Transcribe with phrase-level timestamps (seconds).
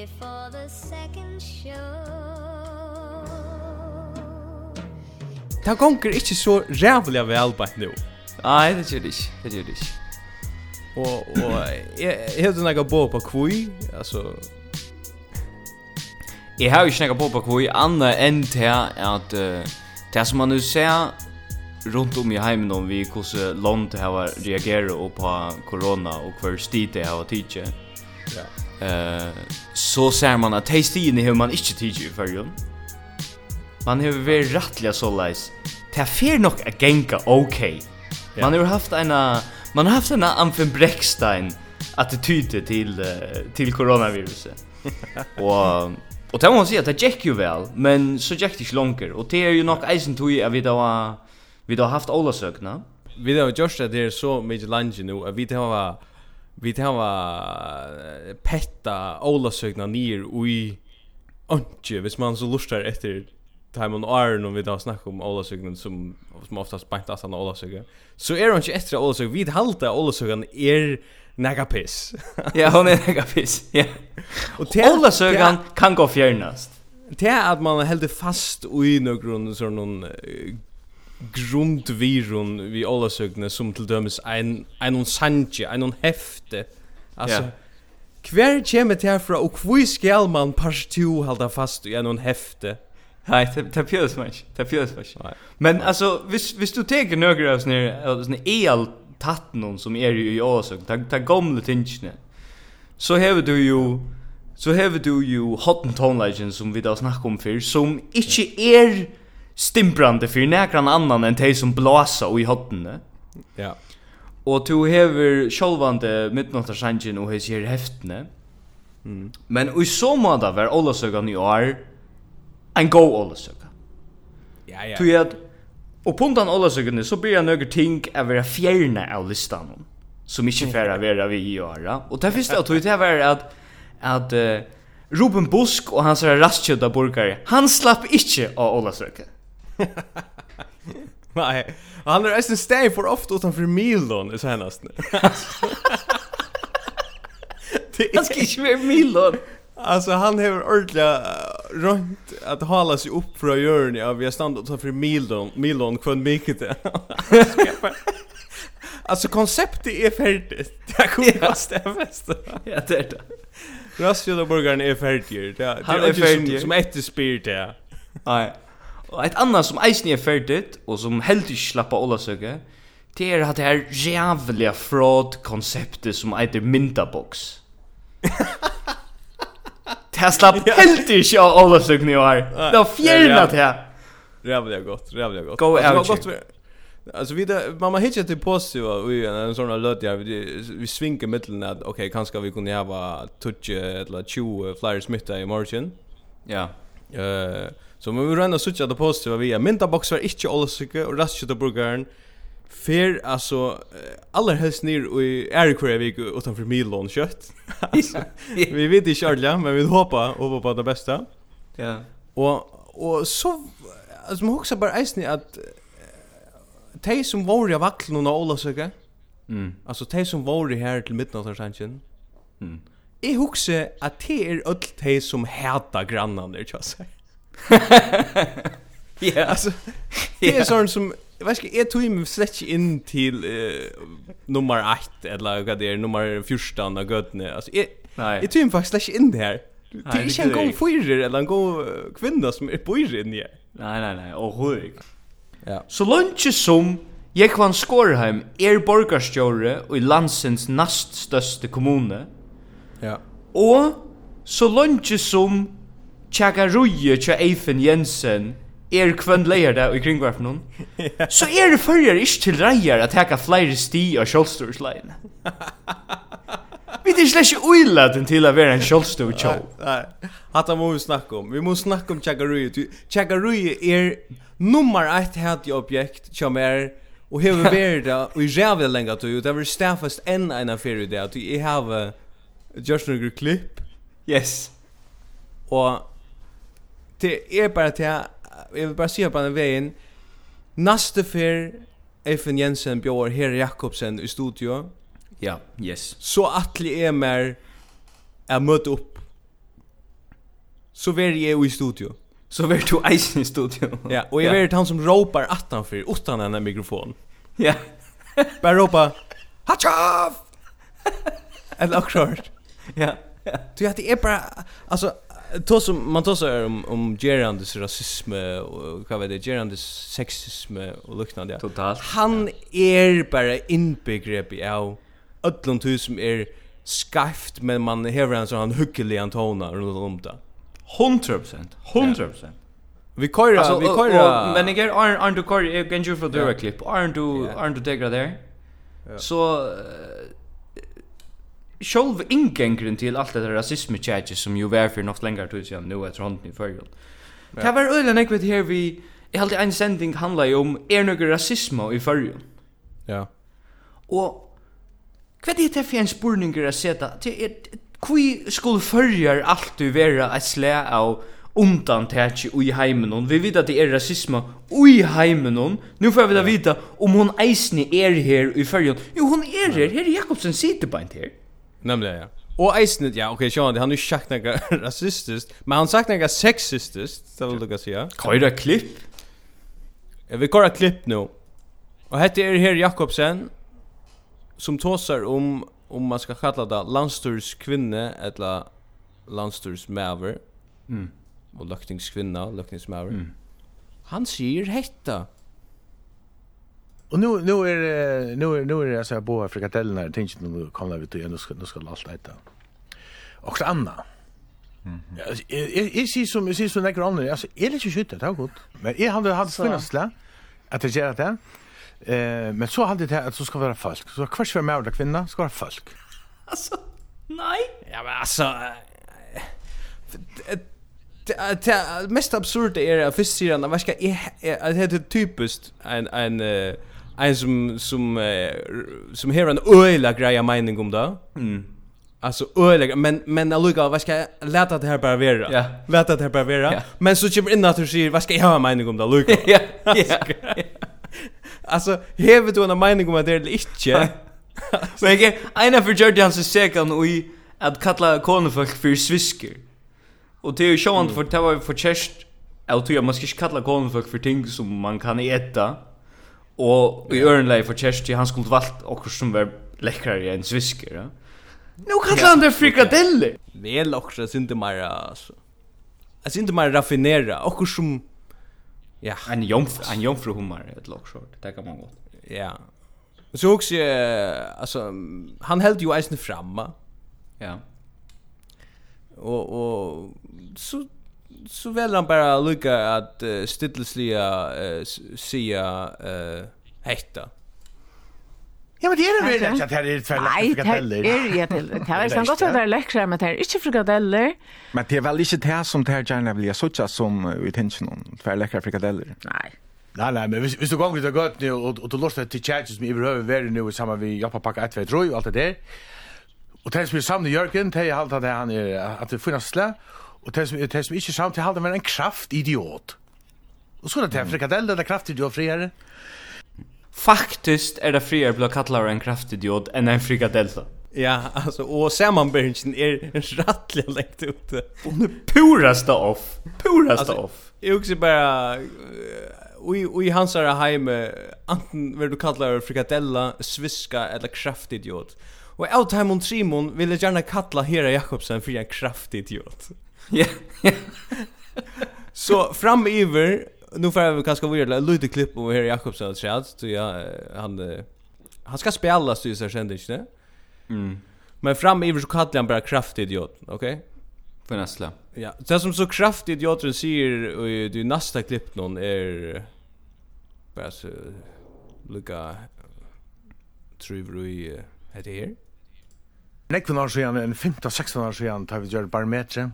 [0.00, 2.30] before the second show
[5.64, 7.90] Ta gonger ikkje så rævliga vel bætt nu.
[8.40, 9.26] Nei, det gjør det ikke.
[9.42, 9.90] Det gjør det ikke.
[10.96, 11.52] Og, og
[12.00, 14.24] jeg, jeg hadde nekka bo på kvui, altså...
[16.60, 19.60] Jeg har ikke nekka på på kvui, anna enn til at uh,
[20.14, 21.12] det som man nu ser
[21.94, 25.38] rundt om i heimen om vi hvordan land har reagerat på
[25.68, 27.68] corona og hver stid det har tidsi.
[28.32, 28.48] Ja.
[28.80, 29.59] Uh,
[29.90, 32.50] så ser man at de stiene har man inte tidsi i förrjun.
[33.86, 35.50] Man har varit rättliga så leis.
[35.94, 37.46] Det er fair nok a genga ok.
[37.46, 37.80] Okay.
[38.40, 39.08] Man har haft en
[39.74, 41.50] man har haft en Amfen Bräckstein
[41.96, 43.04] attityd till
[43.54, 44.66] till coronaviruset.
[45.36, 45.90] och
[46.32, 49.02] Och det måste jag säga, det gick ju väl, men så gick det inte långt.
[49.02, 51.14] Och det är ju nog eisen tog att vi då
[51.66, 52.82] vi då haft alla sökna.
[53.18, 55.96] Vi då just det är så mycket lunch nu, att vi då har
[56.60, 60.78] vi tar va petta Ola sögna ui
[61.48, 63.24] Antje, i hvis man så lustar efter
[63.72, 66.16] time on iron og vi då snakka om Ola sögna som
[66.48, 67.84] som oftast bänta såna Ola sögna
[68.16, 70.46] så er det inte efter Ola sögna vi halta Ola sögna
[71.40, 72.14] Nega piss.
[72.54, 73.68] ja, hon är nega piss.
[73.72, 73.84] Ja.
[74.58, 76.70] Och till alla sögan kan gå fjärnast.
[77.08, 80.06] Det är att man held fast i någon sån någon
[81.32, 86.64] grundvirun vi alla sökne som till dömes en en on sanje en on häfte
[87.16, 87.52] alltså yeah.
[88.22, 92.76] Kvar kjem det herfra og kvui skal man parstu halda fast i en hefte.
[93.28, 94.42] Nej, det det fjörs mach.
[94.56, 95.14] Det fjörs mach.
[95.58, 98.86] Men alltså, vis vis du tänker några av såna såna el
[99.18, 100.86] tatt någon som är ju i åsök.
[100.86, 102.12] Ta ta gamla tingene.
[102.96, 103.98] Så har du ju
[104.56, 108.62] så har du ju Hotton Tone Legend som vi då snackar om för som inte
[108.62, 109.06] är
[109.60, 112.98] stimbrande för näkran annan än tej som blåsa och i hotne.
[113.56, 113.76] Ja.
[114.44, 118.26] Och du hever självande midnattarsangen och his här häftne.
[119.04, 119.32] Mm.
[119.46, 121.76] Men i så måte var Olasögan i år
[122.74, 123.68] en god Olasöga.
[124.66, 124.96] Ja, ja.
[124.98, 125.36] Du att
[126.04, 129.84] Og på den så blir jag några ting å være fjerne av listan
[130.26, 132.02] som ikke färra være vi i år.
[132.08, 133.54] Och det første jeg tog det var att
[134.00, 134.60] att uh,
[135.10, 139.24] Ruben Busk och hans rastkjødda burgare, han slapp inte av Olasöga.
[141.40, 141.74] Nej,
[142.04, 144.82] han er eisen steg for ofte utanfor Milon i senast.
[148.14, 149.36] Han skal ikke være Milon.
[149.76, 154.34] Altså, han hever ordentlig uh, rundt at hala seg opp fra hjørnet, ja vi har
[154.34, 156.76] stannat utanfor Milon Milon kvann mycket det.
[159.10, 160.72] Alltså konceptet är färdigt.
[160.86, 162.28] Det kommer att stävast.
[162.64, 163.20] Ja det är det.
[164.04, 164.84] Rastjöda burgaren är.
[164.84, 165.56] Det är, er ferdig.
[165.56, 167.74] det er, det er, er är, Som, är, det är, det
[168.26, 168.50] Nei.
[169.10, 172.58] Og et annet som eisen er ferdigt, og som heldig slappa Ola søke,
[173.18, 177.62] det er at det er jævliga fraud-konseptet som eiter myndaboks.
[180.14, 182.44] det er slapp heldig ikke av Ola søke nye år.
[182.54, 183.82] Det har fjernet det her.
[184.46, 185.58] Rävliga gott, rävliga gott.
[185.58, 186.28] Go alltså, gott
[187.14, 190.86] Alltså vi där mamma hitchat till positiva och en, en sån löt där vi, vi
[190.86, 195.46] svinker mitten att okej okay, kanske vi kunde ha touch eller 20 flyers mitta i
[195.46, 195.92] morgon.
[196.44, 196.68] Ja.
[197.12, 201.18] Eh Så man vill rönda sucha det positiva via mynta box var inte allsyke och
[201.18, 202.06] rastkött och burgaren.
[202.68, 203.78] Fer alltså
[204.30, 207.52] aller helst ner i Ericsson vik utan för Milon kött.
[208.54, 211.26] vi vet inte själva men vi hoppas och på det bästa.
[211.76, 211.96] Ja.
[212.34, 212.62] Og,
[212.94, 213.60] og så
[214.28, 215.58] altså man huxar bara isni at
[217.02, 218.90] Tej som var i vaklen och alla.
[219.48, 219.74] Mm.
[219.86, 222.00] Alltså tej som var i här till midnattsanchen.
[222.60, 222.80] Mm.
[223.20, 227.19] Jag huxar att det är öll tej som hata grannarna där jag säger.
[229.20, 229.44] Ja.
[229.44, 229.72] Alltså
[230.40, 233.72] det är sån som Jag vet inte, jag tog mig slett in till uh,
[234.46, 237.54] nummer 8 eller vad det är, nummer 14 av gödne.
[237.54, 238.38] Alltså, jag, Nej.
[238.42, 239.60] jag tog mig faktiskt slett inte in det här.
[239.92, 241.86] Det är inte en god fyrer eller en god
[242.18, 244.92] kvinna som är bor in i Nej, nej, nej, och hög.
[245.66, 245.84] Ja.
[245.88, 246.98] Så lunch som
[247.34, 252.24] Jekvan Skårheim er borgarstjóri og i landsens nast største kommune.
[253.02, 253.16] Ja.
[253.54, 253.92] Og
[254.44, 255.68] så lunch som
[256.34, 258.54] tjakaruie tja Eifen Jensen
[258.90, 260.60] er kvønn leir der i kringvarpen hon,
[261.38, 265.14] så er det fyrir ikke til reier at heka flere sti av kjolstorsleien.
[267.04, 269.62] Vi er slett ikke uiladen til å være en kjolstor kjol.
[269.80, 271.52] Nei, hatta må vi snakke om.
[271.54, 272.88] Vi må snakke om tjakaruie.
[273.10, 274.16] Tjakaruie er
[274.58, 276.90] nummer ett hati objekt som er
[277.30, 281.06] Og hevur verið ta og eg rævi langa tu, ta verið staffast enn eina ferð
[281.06, 281.30] í dag.
[281.30, 282.02] Tu eg havi
[282.86, 283.80] just nokre klipp.
[284.30, 284.70] Yes.
[285.70, 286.02] Og
[287.20, 289.94] det er bara till jag vill bara se på den veien
[290.74, 291.72] nästa fer
[292.24, 294.90] Effen Jensen bjør Herre Jakobsen i studio.
[295.40, 296.16] Ja, yes.
[296.18, 297.54] Så atli er mer
[298.48, 299.18] er møtt opp
[300.92, 302.12] Så vär jag i studio.
[302.48, 303.98] Så vär du eisen i studio.
[304.10, 307.14] ja, och jag vet han som ropar attan utan denne mikrofon.
[307.56, 307.74] Ja.
[308.62, 309.12] bara ropa
[309.64, 310.34] Hatchav!
[311.78, 312.34] Eller också.
[312.94, 313.16] Ja.
[313.78, 314.42] Du att det är bara
[314.88, 315.14] alltså
[315.66, 319.80] Då som man tar så här om om Gerandes rasism och vad vet det Gerandes
[320.12, 321.60] sexism och liknande.
[321.60, 321.98] Totalt.
[321.98, 324.96] Han är bara inbegrepp i av
[325.42, 326.46] öllum tu som är
[326.84, 330.34] skaft men man hever en sån hyggelig antona runt om det.
[330.98, 331.42] 100%.
[331.92, 332.32] 100%.
[332.42, 332.48] Ja.
[333.14, 336.28] Vi kör alltså, vi kör men jag är aren't du kör jag kan ju för
[336.28, 336.80] det klipp.
[336.80, 338.38] Aren't du aren't du där?
[339.16, 339.70] Så
[341.80, 345.66] själv ingången till allt det där rasism charges som ju var för något längre tid
[345.66, 346.88] sedan nu efter handen i förgrunden.
[347.56, 347.62] Ja.
[347.62, 349.00] Det var ölen jag vet här vi
[349.32, 352.42] jag hade en sending handlar ju om är några rasism i förgrunden.
[353.06, 353.26] Ja.
[354.06, 354.46] Och
[355.40, 357.68] Kvæði det fyrir för en spurning att sätta till ett
[358.00, 359.44] Kui skul följer
[359.78, 361.22] du vera at slä av
[361.54, 366.34] undan tätje i heimen Vi vet at det är rasisme i heimen Nu får vi
[366.34, 368.96] da vita om hon eisne er her i följen.
[369.16, 369.88] Jo, hon er her.
[369.88, 371.30] Her er Jakobsen sitter på her.
[371.80, 372.26] Nämligen ja.
[372.56, 376.08] Och Eisnet, ja, okej, okay, Sean, han har ju sagt något rasistiskt, men han sagt
[376.08, 378.08] något sexistiskt, så vill du säga.
[378.16, 378.98] Kajra klipp?
[380.28, 381.28] Ja, vi kajra klipp nu.
[382.08, 383.50] Och hette är här Jakobsen,
[384.56, 388.64] som tåsar om, om man ska kalla det landsturs kvinne, eller
[389.26, 390.38] landsturs mäver.
[390.88, 391.10] Mm.
[391.58, 393.10] Och löktingskvinna, löktingsmäver.
[393.10, 393.32] Mm.
[394.04, 395.26] Han säger hetta.
[397.10, 400.14] Och nu nu är det nu är nu är det så här boa frikadellerna jag
[400.14, 402.32] tänkte nu kommer vi till nu ska nu ska allt äta.
[403.36, 404.04] Och det Ja,
[404.84, 405.00] Mm.
[405.94, 408.32] Jag ser som jag ser så några andra alltså är det inte skjutet det har
[408.32, 408.50] gått.
[408.72, 410.10] Men jag hade hade funnasla
[410.68, 411.36] att det gör det.
[412.12, 414.08] Eh men så hade det att så ska vara folk.
[414.08, 415.88] Så kvarts för mer och kvinna ska vara folk.
[416.44, 416.76] Alltså
[417.26, 417.58] nej.
[417.92, 418.54] Ja men alltså
[421.62, 426.40] det mest absurda är att först sidan vad ska är det typiskt en en
[427.20, 428.50] en som som eh,
[429.14, 431.16] som har en öjla greja mening om det.
[431.36, 431.64] Mm.
[432.20, 435.52] Alltså öjla men men Luca vad ska jag låta det här bara vara?
[435.52, 435.64] Ja.
[435.88, 436.72] Låta det här bara vara.
[436.72, 436.80] Ja.
[436.98, 439.36] Men så kommer in att du säger vad ska jag ha mening om det Luca?
[439.46, 439.58] ja.
[439.84, 440.18] Ja.
[441.64, 444.08] Alltså hevet du en mening om det eller inte?
[445.02, 447.26] Men jag ena för Jordan så säkert och i
[447.58, 449.50] att kalla konfolk för svisker.
[450.40, 452.12] Och det är ju sjön för det var för chest.
[452.66, 455.76] Jag tror jag måste kalla konfolk för ting som man kan äta.
[456.60, 459.48] Og i örnlej for Chelsea han skulle valt okkur som var
[459.80, 460.94] lekkrare än svisker.
[460.94, 461.06] Ja?
[461.76, 463.36] Nu kallar han det frikadeller.
[463.52, 465.32] Väl också synte mer alltså.
[466.22, 468.02] Jag synte mer raffinera och som
[469.00, 471.42] ja, en jomfru, en jomfru hummer ett lockshort.
[471.42, 471.98] Det kan man godt.
[472.28, 472.52] Ja.
[473.34, 473.74] Så också
[474.58, 474.92] alltså
[475.40, 476.72] han held ju eisen framma.
[477.38, 477.58] Ja.
[479.16, 480.10] Och och
[480.56, 480.86] så
[481.48, 484.84] så väl han bara lucka att uh, stillsliga uh,
[485.16, 486.44] sia uh,
[486.82, 487.28] hetta.
[488.82, 491.02] Ja, men det är det väl att här är två frikadeller.
[491.02, 491.74] Nej, det är det inte.
[491.86, 494.32] Det är sant gott att det är läckra, men det är inte frikadeller.
[494.72, 497.52] Men det är väl inte det som det här gärna vill jag såtsa som vi
[497.52, 498.16] tänker någon.
[498.22, 499.14] Två läckra frikadeller.
[499.24, 499.54] Nej.
[499.92, 502.76] Nej, nej, men hvis du går ut og gøtt nu, og du lortar til tjatsi
[502.76, 505.34] som i behøver være nu sammen vi jobba Pakka 1, 2, 3 og allt det
[505.34, 505.54] där.
[506.64, 509.18] Och det som er sammen med Jørgen, det är allt det han är att det
[509.18, 509.74] finnes slä.
[510.22, 512.96] Og det som, det som ikke samtidig halde var en kraftidiot.
[513.82, 515.70] Og så er det til frikadelle, det er kraftidiot friere.
[516.92, 520.66] Faktiskt er det friere blir kallar en kraftidiot enn en frikadelle.
[520.92, 524.62] Ja, alltså och sammanbörjningen är rattliga läkt ute.
[524.84, 526.38] Hon er puraste off.
[526.58, 527.52] Puraste off.
[527.60, 528.58] Jag också bara
[529.60, 530.88] Ui ui hansara heim
[531.46, 535.16] anten ver du kallar frikadella, sviska eller kraftidiot.
[535.58, 539.68] Og time on Simon ville gärna kalla Hera Jakobsen för en kraftidiot.
[540.10, 540.26] Ja.
[542.12, 546.46] Så fram över nu får jag kanske vara lite litet klipp om här Jakobsen chat
[546.46, 547.82] så jag han
[548.44, 550.06] han ska spela så så kände inte.
[550.68, 550.98] Mm.
[551.40, 553.54] Men fram över så kallar han bara kraftig idiot, okej?
[553.54, 553.78] Okay?
[554.44, 554.92] För nästa.
[555.14, 559.42] Ja, det som så kraftig idioten säger i det nästa klipp någon är
[560.54, 560.88] bara så
[561.88, 562.36] lika
[563.78, 564.60] tror i
[564.92, 565.34] heter här.
[566.48, 569.50] Nekvun år siden, en 15-16 år siden, tar vi gjør barometret.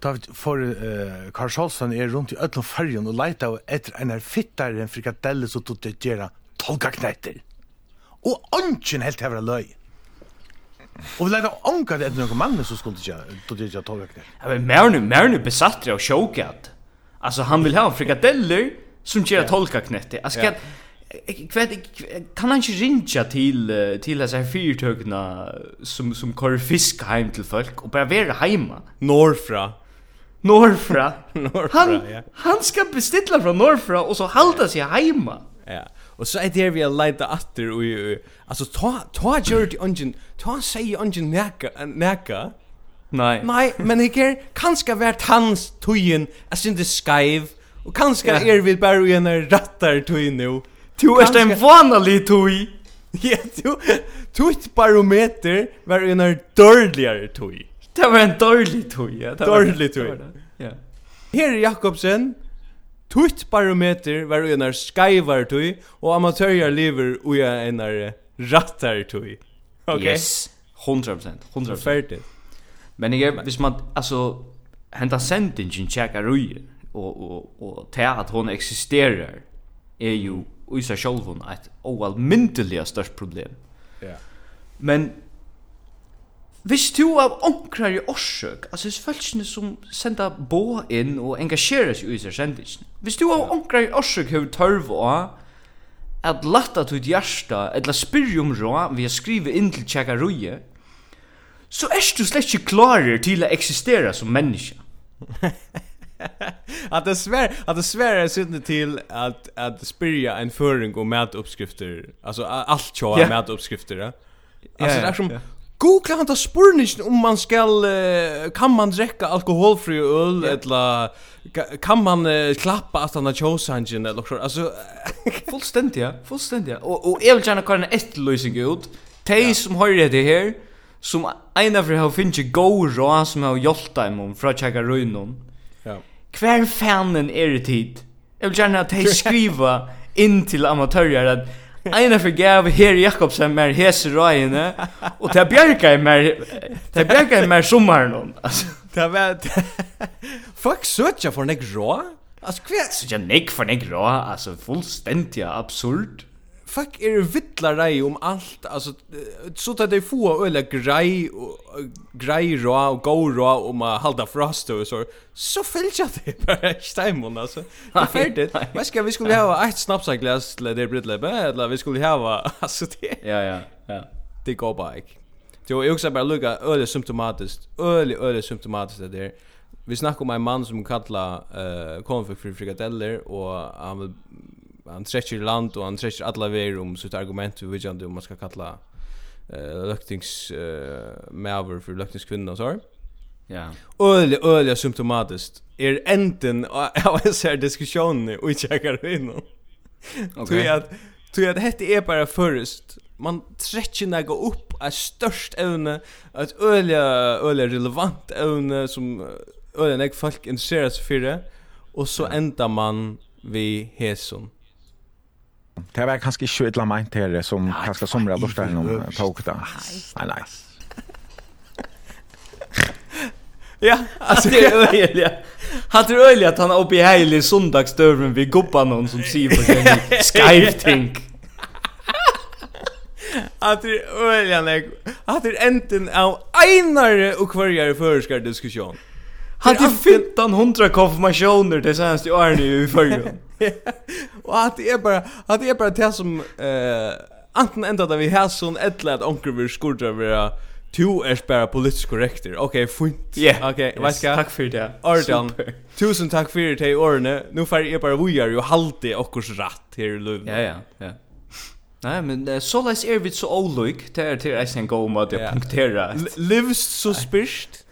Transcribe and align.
Da 0.00 0.14
vi 0.16 0.32
får 0.32 0.62
uh, 0.80 1.26
Karl 1.36 1.52
Sjolsson 1.52 1.92
er 1.92 2.08
rundt 2.08 2.32
i 2.32 2.38
ødlom 2.40 2.64
fargen 2.64 3.08
og 3.10 3.18
leita 3.18 3.50
av 3.50 3.58
etter 3.68 3.96
en 4.00 4.12
her 4.14 4.22
fittar 4.24 4.78
en 4.80 4.88
frikadelle 4.88 5.48
som 5.50 5.64
tog 5.66 5.80
til 5.84 5.96
gjøre 6.00 6.30
tolka 6.60 6.92
knetter. 6.94 7.42
Og 8.24 8.40
ånden 8.56 9.04
helt 9.04 9.20
hever 9.20 9.44
løy. 9.44 9.68
Og 11.18 11.26
vi 11.26 11.30
leita 11.32 11.52
ånka 11.68 11.98
det 12.00 12.10
etter 12.10 12.24
noen 12.24 12.40
mann 12.40 12.58
som 12.64 12.80
skulle 12.80 13.00
til 13.00 13.66
gjøre 13.66 13.84
tolka 13.84 14.08
knetter. 14.08 14.28
Ja, 14.40 14.52
men 14.52 14.68
Merne, 14.68 15.00
Merne 15.04 15.40
besatt 15.42 15.84
det 15.84 15.92
av 15.94 16.00
sjåkat. 16.00 16.72
Altså, 17.20 17.44
han 17.50 17.64
vil 17.64 17.76
ha 17.76 17.90
frikadeller 17.92 18.70
som 19.04 19.24
ger 19.28 19.44
tolka 19.48 19.82
knetter. 19.84 20.24
Altså, 20.24 20.48
ja. 20.48 20.54
Kvet, 21.50 21.72
kan 22.38 22.52
han 22.52 22.60
ikke 22.62 22.76
rinja 22.78 23.24
til, 23.26 23.64
til 24.04 24.22
disse 24.22 24.40
fyrtøkene 24.52 25.22
som, 25.82 26.12
som 26.14 26.30
kører 26.38 26.62
fisk 26.62 27.02
heim 27.08 27.32
til 27.34 27.42
folk 27.44 27.82
og 27.82 27.90
bara 27.90 28.06
vera 28.06 28.36
heima? 28.38 28.84
Norfra. 29.02 29.79
Norfra. 30.40 31.12
Norfra, 31.32 31.68
han, 31.72 31.92
ja. 32.10 32.22
Han 32.32 32.62
ska 32.62 32.84
beställa 32.92 33.40
från 33.40 33.58
Norfra 33.58 34.02
och 34.02 34.16
så 34.16 34.26
halda 34.26 34.68
sig 34.68 34.80
hemma. 34.80 35.42
Ja. 35.66 35.88
Och 36.20 36.28
så 36.28 36.38
är 36.38 36.50
det 36.54 36.70
vi 36.70 36.82
har 36.82 37.06
lite 37.06 37.26
og 37.26 37.76
och 37.76 38.18
alltså 38.46 38.64
ta 38.64 39.00
ta 39.12 39.38
Jordi 39.38 39.76
Ungen, 39.80 40.14
ta 40.38 40.60
säg 40.62 40.96
Ungen 40.96 41.30
näka 41.30 41.70
näka. 41.86 42.50
Nej. 43.08 43.40
Nej, 43.44 43.74
men 43.76 44.00
här 44.00 44.36
kanske 44.52 44.94
vært 44.94 45.22
hans 45.22 45.70
tujen, 45.80 46.26
alltså 46.48 46.68
inte 46.68 46.84
skive 46.84 47.46
och 47.84 47.96
kanske 47.96 48.30
är 48.30 48.60
vi 48.60 48.76
bara 48.76 49.00
i 49.06 49.12
en 49.12 49.50
rattar 49.50 50.00
tuj 50.00 50.30
nu. 50.30 50.60
Du 51.00 51.20
är 51.20 51.36
en 51.36 51.58
vanlig 51.58 52.26
tuj. 52.26 52.70
Ja, 53.22 53.36
du. 53.54 53.76
Tu 54.32 54.54
barometer 54.74 55.66
var 55.84 56.00
en 56.00 56.38
dörligare 56.54 57.28
tuj. 57.28 57.69
Det 57.96 58.06
var 58.12 58.18
en 58.18 58.38
dårlig 58.38 58.84
tog, 58.90 59.10
ja. 59.14 59.34
Dårlig 59.34 59.92
tog. 59.94 60.20
Ja. 60.58 60.70
Her 61.32 61.52
er 61.52 61.58
Jakobsen. 61.58 62.34
Tutt 63.10 63.46
barometer 63.50 64.24
var 64.30 64.46
en 64.46 64.62
av 64.62 64.74
skaivar 64.78 65.48
tog, 65.50 65.80
og 65.98 66.14
amatørjar 66.14 66.70
lever 66.70 67.16
og 67.24 67.40
en 67.42 67.80
av 67.82 67.96
rattar 68.52 69.02
tog. 69.10 69.32
Okay. 69.86 70.12
Yes. 70.12 70.50
100%. 70.86 71.42
100%. 71.54 71.76
Ferdig. 71.82 72.20
Men 72.96 73.12
jeg, 73.12 73.34
hvis 73.42 73.58
man, 73.60 73.80
altså, 73.96 74.44
henta 74.94 75.18
sendingen 75.18 75.88
tjekkar 75.90 76.28
ui, 76.30 76.62
og, 76.94 77.10
og, 77.30 77.62
og 77.62 77.88
te 77.94 78.06
at 78.06 78.30
hon 78.30 78.50
eksisterer, 78.50 79.42
er 80.00 80.16
jo 80.16 80.44
i 80.76 80.82
seg 80.86 80.98
sjálfun 81.02 81.42
et 81.50 81.66
oalmyndeliga 81.86 82.86
størst 82.86 83.16
problem. 83.18 83.56
Ja. 84.00 84.14
Yeah. 84.14 84.20
Men 84.78 85.10
Hvis 86.62 86.90
du 86.92 87.18
av 87.18 87.38
onkrare 87.46 88.02
orsøk, 88.08 88.66
altså 88.72 88.88
hvis 88.88 88.98
følelsene 89.00 89.44
som 89.48 89.76
senda 89.92 90.28
bo 90.28 90.82
inn 90.92 91.14
og 91.18 91.38
engasjerer 91.40 91.94
seg 91.96 92.12
i 92.12 92.18
seg 92.20 92.36
sendingen, 92.36 92.88
hvis 93.00 93.16
du 93.16 93.30
av 93.32 93.48
onkrare 93.54 93.94
orsøk 93.96 94.28
hever 94.34 94.50
tørv 94.52 94.90
av 94.92 95.38
at 96.24 96.44
latta 96.44 96.84
til 96.84 97.00
hjärsta, 97.00 97.70
eller 97.74 97.96
spyrja 97.96 98.42
om 98.42 98.52
rå, 98.52 98.74
vi 98.92 99.08
har 99.08 99.14
skrivet 99.14 99.56
inn 99.56 99.70
til 99.72 99.86
tjekka 99.88 100.18
ruje, 100.20 100.58
så 101.70 101.88
er 101.96 102.04
du 102.18 102.26
slett 102.28 102.50
ikke 102.50 102.74
klarer 102.74 103.22
til 103.24 103.46
å 103.46 103.48
eksistera 103.48 104.12
som 104.12 104.28
menneske. 104.28 104.76
att 106.90 107.04
det 107.04 107.16
svär 107.16 107.52
att 107.64 107.76
det 107.76 107.82
svär 107.82 108.16
är 108.16 108.28
synd 108.28 108.64
till 108.64 109.00
att 109.08 109.48
att 109.58 109.86
spyrja 109.86 110.36
en 110.36 110.50
föring 110.50 110.94
om 110.94 111.08
mätuppskrifter 111.08 112.04
alltså 112.22 112.44
allt 112.44 112.94
tjoa 112.94 113.18
yeah. 113.18 113.28
mätuppskrifter 113.28 113.96
ja? 113.96 114.06
alltså 114.06 114.98
yeah, 114.98 115.02
det 115.02 115.08
är 115.08 115.12
som 115.12 115.30
yeah. 115.30 115.42
Googla 115.80 116.16
han 116.16 116.26
tar 116.26 116.34
spurningen 116.34 117.06
om 117.06 117.14
man 117.14 117.36
skal 117.36 117.84
uh, 117.84 118.50
kan 118.54 118.70
man 118.70 118.90
dricka 118.90 119.26
alkoholfri 119.26 119.98
öl 119.98 120.44
yeah. 120.44 120.58
eller 120.62 121.08
kan 121.80 122.02
man 122.02 122.26
uh, 122.26 122.54
klappa 122.54 122.98
att 122.98 123.14
han 123.14 123.26
har 123.26 123.32
chosen 123.32 124.06
eller 124.06 124.22
så 124.22 124.38
alltså 124.38 124.72
fullständigt 125.50 125.96
ja. 125.96 126.12
Fullständigt 126.24 126.78
och 126.82 127.10
och 127.10 127.18
jag 127.20 127.34
vill 127.34 127.46
gärna 127.46 127.62
kalla 127.62 127.86
en 127.86 127.92
efterlösning 127.92 128.56
ut 128.56 128.88
tej 129.24 129.54
som 129.54 129.76
har 129.76 130.08
det 130.08 130.22
här 130.22 130.54
som 131.00 131.30
en 131.54 131.76
av 131.76 131.92
har 131.92 132.10
finns 132.10 132.38
go 132.52 132.86
rå 132.86 133.24
som 133.24 133.42
har 133.42 133.56
hjälpt 133.56 133.94
dem 133.94 134.20
om 134.20 134.34
för 134.34 134.48
att 134.48 134.60
checka 134.60 134.82
runt 134.82 135.38
ja. 135.82 135.96
Kvar 136.30 136.64
fanen 136.64 137.30
är 137.30 137.48
det 137.48 137.64
tid 137.64 138.00
jag 138.38 138.48
vill 138.48 138.58
gärna 138.58 138.80
att 138.80 138.88
tej 138.88 139.06
skriva 139.22 139.88
in 140.14 140.46
till 140.46 140.66
amatörer 140.66 141.26
att 141.26 141.48
Eina 141.88 142.18
for 142.20 142.34
gav 142.36 142.68
her 142.76 142.98
Jakobsen 143.00 143.54
mer 143.56 143.72
hese 143.76 144.10
røyene, 144.12 144.66
og 145.18 145.32
det 145.32 145.46
bjerga 145.48 145.94
i 145.96 146.00
mer, 146.02 146.26
det 146.94 147.06
bjerga 147.08 147.40
i 147.40 147.48
mer 147.48 147.64
sommaren, 147.64 148.34
altså. 148.44 148.66
Det 148.90 149.06
var, 149.12 149.36
fuck 150.58 150.84
søtja 150.84 151.30
for 151.30 151.46
nek 151.46 151.62
rå? 151.72 152.00
Altså, 152.42 152.64
hva? 152.66 152.88
Søtja 152.90 153.20
nek 153.22 153.52
for 153.54 153.68
nek 153.70 153.86
rå, 153.88 154.02
altså, 154.02 154.56
fullstendig 154.58 155.44
absurd 155.46 156.26
fuck 156.70 157.00
er 157.02 157.20
vittlar 157.34 157.76
rei 157.76 158.02
om 158.02 158.16
allt 158.20 158.66
alltså 158.66 158.92
så 159.54 159.72
att 159.72 159.90
det 159.90 160.00
få 160.00 160.46
öle 160.46 160.62
grej 160.62 161.30
och 161.30 161.58
grej 162.12 162.56
rå 162.56 162.74
och 162.90 163.02
go 163.02 163.30
rå 163.30 163.68
om 163.70 163.82
att 163.82 164.02
hålla 164.02 164.26
frost 164.26 164.70
och 164.70 164.86
så. 164.86 165.04
Så 165.34 165.64
fällt 165.64 165.98
jag 165.98 166.08
det 166.24 166.46
bara 166.46 166.74
stämmer 166.80 167.40
alltså 167.40 167.64
det 167.92 167.98
är 167.98 168.06
färdigt 168.06 168.54
vad 168.74 168.86
ska 168.86 169.02
vi 169.02 169.12
skulle 169.12 169.36
ha 169.36 169.68
ett 169.68 169.78
snapsglas 169.78 170.56
eller 170.58 170.74
det 170.74 170.86
blir 170.86 171.02
läbbe 171.02 171.30
eller 171.30 171.68
vi 171.68 171.78
skulle 171.78 172.06
ha 172.06 172.50
alltså 172.58 172.86
det 173.00 173.14
ja 173.22 173.42
ja 173.42 173.58
ja. 173.86 174.04
det 174.44 174.54
går 174.54 174.74
bara 174.74 174.96
inte 174.96 175.20
Jo, 175.70 175.84
jag 175.84 175.94
också 175.94 176.10
bara 176.10 176.24
lukka 176.24 176.56
öle 176.56 176.86
symptomatiskt. 176.86 177.68
Öle 177.78 178.16
öle 178.16 178.42
symptomatiskt 178.42 179.00
det 179.00 179.08
där. 179.08 179.32
Vi 179.84 179.96
snackar 179.96 180.22
om 180.22 180.30
en 180.30 180.42
man 180.42 180.64
som 180.64 180.84
kallar 180.84 181.44
eh 181.54 181.96
uh, 181.96 182.02
konfekt 182.02 182.40
för 182.40 182.52
frikadeller 182.52 183.28
och 183.28 183.54
han 183.84 183.98
vill 184.00 184.12
han 184.86 185.04
trekker 185.04 185.40
land 185.40 185.76
och 185.76 185.84
han 185.84 185.96
trekker 185.96 186.24
alla 186.24 186.48
vägar 186.48 186.78
om 186.78 186.96
sitt 186.96 187.14
argument 187.14 187.62
hur 187.62 187.68
vet 187.68 187.82
kan 187.82 188.04
om 188.04 188.12
man 188.12 188.22
ska 188.22 188.36
kalla 188.36 188.78
eh 189.48 189.86
löktings 189.88 190.50
eh 190.50 191.30
mäver 191.30 191.80
för 191.80 191.94
löktingskvinnan 191.94 192.56
så. 192.56 192.80
Ja. 193.46 193.72
Öle 193.98 194.38
öle 194.42 194.76
symptomatiskt 194.76 195.62
är 195.76 196.02
enten 196.06 196.64
av 197.04 197.20
en 197.24 197.34
sån 197.34 197.60
diskussion 197.60 198.38
och 198.42 198.54
checkar 198.58 199.06
in. 199.06 199.30
Okej. 200.36 200.46
Tror 200.46 200.60
jag 200.60 200.82
tror 201.34 201.46
jag 201.46 201.56
det 201.56 201.94
är 201.94 202.00
bara 202.00 202.26
först 202.26 202.98
man 203.16 203.40
trekker 203.58 204.06
nega 204.06 204.34
upp 204.34 204.74
er 204.80 204.90
størst 204.90 205.54
evne, 205.58 206.00
att 206.32 206.54
øyla, 206.62 207.38
øyla 207.42 207.66
relevant 207.66 208.32
evne 208.32 208.88
som 208.88 209.20
øyla 209.78 209.96
nek 209.96 210.14
folk 210.14 210.46
intresserar 210.46 210.88
sig 210.88 211.04
för 211.04 211.20
det 211.20 211.38
og 211.94 212.08
så 212.08 212.26
enda 212.26 212.68
man 212.68 213.18
vi 213.42 213.90
hesum. 213.96 214.50
Det 215.92 216.06
var 216.06 216.18
kanskje 216.22 216.44
ikke 216.46 216.66
et 216.68 216.76
eller 216.76 216.86
annet 216.86 217.14
her 217.14 217.28
det 217.28 217.44
som 217.46 217.70
kanskje 217.84 218.06
sommer 218.10 218.32
av 218.36 218.40
lortet 218.44 218.72
noen 218.74 219.06
tog 219.16 219.40
da. 219.46 219.54
Nei, 220.18 220.26
nei. 220.26 220.42
Ja, 223.82 223.98
alltså 224.18 224.48
det 224.48 224.64
är 224.66 224.88
öjliga. 224.94 225.32
Han 225.88 226.04
tror 226.04 226.20
öjliga 226.20 226.48
att 226.48 226.58
han 226.58 226.70
är 226.70 226.78
uppe 226.80 226.96
i 226.96 227.02
hejlig 227.02 227.44
sundagsdörren 227.44 228.34
vid 228.34 228.52
gubban 228.52 228.88
någon 228.88 229.08
som 229.08 229.22
säger 229.22 229.48
på 229.48 229.62
sin 229.62 229.84
skype-tänk. 230.20 231.18
Att 233.58 233.82
det 233.82 233.88
är 233.88 234.24
öjliga. 234.30 234.82
Att 235.24 235.42
det 235.42 235.56
enten 235.56 236.08
av 236.08 236.38
einare 236.52 237.34
och 237.34 237.50
kvarjare 237.50 237.94
förskar 237.94 238.38
diskussion. 238.40 238.96
Hade 239.60 239.84
1500 239.84 240.88
konfirmationer 240.88 241.80
det 241.80 241.94
senaste 241.94 242.30
året 242.30 242.60
i 242.60 242.86
förra. 242.86 243.30
Och 244.44 244.60
att 244.60 244.76
det 244.76 244.90
är 244.90 244.98
bara 244.98 245.22
att 245.46 245.60
det 245.60 245.68
är 245.68 245.74
bara 245.74 245.90
det 245.90 246.12
som 246.12 246.40
eh 246.40 247.12
antingen 247.52 247.90
ända 247.90 248.06
där 248.06 248.16
vi 248.16 248.28
har 248.28 248.48
sån 248.48 248.76
ettla 248.76 249.14
att 249.14 249.22
onkel 249.22 249.52
vill 249.52 249.68
skulle 249.68 250.12
vara 250.12 250.52
Tu 250.92 251.02
er 251.02 251.38
bara 251.46 251.66
politisk 251.66 252.08
korrekt. 252.08 252.46
Okej, 252.56 252.86
fint. 252.86 253.38
Yeah. 253.38 253.70
Okej, 253.70 253.92
okay, 253.96 254.06
yes. 254.06 254.20
Tack 254.20 254.50
för 254.50 254.64
det. 254.64 254.90
Ordan, 255.02 255.52
Tusen 255.96 256.28
tack 256.28 256.50
för 256.50 256.76
det 256.76 256.88
i 256.88 256.94
årene. 256.94 257.42
Nu 257.52 257.66
får 257.66 257.80
jag 257.80 258.00
bara 258.00 258.16
vi 258.16 258.56
och 258.56 258.64
halte 258.64 259.14
okkurs 259.14 259.50
rätt 259.50 259.96
här 259.96 260.04
i 260.04 260.18
Lund. 260.18 260.48
Ja, 260.48 260.60
ja, 260.60 260.74
ja. 260.98 261.10
Nej, 262.02 262.22
men 262.22 262.48
uh, 262.48 262.58
så 262.58 262.82
läs 262.82 263.04
er 263.04 263.18
vi 263.18 263.30
så 263.30 263.48
olik. 263.58 264.14
Det 264.14 264.22
är 264.22 264.36
till 264.36 264.78
en 264.78 264.86
god 264.86 265.10
mat 265.10 265.32
att 265.32 265.52
punktera. 265.52 266.14
Livs 266.36 266.78
så 266.78 267.14
spyrst. 267.14 267.86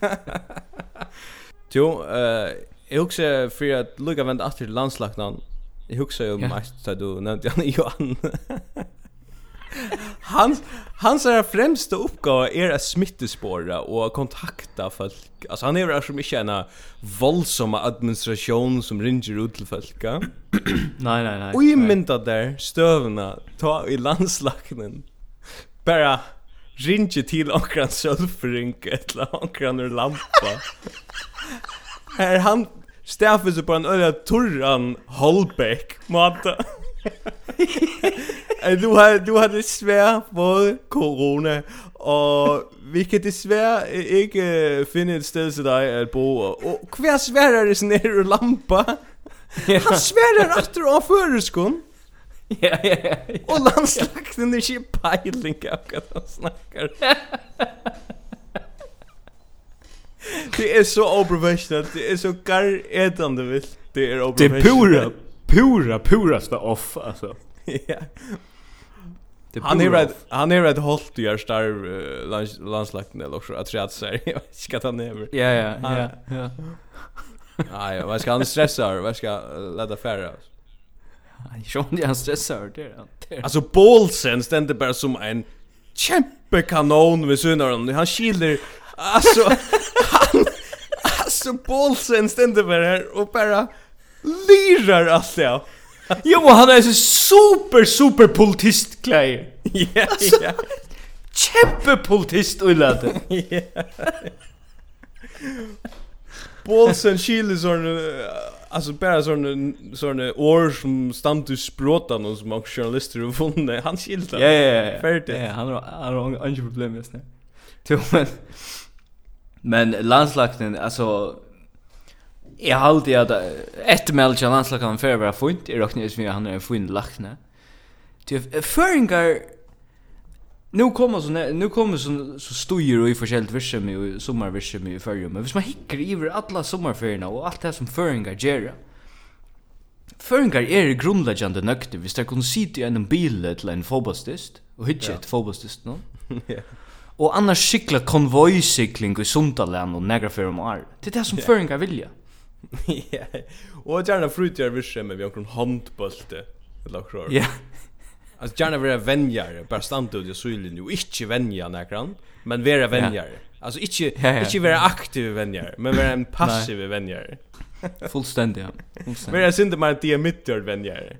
Jo, 1.72 2.04
eh, 2.04 2.50
jag 2.88 3.02
också 3.02 3.22
för 3.50 3.74
att 3.74 4.00
Luka 4.00 4.24
vänt 4.24 4.40
efter 4.40 4.66
landslagnan. 4.66 5.40
Jag 5.88 5.96
huxar 5.96 6.24
ju 6.24 6.32
om 6.32 6.52
att 6.52 6.80
så 6.84 6.94
du 6.94 7.20
nämnde 7.20 7.50
han 7.50 7.68
Johan. 7.68 8.16
Hans 10.20 10.62
hans 10.96 11.26
är 11.26 11.42
främsta 11.42 11.96
uppgåva 11.96 12.48
är 12.48 12.70
att 12.70 12.82
smittespåra 12.82 13.80
och 13.80 14.12
kontakta 14.12 14.90
folk. 14.90 15.46
Alltså 15.50 15.66
han 15.66 15.76
är 15.76 15.86
väl 15.86 16.02
som 16.02 16.18
inte 16.18 16.38
en 16.38 16.64
våldsam 17.20 17.74
administration 17.74 18.82
som 18.82 19.02
ringer 19.02 19.44
ut 19.44 19.54
till 19.54 19.66
folk. 19.66 20.02
nej 20.02 20.20
nej 20.98 21.38
nej. 21.38 21.54
Och 21.54 21.62
i 21.62 21.76
mynta 21.76 22.18
där 22.18 22.56
stövna 22.58 23.38
ta 23.58 23.86
i 23.86 23.96
landslagnen. 23.96 25.02
Bara 25.84 26.20
ringe 26.86 27.22
till 27.22 27.52
onkran 27.52 27.88
sölfrink 27.88 28.86
eller 28.86 29.42
onkran 29.42 29.80
ur 29.80 29.90
lampa. 29.90 30.60
Här 32.18 32.38
han 32.38 32.66
stäffar 33.04 33.50
sig 33.50 33.62
på 33.62 33.74
en 33.74 33.86
öra 33.86 34.12
turran 34.12 34.96
Holbeck 35.06 35.98
mata. 36.06 36.56
du 38.80 38.86
har 38.86 39.18
du 39.18 39.32
har 39.32 39.48
det 39.48 39.62
svär 39.62 40.20
på 40.20 40.76
corona 40.88 41.62
og 41.94 42.62
vilket 42.92 43.22
det 43.22 43.32
svär 43.32 43.84
ikke 43.90 44.86
finde 44.92 45.16
et 45.16 45.24
sted 45.24 45.52
til 45.52 45.64
dig 45.64 45.84
at 45.84 46.10
bo 46.10 46.38
og 46.40 46.88
kvar 46.92 47.18
svärar 47.18 47.64
det 47.64 47.76
sådan 47.76 48.26
lampa. 48.26 48.84
Han 49.66 49.98
svärar 49.98 50.58
efter 50.58 50.80
av 50.96 51.00
föreskon. 51.00 51.82
Ja, 52.60 52.78
ja, 52.82 52.96
ja. 53.04 53.16
Och 53.46 53.60
landslagsen 53.60 54.54
är 54.54 54.70
ju 54.70 54.82
pejling 54.82 55.54
av 55.72 55.78
vad 55.90 56.02
han 56.12 56.28
snackar. 56.28 56.90
Det 60.56 60.76
är 60.76 60.84
så 60.84 61.20
oprofessionellt. 61.20 61.92
Det 61.94 62.10
är 62.10 62.16
så 62.16 62.34
gar 62.44 62.82
etande 62.90 63.42
vilt. 63.42 63.78
Det 63.92 64.12
är 64.12 64.22
oprofessionellt. 64.22 64.64
Det 64.64 65.56
är 65.56 65.62
pura, 65.62 65.80
pura, 65.82 65.98
puraste 65.98 66.56
off 66.56 66.96
alltså. 66.96 67.36
Ja. 67.86 67.96
Det 69.52 69.60
Han 69.60 69.80
är 69.80 69.90
rätt 69.90 70.26
han 70.28 70.52
är 70.52 70.62
rätt 70.62 70.78
hållt 70.78 71.18
i 71.18 71.38
star 71.38 71.64
uh, 71.86 72.28
landslagten 72.60 73.20
eller 73.20 73.36
också 73.36 73.54
att 73.54 73.74
jag 73.74 73.92
säger 73.92 74.20
jag 74.26 74.34
vet 74.34 74.64
inte 74.64 74.76
att 74.76 74.82
han 74.82 75.00
är. 75.00 75.28
Ja 75.32 75.46
ja 75.46 75.74
ja 75.82 76.10
ja. 76.30 76.50
Nej, 77.72 78.02
vad 78.02 78.20
ska 78.20 78.32
han 78.32 78.46
stressa? 78.46 79.00
Vad 79.00 79.16
ska 79.16 79.40
lätta 79.76 79.96
färra? 79.96 80.30
Sean 81.72 81.86
jag 81.90 82.16
stressar 82.16 82.70
det 82.74 82.82
där. 83.28 83.42
Alltså 83.42 83.60
Bolsen 83.60 84.42
ständer 84.42 84.74
bara 84.74 84.94
som 84.94 85.16
en 85.16 85.44
kämpekanon 85.94 87.28
vid 87.28 87.38
sidan 87.38 87.88
Han 87.88 88.06
skiljer 88.06 88.58
alltså 88.96 89.48
han 90.10 90.44
alltså 91.20 91.52
Bolsen 91.52 92.28
ständer 92.28 92.62
bara 92.62 92.84
här 92.84 93.16
och 93.16 93.30
bara 93.32 93.68
lirar 94.22 95.06
allt 95.06 95.36
det 95.36 95.60
Jo, 96.24 96.48
han 96.48 96.70
är 96.70 96.82
så 96.82 96.94
super 96.94 97.84
super 97.84 98.26
politist 98.26 99.02
klär. 99.02 99.48
Ja. 99.62 100.06
ja. 100.42 100.52
Kämpe 101.32 101.96
politist 101.96 102.62
och 102.62 102.76
lade. 102.76 103.20
Ja. 103.28 103.82
Bolsen 106.64 107.18
skiljer 107.18 107.56
sån 107.56 107.86
Alltså 108.72 108.92
bara 108.92 109.22
sån 109.22 109.76
sån 109.94 110.20
år 110.20 110.70
som 110.70 111.12
stamt 111.12 111.50
ur 111.50 111.56
språtan 111.56 112.26
och 112.26 112.38
som 112.38 112.52
också 112.52 112.80
journalister 112.80 113.20
har 113.20 113.32
funne 113.32 113.80
han 113.84 113.96
skilda. 113.96 114.40
Ja 114.40 114.46
ja 114.46 114.92
ja. 114.92 115.00
Färdigt. 115.00 115.36
Ja, 115.36 115.46
han 115.46 115.68
har 115.68 115.80
han 115.80 116.14
har 116.14 116.48
inga 116.48 116.62
problem 116.62 116.96
just 116.96 117.12
nu. 117.12 117.20
Till 117.82 117.98
men 118.12 118.26
men 119.60 119.90
landslagten 119.90 120.76
alltså 120.76 121.36
Jag 122.58 122.76
har 122.78 122.86
alltid 122.86 123.16
att 123.16 123.30
ett 123.84 124.12
mellan 124.12 124.36
landslagen 124.40 124.98
för 124.98 125.16
vara 125.16 125.32
fint. 125.32 125.68
Jag 125.68 125.80
räknar 125.80 126.02
ju 126.02 126.26
att 126.26 126.34
han 126.34 126.46
är 126.46 126.52
en 126.52 126.60
fin 126.60 126.86
lackne. 126.86 127.36
Till 128.24 128.40
föringar 128.62 129.38
Nu 130.72 130.90
kommer 130.90 131.20
så 131.20 131.30
nu 131.30 131.68
kommer 131.68 131.96
så 131.96 132.38
så 132.38 132.54
stojer 132.54 133.00
och 133.00 133.08
i 133.08 133.14
förskällt 133.14 133.50
visse 133.50 133.80
med 133.80 133.96
och 133.98 134.22
sommarvisse 134.22 134.78
med 134.78 134.92
i 134.92 134.98
förr 134.98 135.28
men 135.28 135.42
hvis 135.42 135.54
man 135.54 135.62
hickar 135.62 135.98
i 135.98 136.30
alla 136.32 136.62
sommarferierna 136.62 137.28
och 137.28 137.46
allt 137.46 137.60
det 137.60 137.72
som 137.72 137.86
föringar 137.86 138.36
gör. 138.38 138.74
Föringar 140.18 140.62
är 140.62 140.92
grundläggande 140.92 141.62
nökte 141.62 141.98
hvis 141.98 142.14
det 142.14 142.24
kunde 142.24 142.44
sitta 142.44 142.80
i 142.80 142.84
en 142.84 143.06
bil 143.06 143.44
eller 143.44 143.72
en 143.72 143.84
fotbollstist 143.84 144.60
och 144.76 144.88
hitcha 144.88 145.12
ett 145.12 145.26
fotbollstist 145.26 145.84
nu. 145.84 145.94
Ja. 146.46 146.60
Och 147.16 147.36
annars 147.36 147.70
cykla 147.70 148.00
konvojcykling 148.00 149.20
i 149.20 149.24
Sundaland 149.24 149.96
och 149.96 150.02
några 150.02 150.28
för 150.28 150.44
om 150.44 150.58
år. 150.58 150.86
Det 151.00 151.10
är 151.10 151.18
det 151.18 151.24
som 151.24 151.38
föringar 151.38 151.78
vilja. 151.78 152.08
Ja. 153.10 153.24
Och 153.84 154.08
gärna 154.08 154.28
frutjar 154.28 154.68
visse 154.68 155.02
med 155.02 155.16
vi 155.16 155.22
har 155.22 155.38
en 155.38 155.46
handboll 155.46 156.12
eller 156.86 157.02
så. 157.10 157.26
Ja. 157.30 157.44
Alltså 158.40 158.60
gärna 158.62 158.78
vara 158.78 158.96
vänjar, 158.96 159.66
bara 159.68 159.80
stanna 159.80 160.08
ut 160.12 160.26
i 160.26 160.34
sylen 160.34 160.80
och 160.80 160.90
inte 160.90 161.26
vänja 161.26 161.68
näkran, 161.68 162.14
men 162.44 162.64
vara 162.64 162.86
vänjar. 162.86 163.28
Alltså 163.60 163.80
inte 163.80 164.04
inte 164.04 164.58
vara 164.58 164.80
aktiv 164.80 165.32
vänjar, 165.32 165.74
men 165.78 165.96
vara 165.96 166.06
en 166.12 166.24
passiv 166.24 166.78
vänjar. 166.78 167.38
Fullständigt. 168.12 168.66
Fullständigt. 169.04 169.42
Vara 169.42 169.52
synd 169.52 169.78
mer 169.78 169.86
att 169.90 170.00
det 170.00 170.12
är 170.12 170.18
mittjord 170.18 170.62
vänjar. 170.62 171.16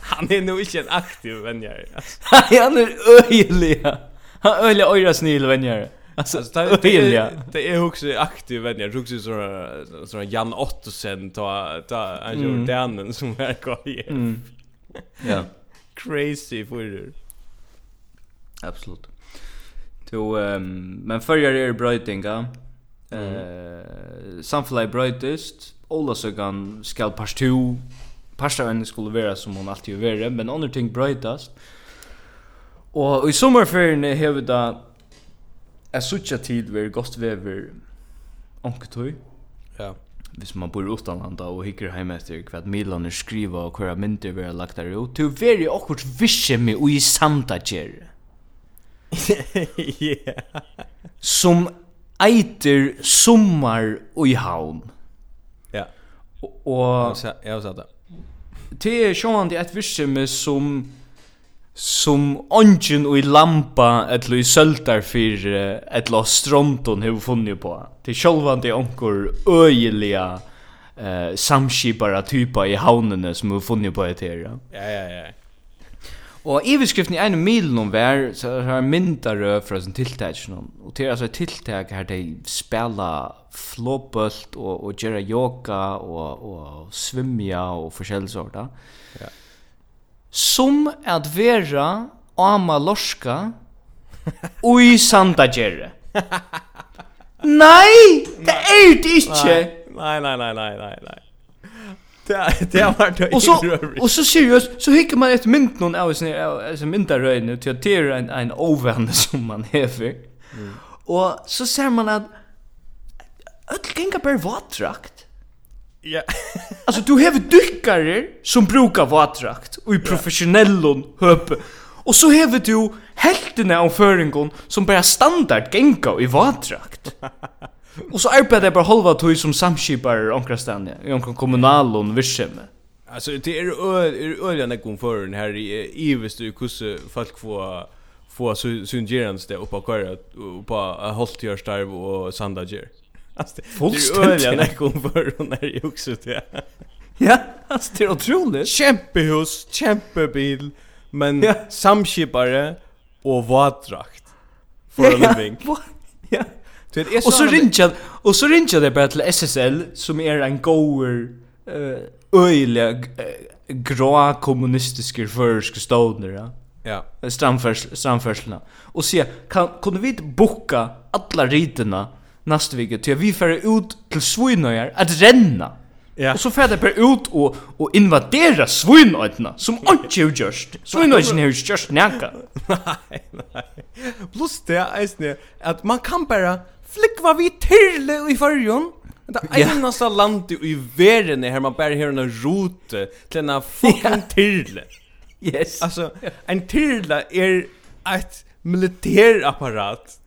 Han 0.00 0.32
är 0.32 0.40
nog 0.40 0.60
inte 0.60 0.78
en 0.78 0.88
aktiv 0.88 1.34
vänjar. 1.34 1.84
Han 2.20 2.76
är 2.76 2.88
öjliga. 3.24 3.98
Han 4.40 4.52
är 4.52 4.64
öjliga 4.64 4.86
öjra 4.86 5.14
snill 5.14 5.46
vänjar. 5.46 5.88
Alltså 6.18 6.42
det 6.82 6.96
är 6.96 7.32
det 7.52 7.68
är 7.68 7.82
också 7.82 8.12
aktiv 8.18 8.62
vän 8.62 8.78
jag 8.78 8.96
också 8.96 9.18
så 9.18 10.06
så 10.06 10.22
Jan 10.22 10.54
Ottosen 10.54 11.30
ta 11.30 11.80
ta 11.88 12.18
han 12.22 12.42
gjorde 12.42 12.64
den 12.66 13.12
som 13.12 13.34
är 13.38 13.54
kvar. 13.54 13.78
Ja. 15.28 15.44
Crazy 15.94 16.64
för 16.66 16.84
det. 16.84 17.12
Absolut. 18.62 19.06
To 20.10 20.36
ehm 20.36 21.02
men 21.04 21.20
förjar 21.20 21.52
är 21.52 21.72
brötinga. 21.72 22.46
Eh 23.10 24.42
samfly 24.42 24.86
brötist. 24.86 25.74
Ola 25.88 26.14
så 26.14 26.32
kan 26.32 26.84
skall 26.84 27.12
pastu. 27.12 27.74
Pasta 28.36 28.70
en 28.70 28.86
skulle 28.86 29.22
vara 29.22 29.36
som 29.36 29.56
hon 29.56 29.68
alltid 29.68 30.04
är 30.04 30.30
men 30.30 30.50
andra 30.50 30.68
ting 30.68 30.92
brötast. 30.92 31.50
Och 32.92 33.28
i 33.28 33.32
sommarferien 33.32 34.18
har 34.18 34.32
vi 34.32 34.40
då 34.40 34.80
Jeg 35.92 36.04
sutja 36.04 36.36
tid 36.44 36.68
ver 36.74 36.90
gott 36.92 37.16
vever 37.20 37.70
onketøy. 38.66 39.14
Ja. 39.78 39.94
Hvis 40.38 40.54
man 40.54 40.70
bor 40.70 40.86
utanlanda 40.86 41.48
og 41.48 41.64
hikker 41.64 41.94
heim 41.94 42.12
etter 42.12 42.42
hva 42.46 42.60
Milaner 42.68 43.14
skriva 43.14 43.64
og 43.70 43.80
hva 43.80 43.94
myndir 43.98 44.36
vera 44.36 44.52
lagt 44.52 44.76
der 44.76 44.92
ut, 44.92 45.16
du 45.16 45.32
veri 45.32 45.66
okkurt 45.70 46.04
visse 46.20 46.58
med 46.60 46.76
og 46.76 46.90
ui 46.90 47.00
sanda 47.00 47.58
gjer. 47.58 47.96
Ja. 50.04 50.36
Som 51.38 51.70
eiter 52.20 52.92
sommar 53.02 53.96
i 54.26 54.34
havn. 54.36 54.82
Ja. 55.72 55.88
Og... 56.42 57.16
Jeg 57.16 57.52
har 57.52 57.62
sagt 57.64 57.80
det. 57.80 57.88
Det 58.78 58.94
er 59.08 59.16
sjåan 59.16 59.48
det 59.50 59.58
et 59.58 59.74
visse 59.74 60.04
med 60.06 60.28
som 60.30 60.84
som 61.78 62.46
ongen 62.50 63.06
i 63.16 63.22
lampa 63.22 64.06
eller 64.10 64.36
i 64.36 64.44
söltar 64.44 65.00
fyrir 65.00 65.80
eller 65.86 66.22
stronton 66.22 67.02
hur 67.02 67.20
funnet 67.20 67.60
på. 67.60 67.86
Til 68.02 68.14
självan 68.14 68.60
det 68.60 68.72
onkur 68.72 69.30
öjliga 69.46 70.40
eh 70.96 71.36
samskipara 71.36 72.22
typa 72.22 72.66
i 72.66 72.74
havnene 72.74 73.34
som 73.34 73.50
hur 73.50 73.60
funnet 73.60 73.94
på 73.94 74.04
et 74.04 74.20
her 74.20 74.58
Ja 74.72 74.90
ja 74.90 75.08
ja. 75.08 75.32
Og 76.44 76.66
iverskriften 76.66 77.14
i 77.14 77.18
en 77.18 77.44
mil 77.44 77.72
noen 77.74 77.92
vær, 77.92 78.32
så 78.34 78.48
er 78.48 78.66
det 78.66 78.84
mindre 78.84 79.36
rød 79.36 79.62
fra 79.62 79.80
sin 79.80 79.92
tiltak. 79.92 80.36
Og 80.84 80.94
til 80.94 81.04
altså 81.04 81.26
tiltak 81.26 81.90
her 81.90 82.02
de 82.02 82.36
spela 82.46 83.30
flåbølt 83.52 84.56
og, 84.56 84.84
og 84.84 84.94
gjøre 84.96 85.22
yoga 85.22 85.98
og, 85.98 86.42
og 86.52 86.88
svimja 86.90 87.60
og 87.60 87.92
forskjellige 87.92 88.30
sorter. 88.30 88.66
Ja. 89.20 89.28
Som 90.30 90.88
at 91.04 91.26
vera 91.36 92.08
ama 92.36 92.78
lorska 92.78 93.52
ui 94.62 94.98
sanda 94.98 95.46
gjerre. 95.46 95.90
nei, 97.42 98.26
det 98.46 98.54
er 98.54 98.94
det 99.02 99.16
ikke. 99.22 99.56
Nei, 99.98 100.20
nei, 100.20 100.36
nei, 100.36 100.52
nei, 100.54 100.76
nei, 100.76 100.96
nei. 101.02 101.18
Det 102.28 102.68
det 102.72 102.94
var 102.98 103.10
det. 103.10 103.28
Och 103.34 103.42
så 103.42 103.78
och 104.00 104.10
så 104.10 104.24
seriöst 104.24 104.82
så 104.82 104.90
hickar 104.90 105.16
man 105.16 105.30
ett 105.30 105.46
mynt 105.46 105.80
någon 105.80 105.94
av 105.94 106.12
sin 106.12 106.34
alltså 106.36 106.86
myntaröjne 106.86 107.56
till 107.56 107.72
att 107.72 107.82
det 107.82 107.96
är 107.96 108.10
en 108.10 108.30
en 108.30 108.52
ovän 108.52 109.12
som 109.12 109.46
man 109.46 109.64
häver. 109.64 110.14
Mm. 110.52 110.74
Och 111.04 111.38
så 111.46 111.66
ser 111.66 111.90
man 111.90 112.08
att 112.08 112.22
öll 113.70 113.78
gänga 113.96 114.18
bara 114.22 114.36
vattrakt. 114.36 115.17
Ja. 116.10 116.22
alltså 116.84 117.02
du 117.02 117.12
har 117.12 117.38
dykkare 117.38 118.26
som 118.42 118.64
brukar 118.64 119.06
vattrakt 119.06 119.76
och 119.76 119.94
i 119.94 119.98
professionellon 119.98 121.04
höpe. 121.20 121.56
Och 122.04 122.14
så 122.14 122.26
har 122.26 122.60
du 122.60 122.90
helterna 123.14 123.80
av 123.80 123.88
föringon 123.90 124.50
som 124.68 124.84
bara 124.84 125.02
standard 125.02 125.74
gänga 125.74 126.20
i 126.20 126.26
vattrakt. 126.26 127.14
Och 128.12 128.20
så 128.20 128.28
arbetar 128.28 128.64
jag 128.64 128.72
bara 128.72 128.84
halva 128.84 129.14
tog 129.14 129.36
som 129.36 129.54
samskipare 129.54 130.28
i 130.28 130.30
omkrastande, 130.30 130.96
i 131.04 131.12
omkring 131.12 131.34
kommunalon 131.34 132.14
virksomhet. 132.14 132.70
Alltså 133.10 133.30
det 133.30 133.58
är 133.58 133.62
er 133.62 134.44
öliga 134.48 134.66
när 134.66 134.76
kom 134.76 134.98
för 134.98 135.20
den 135.20 135.34
här 135.34 135.56
i 135.56 136.12
evest 136.12 136.38
du 136.38 136.52
kusse 136.52 136.98
folk 137.10 137.38
få 137.38 137.86
få 138.38 138.54
syngerans 138.86 139.46
det 139.46 139.56
uppe 139.56 139.80
på 139.80 139.92
uppe 139.96 140.16
på 140.66 140.74
holtjörstarv 141.14 141.94
och 141.94 142.34
sandager. 142.34 142.88
Alltså, 143.38 143.62
Fullständigt. 143.62 144.14
Det 144.14 144.46
är 144.46 144.50
öliga 144.50 144.50
när 144.50 144.66
jag 144.66 144.76
kom 144.76 145.02
för 145.02 145.40
och 145.40 145.84
också 145.84 146.16
till. 146.16 146.40
Ja, 147.18 147.38
alltså 147.68 147.92
det 147.98 148.04
är 148.04 148.10
otroligt. 148.10 148.68
Kämpehus, 148.68 149.66
kämpebil, 149.70 150.70
men 151.10 151.42
ja. 151.42 151.54
samskipare 151.68 152.76
och 153.22 153.46
vattrakt. 153.46 154.24
För 154.90 155.04
ja, 155.04 155.34
living. 155.36 155.56
ja. 155.60 155.76
Ja. 156.28 156.44
Du 156.92 157.02
vet, 157.04 157.26
och 157.26 157.32
så 157.32 157.46
ringar 157.46 157.90
och 158.00 158.36
så 158.36 158.46
ringar 158.46 158.80
det 158.80 158.90
bara 158.90 159.08
till 159.08 159.20
SSL 159.20 159.82
som 159.94 160.20
är 160.20 160.38
en 160.38 160.62
goer 160.62 161.28
eh 161.66 161.98
öliga 162.32 163.02
grå 163.68 164.34
kommunistiska 164.40 165.28
förska 165.28 165.80
stoner, 165.80 166.28
ja. 166.28 166.50
Ja. 166.82 167.30
Stramfärs 167.30 167.86
stramfärslna. 167.92 168.60
Och 168.70 169.04
se 169.04 169.24
kan 169.48 169.68
kunde 169.82 170.00
vi 170.00 170.12
boka 170.12 170.88
alla 171.10 171.46
riterna 171.46 172.08
nästa 172.48 172.76
vecka 172.76 172.98
till 172.98 173.14
vi 173.14 173.32
får 173.32 173.50
ut 173.50 173.98
till 174.08 174.20
svinöjar 174.20 174.92
att 174.94 175.22
renna. 175.22 175.72
Ja. 176.14 176.32
Och 176.34 176.40
så 176.40 176.50
färd 176.50 176.70
det 176.70 176.76
bara 176.76 176.90
ut 176.90 177.26
och 177.30 177.56
och 177.76 177.90
invadera 177.92 178.66
svinöjtna 178.66 179.54
som 179.56 179.74
inte 179.74 179.92
har 179.92 180.30
gjort. 180.30 180.76
Svinöjtna 180.84 181.40
har 181.40 181.48
gjort 181.48 181.90
nänka. 181.90 182.30
Nej, 182.68 183.24
nej. 183.30 183.84
Plus 184.32 184.62
det 184.66 184.76
är 184.76 185.22
ju 185.22 185.36
att 185.60 185.84
man 185.84 185.98
kan 185.98 186.24
bara 186.24 186.58
flickva 186.90 187.34
vi 187.34 187.50
till 187.50 188.10
i 188.30 188.36
förjon. 188.36 188.92
Det 189.26 189.60
är 189.62 189.70
en 189.70 189.80
massa 189.80 190.08
land 190.08 190.52
i 190.52 190.78
världen 190.96 191.42
här 191.42 191.60
man 191.60 191.72
bara 191.72 191.94
hör 191.94 192.08
en 192.08 192.42
rote 192.42 193.08
till 193.28 193.48
en 193.48 193.62
fucking 193.62 194.22
till. 194.28 194.80
Yes. 195.40 195.82
Alltså 195.82 196.10
en 196.46 196.66
till 196.66 197.12
är 197.12 197.66
ett 198.14 198.44
militärapparat. 198.62 200.20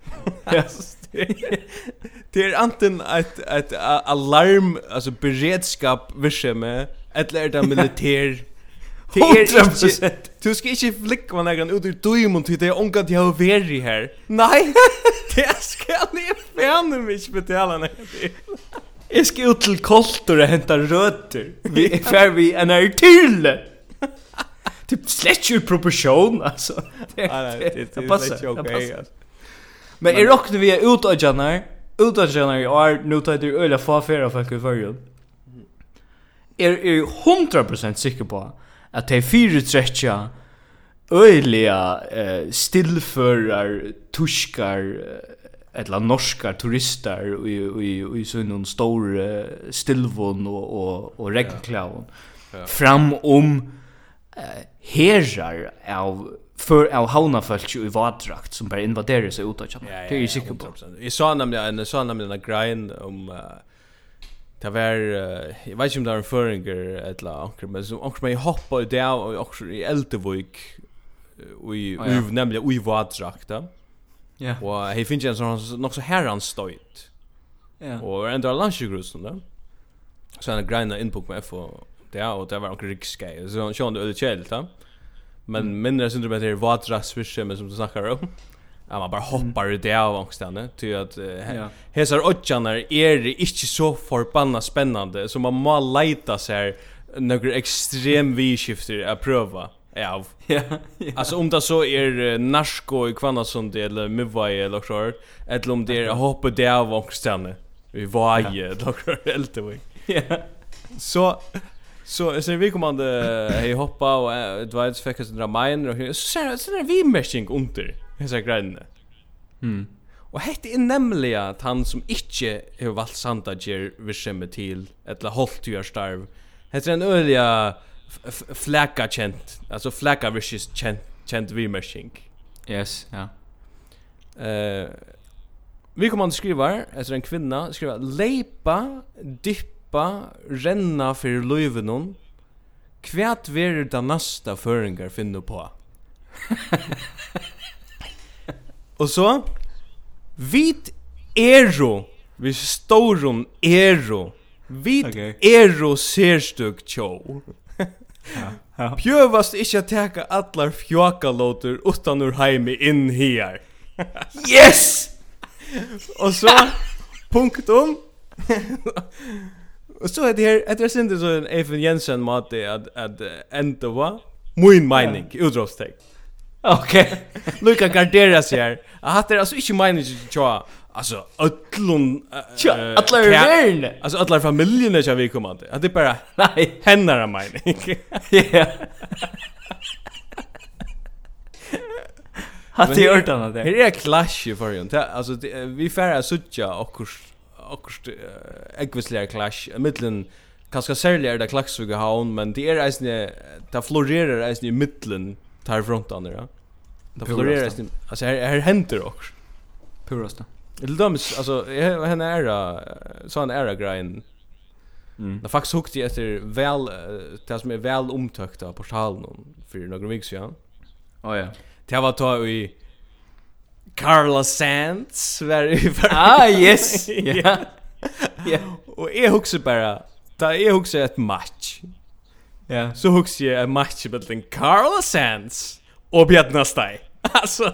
yes. 0.54 0.98
Det 2.32 2.43
är 2.43 2.54
antingen 2.54 3.02
ett 3.02 3.39
ett 3.39 3.74
alarm 4.06 4.80
alltså 4.89 5.12
beredskap 5.12 6.12
vischeme 6.15 6.88
eller 7.13 7.41
är 7.41 7.50
det 7.50 7.63
militär 7.63 8.43
Det 9.13 9.19
är 9.19 9.41
inte 9.91 10.12
Du 10.41 10.56
ska 10.56 10.69
inte 10.69 10.93
flicka 10.93 11.36
med 11.36 11.58
någon 11.58 11.78
ut 11.78 11.86
ur 11.86 11.97
dojmon 12.02 12.43
till 12.43 12.58
det 12.58 12.67
är 12.67 12.78
ångat 12.80 13.10
jag 13.10 13.21
har 13.21 13.32
varit 13.32 13.84
här 13.84 14.12
Nej 14.28 14.74
Det 15.36 15.62
ska 15.62 15.93
ni 16.13 16.30
fan 16.56 17.06
mig 17.06 17.15
inte 17.15 17.32
betala 17.32 17.78
nej 17.78 17.91
Jag 19.10 19.28
ska 19.28 19.52
ut 19.52 19.62
till 19.62 19.80
koltor 19.80 20.39
och 20.39 20.47
hämta 20.47 20.78
rötter 20.78 21.52
Vi 21.62 21.93
är 21.93 21.97
för 21.97 22.30
vi 22.30 22.54
en 22.54 22.69
är 22.69 22.89
till 22.89 23.58
Typ 24.88 25.10
släcker 25.10 25.60
proportion 25.60 26.41
alltså 26.41 26.84
Det 27.15 27.28
passar 28.08 28.56
Det 28.56 28.63
passar 28.63 29.21
Men 30.04 30.16
är 30.16 30.26
rockade 30.26 30.58
vi 30.58 30.72
ut 30.76 31.06
av 31.06 31.16
janar, 31.24 31.64
ut 31.98 32.18
av 32.18 32.30
janar 32.30 32.58
i 32.58 32.68
år, 32.68 33.02
nu 33.06 33.22
tar 33.22 33.38
det 33.38 33.48
öliga 33.48 33.78
farfära 33.78 34.30
folk 34.30 34.52
i 34.52 34.60
förrjul. 34.60 34.96
Er 36.58 36.74
er 36.74 37.06
100% 37.06 37.94
sikker 38.02 38.26
på 38.26 38.42
at 38.94 39.10
de 39.10 39.22
fire 39.22 39.62
trekja 39.62 40.16
øyliga 41.12 42.02
eh, 42.12 42.50
stillførar, 42.52 43.94
tuskar, 44.14 44.82
eller 45.74 46.00
norskar 46.00 46.58
turister 46.58 47.38
i, 47.46 47.56
i, 47.86 47.94
i 48.22 48.26
sånne 48.26 48.66
store 48.66 49.28
stillvån 49.72 50.48
og, 50.50 50.64
og, 50.82 51.20
og 51.20 51.32
regnklaven. 51.36 52.10
Ja. 52.10 52.28
Ja. 52.52 52.66
Fram 52.68 53.14
om 53.24 53.54
eh, 54.38 54.64
herrar 54.94 55.70
av 55.88 56.26
för 56.62 56.95
av 56.95 57.08
hauna 57.08 57.41
folk 57.41 57.76
i 57.76 57.88
vadrakt 57.88 58.54
som 58.54 58.67
bara 58.67 58.82
invaderar 58.82 59.30
sig 59.30 59.45
utåt. 59.45 59.74
Ja, 59.74 59.80
ja, 59.82 60.10
det 60.10 60.15
är 60.15 60.19
ju 60.19 60.28
sikker 60.28 60.54
på. 60.54 60.74
Jag 61.00 61.12
sa 61.12 61.34
nämligen 61.34 61.80
en 61.80 61.86
sa 61.86 62.04
nämligen 62.04 62.32
en 62.32 62.41
grein 62.41 62.91
om 62.91 63.30
uh, 63.30 63.38
Det 64.62 64.69
var, 64.69 64.95
uh, 64.95 65.56
jag 65.65 65.78
vet 65.78 65.95
inte 65.95 66.00
om 66.00 66.04
det 66.04 66.10
var 66.10 66.17
en 66.17 66.24
føringer 66.24 66.76
eller 66.76 67.43
anker, 67.43 67.67
men 67.67 67.86
som 67.86 68.02
anker 68.02 68.21
mig 68.21 68.34
hoppa 68.34 68.82
i 68.82 68.86
det, 68.86 69.08
och 69.08 69.39
anker 69.39 69.71
i 69.71 69.84
Eldevøk, 69.84 70.58
og 71.63 71.76
i, 71.76 71.97
oh, 71.97 72.08
ja. 72.08 72.21
nemlig 72.32 72.62
i 72.74 72.78
Vadrakt, 72.78 73.50
da. 73.50 73.63
Ja. 74.39 74.56
Og 74.62 74.97
jeg 74.97 75.08
finns 75.08 75.26
en 75.26 75.36
sån 75.36 75.82
nog 75.82 75.93
så 75.93 76.02
herrans 76.02 76.43
stöjt. 76.43 77.10
Ja. 77.80 77.97
Og 78.02 78.30
enda 78.30 78.50
av 78.50 78.58
landsjegrusen, 78.58 79.24
da. 79.24 79.34
Så 80.39 80.52
han 80.52 80.67
greina 80.67 81.00
innpå 81.00 81.26
meg 81.30 81.43
för 81.43 81.84
det, 82.13 82.28
och 82.28 82.47
det 82.47 82.60
var 82.60 82.69
anker 82.69 82.88
riksgei, 82.88 83.50
så 83.50 83.62
han 83.62 83.74
kör 83.74 83.91
det 83.91 84.17
kjeldt, 84.17 84.50
då. 84.50 84.56
Ja. 84.56 84.67
Men 85.52 85.82
mindre 85.82 86.10
syndromet 86.10 86.44
är 86.44 86.54
vatra 86.54 87.02
swishem 87.02 87.58
som 87.58 87.70
du 87.70 87.76
snackar 87.76 88.10
om. 88.10 88.28
Ja, 88.90 89.00
man 89.00 89.12
bara 89.12 89.22
hoppar 89.22 89.72
ut 89.72 89.84
det 89.84 89.94
av 89.94 90.16
angstene, 90.16 90.70
till 90.78 90.96
att 90.96 91.18
uh, 91.18 91.68
hesar 91.92 92.26
åttjanar 92.26 92.84
är 92.90 93.42
inte 93.42 93.68
så 93.68 93.96
förbanna 93.96 94.62
spännande, 94.62 95.30
så 95.30 95.40
man 95.40 95.54
må 95.54 95.80
leita 95.80 96.38
sig 96.38 96.78
några 97.18 97.54
extrem 97.54 98.36
vidskifter 98.36 99.04
att 99.04 99.22
pröva 99.22 99.70
av. 99.96 100.28
Ja, 100.48 100.62
ja. 100.98 101.12
Alltså 101.16 101.36
om 101.36 101.50
det 101.50 101.62
så 101.62 101.86
är 101.86 102.20
uh, 102.20 102.40
narsko 102.40 103.10
i 103.10 103.14
kvanna 103.14 103.46
som 103.46 103.72
det 103.72 103.82
eller 103.82 104.08
mivai 104.08 104.62
eller 104.62 104.82
så 104.82 105.12
eller 105.48 105.72
om 105.72 105.86
det 105.86 105.98
är 105.98 106.10
hoppa 106.10 106.50
det 106.50 106.68
av 106.68 106.94
angstene 106.94 107.56
i 107.94 108.06
vaje 108.06 108.66
eller 108.66 108.76
så 108.86 108.94
eller 109.26 110.42
så 111.00 111.42
Så 112.04 112.42
sen 112.42 112.60
vi 112.60 112.72
kommande 112.72 113.04
hej 113.54 113.74
hoppa 113.74 114.16
och 114.16 114.68
Dwight 114.68 114.98
fick 114.98 115.20
oss 115.20 115.30
dra 115.30 115.48
miner 115.48 116.10
och 116.10 116.16
så 116.16 116.28
ser 116.28 116.58
så 116.58 116.72
är 116.72 116.84
vi 116.84 117.04
meshing 117.04 117.50
under. 117.50 117.96
Jag 118.18 118.30
sa 118.30 118.40
grann. 118.40 118.80
Mm. 119.62 119.88
Och 120.18 120.40
hette 120.42 120.74
är 120.74 120.78
nämligen 120.78 121.42
att 121.42 121.62
han 121.62 121.86
som 121.86 122.04
inte 122.08 122.62
har 122.80 122.90
valt 122.90 123.16
Santa 123.16 123.54
Ger 123.54 123.94
vi 124.00 124.14
skämmer 124.14 124.48
till 124.48 124.90
eller 125.06 125.30
hållt 125.30 125.68
gör 125.68 125.84
starv. 125.84 126.28
Hette 126.70 126.94
en 126.94 127.02
öliga 127.02 127.76
flacka 128.54 129.08
känt. 129.10 129.62
Alltså 129.70 129.92
fläcka 129.92 130.30
wishes 130.30 130.70
känt 130.76 131.00
känt 131.26 131.52
vi 131.52 131.68
meshing. 131.68 132.12
Yes, 132.68 133.08
ja. 133.12 133.30
Eh 134.46 134.84
uh, 134.84 134.90
Vi 135.94 136.10
kommer 136.10 136.28
att 136.28 136.34
skriva, 136.34 136.84
alltså 136.98 137.14
en 137.14 137.22
kvinna 137.22 137.74
skriver 137.74 138.00
Leipa, 138.00 139.02
dipp 139.24 139.81
sleppa 139.92 140.34
renna 140.50 141.14
fyrir 141.14 141.44
løyvenon, 141.44 142.16
kvært 143.04 143.50
verir 143.50 143.90
ta 143.90 144.02
nasta 144.02 144.56
føringar 144.56 145.10
finna 145.10 145.42
på. 145.42 145.70
Og 149.00 149.10
så 149.10 149.44
vit 150.38 150.94
ero, 151.36 152.08
vi 152.38 152.54
stórum 152.54 153.46
ero. 153.62 154.34
Vit 154.68 155.08
okay. 155.08 155.34
ero 155.42 155.98
serstug 155.98 156.86
tjó. 156.86 157.42
ja. 157.78 158.54
ja. 158.78 158.96
Pjövast 158.96 159.54
ikkje 159.54 159.80
at 159.80 159.88
teka 159.88 160.26
allar 160.30 160.72
fjokalåter 160.72 161.82
utan 161.84 162.22
ur 162.22 162.38
heimi 162.40 162.78
inn 162.80 163.10
her. 163.10 163.60
yes! 164.48 165.10
Og 166.20 166.34
så, 166.34 166.72
punktum. 167.32 167.98
Och 170.02 170.10
så 170.10 170.28
är 170.28 170.34
det 170.34 170.46
här, 170.46 170.64
att 170.68 170.80
jag 170.80 170.92
syns 170.92 171.22
så 171.22 171.28
en 171.28 171.48
Eifen 171.48 171.82
Jensen 171.82 172.22
mat 172.22 172.54
att 172.54 172.98
att 172.98 173.22
ända 173.52 173.88
va. 173.88 174.20
Min 174.56 174.88
mening, 174.88 175.26
utropstecken. 175.32 175.98
Okej. 176.62 177.22
Luka 177.60 177.88
Gardera 177.88 178.42
sig 178.42 178.60
här. 178.60 178.82
Att 179.00 179.28
det 179.28 179.40
alltså 179.40 179.56
inte 179.56 179.74
mening 179.74 180.02
att 180.02 180.34
tjoa. 180.34 180.64
Alltså 180.94 181.26
ötlun... 181.40 182.22
tjoa, 182.58 182.74
alla 182.74 183.26
är 183.26 183.30
värn. 183.30 183.94
Alltså 184.02 184.18
alla 184.18 184.40
familjen 184.40 184.96
är 184.96 185.08
jag 185.08 185.16
vi 185.16 185.30
kommer 185.30 185.56
till. 185.56 185.68
Att 185.72 185.82
det 185.82 185.88
är 185.88 185.94
bara 185.94 186.16
nej, 186.36 186.82
henne 186.84 187.28
mening. 187.28 187.98
Ja. 188.52 188.66
Hatt 192.72 192.98
i 192.98 193.08
örtarna 193.08 193.50
där. 193.50 193.64
Här 193.64 193.74
är 193.74 193.90
clash 193.90 194.48
i 194.48 194.56
förrjun. 194.56 194.90
Alltså 195.14 195.38
vi 195.66 195.90
färra 195.90 196.24
suttja 196.24 196.74
och 196.74 196.94
kurs 196.94 197.20
akkurat 197.72 198.10
ekvisliga 198.82 199.28
clash 199.32 199.70
i 199.72 199.82
middelen 199.82 200.24
kanskje 200.72 200.96
særlig 200.96 201.30
er 201.32 201.42
det 201.42 201.50
klaksvig 201.52 201.92
havn 201.98 202.34
men 202.38 202.56
det 202.58 202.70
er 202.72 202.82
eisne 202.84 203.20
det 203.74 203.84
florerer 203.88 204.44
eisne 204.48 204.72
i 204.72 204.76
middelen 204.76 205.36
tar 205.68 205.86
frontan 205.88 206.30
ja 206.30 206.48
det 207.20 207.28
florerer 207.28 207.68
eisne 207.68 207.90
altså 208.10 208.26
her, 208.26 208.42
her 208.54 208.66
henter 208.68 209.06
akkurat 209.08 209.38
purasta 210.08 210.48
Eller 210.82 210.98
döms 210.98 211.38
alltså 211.38 211.64
henne 211.70 212.26
är 212.26 212.48
så 213.28 213.42
en 213.42 213.52
era 213.52 213.76
grind 213.76 214.22
Mm. 215.22 215.42
Det 215.42 215.50
faktiskt 215.50 215.74
hukte 215.74 216.00
jag 216.00 216.06
efter 216.06 216.40
väl 216.44 216.86
det 217.48 217.60
som 217.60 217.72
är 217.72 217.78
väl 217.78 218.12
omtökta 218.12 218.66
på 218.68 218.74
portalen 218.74 219.46
för 219.68 219.80
några 219.80 220.08
veckor 220.08 220.24
sedan. 220.24 220.56
Oh, 221.22 221.38
ja. 221.38 221.48
Det 221.86 222.00
var 222.00 222.16
då 222.18 222.48
i 222.48 222.76
Carla 224.02 224.44
Sands 224.44 225.42
var 225.42 225.64
i 225.64 225.78
för. 225.78 226.10
Ah, 226.12 226.48
yes. 226.48 227.08
Ja. 227.08 227.58
Ja. 228.46 228.58
Och 228.86 229.10
jag 229.14 229.32
huxar 229.32 229.60
bara, 229.60 230.04
ta 230.38 230.56
jag 230.56 230.74
huxar 230.74 231.00
ett 231.00 231.18
match. 231.18 231.82
Ja. 232.68 232.94
Så 232.94 233.10
huxar 233.10 233.46
jag 233.46 233.64
ett 233.64 233.70
match 233.70 234.06
mellan 234.06 234.42
Carla 234.52 235.02
Sands 235.02 235.80
och 236.10 236.28
Bjarne 236.28 236.66
Stai. 236.66 236.98
Alltså. 237.22 237.74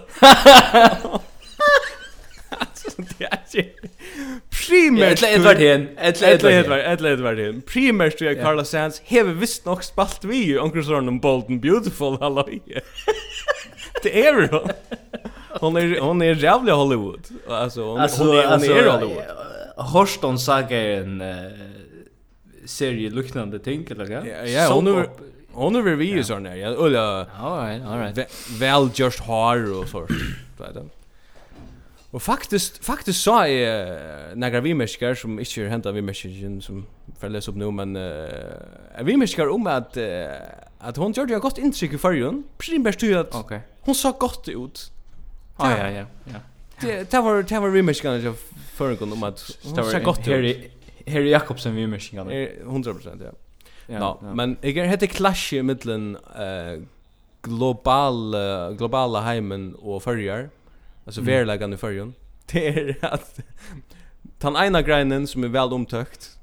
Alltså 2.49 2.89
det 3.19 3.25
är 3.25 3.39
ju 3.51 3.73
primärt 4.49 5.23
ett 5.23 5.41
vart 5.41 5.57
hen, 5.57 5.89
ett 5.97 6.21
ett 6.21 6.43
vart 6.43 7.03
ett 7.03 7.19
vart 7.19 7.37
hen. 7.37 7.61
Primärt 7.61 8.21
jag 8.21 8.41
Carla 8.41 8.65
Sands 8.65 9.01
hever 9.03 9.33
visst 9.33 9.65
nog 9.65 9.83
spalt 9.83 10.23
vi 10.23 10.35
ju 10.35 10.57
Uncle 10.57 10.83
sån 10.83 11.07
om 11.07 11.19
Bolden 11.19 11.59
Beautiful 11.59 12.17
hallå. 12.19 12.49
Det 14.03 14.27
är 14.27 14.33
ju 14.33 14.67
hon 15.59 15.77
är 15.77 15.99
hon 15.99 16.21
är 16.21 16.35
jävla 16.35 16.73
Hollywood. 16.73 17.27
Alltså 17.49 17.83
hon, 17.83 17.99
alltså, 17.99 18.23
hon, 18.23 18.37
är, 18.37 18.43
hon 18.43 18.53
alltså, 18.53 18.71
är 18.71 18.91
Hollywood. 18.91 19.23
Horston 19.77 20.39
saga 20.39 20.77
är 20.77 21.01
en 21.01 21.21
uh, 21.21 21.51
serie 22.65 23.09
liknande 23.09 23.59
ting 23.59 23.87
eller 23.89 24.05
vad? 24.05 24.27
Ja, 24.27 24.45
ja 24.45 24.73
hon 24.73 24.87
är 24.87 25.09
hon 25.51 25.75
är 25.75 25.81
vi 25.81 26.05
ju 26.05 26.23
sån 26.23 26.43
där. 26.43 26.55
Ja, 26.55 26.69
All 26.69 27.67
right, 27.67 27.85
all 27.85 27.99
right. 27.99 28.49
Väl 28.59 28.89
just 28.93 29.19
har 29.19 29.79
och 29.79 29.87
så. 29.87 29.99
Vet 30.57 30.73
du? 30.73 30.83
Och 32.11 32.21
faktiskt 32.21 32.85
faktiskt 32.85 33.21
så 33.21 33.43
är 33.43 34.35
några 34.35 34.61
vi 34.61 34.73
människor 34.73 35.15
som 35.15 35.39
inte 35.39 35.61
har 35.61 35.67
hämtat 35.67 35.95
vi 35.95 36.01
som 36.61 36.85
för 37.19 37.29
läsa 37.29 37.51
upp 37.51 37.57
nu 37.57 37.71
men 37.71 37.95
uh, 37.95 38.29
vi 39.03 39.17
om 39.47 39.67
att 39.67 39.97
uh, 39.97 40.03
att 40.79 40.97
hon 40.97 41.11
gjorde 41.11 41.35
ett 41.35 41.41
gott 41.41 41.57
intryck 41.57 41.93
i 41.93 41.97
förrun. 41.97 42.43
Primärt 42.57 43.03
ju 43.03 43.17
att 43.17 43.35
okay. 43.35 43.59
hon 43.81 43.95
sa 43.95 44.11
gott 44.11 44.47
ut 44.47 44.91
Ja, 45.57 45.77
ja, 45.77 45.89
ja. 45.89 46.05
ja. 46.25 46.39
Det 46.81 47.11
det 47.11 47.21
var 47.21 47.43
det 47.43 47.59
var 47.59 47.71
remixen 47.71 48.27
av 48.27 48.37
förrgår 48.73 49.13
om 49.13 49.23
att 49.23 49.57
det 49.75 49.81
var 49.81 49.99
gott 49.99 50.25
här 50.25 50.55
Harry 51.07 51.29
Jakobsen 51.29 51.75
vi 51.75 51.81
remixen 51.81 52.29
100% 52.29 53.23
ja. 53.23 53.31
Ja, 53.87 54.19
ja. 54.21 54.33
men 54.33 54.57
jag 54.61 54.87
hade 54.87 55.07
clash 55.07 55.53
i 55.53 55.63
mitten 55.63 56.15
eh 56.15 56.81
global 57.41 58.35
globala 58.77 59.21
heimen 59.21 59.75
och 59.75 60.03
förjar. 60.03 60.49
Alltså 61.05 61.21
mm. 61.21 61.33
verläggan 61.33 61.73
i 61.73 61.77
förjon. 61.77 62.13
Det 62.51 62.67
är 62.67 62.97
att 63.01 63.39
tan 64.39 64.55
ena 64.55 64.81
greinen 64.81 65.27
som 65.27 65.43
är 65.43 65.47
väl 65.47 65.73
omtökt. 65.73 66.39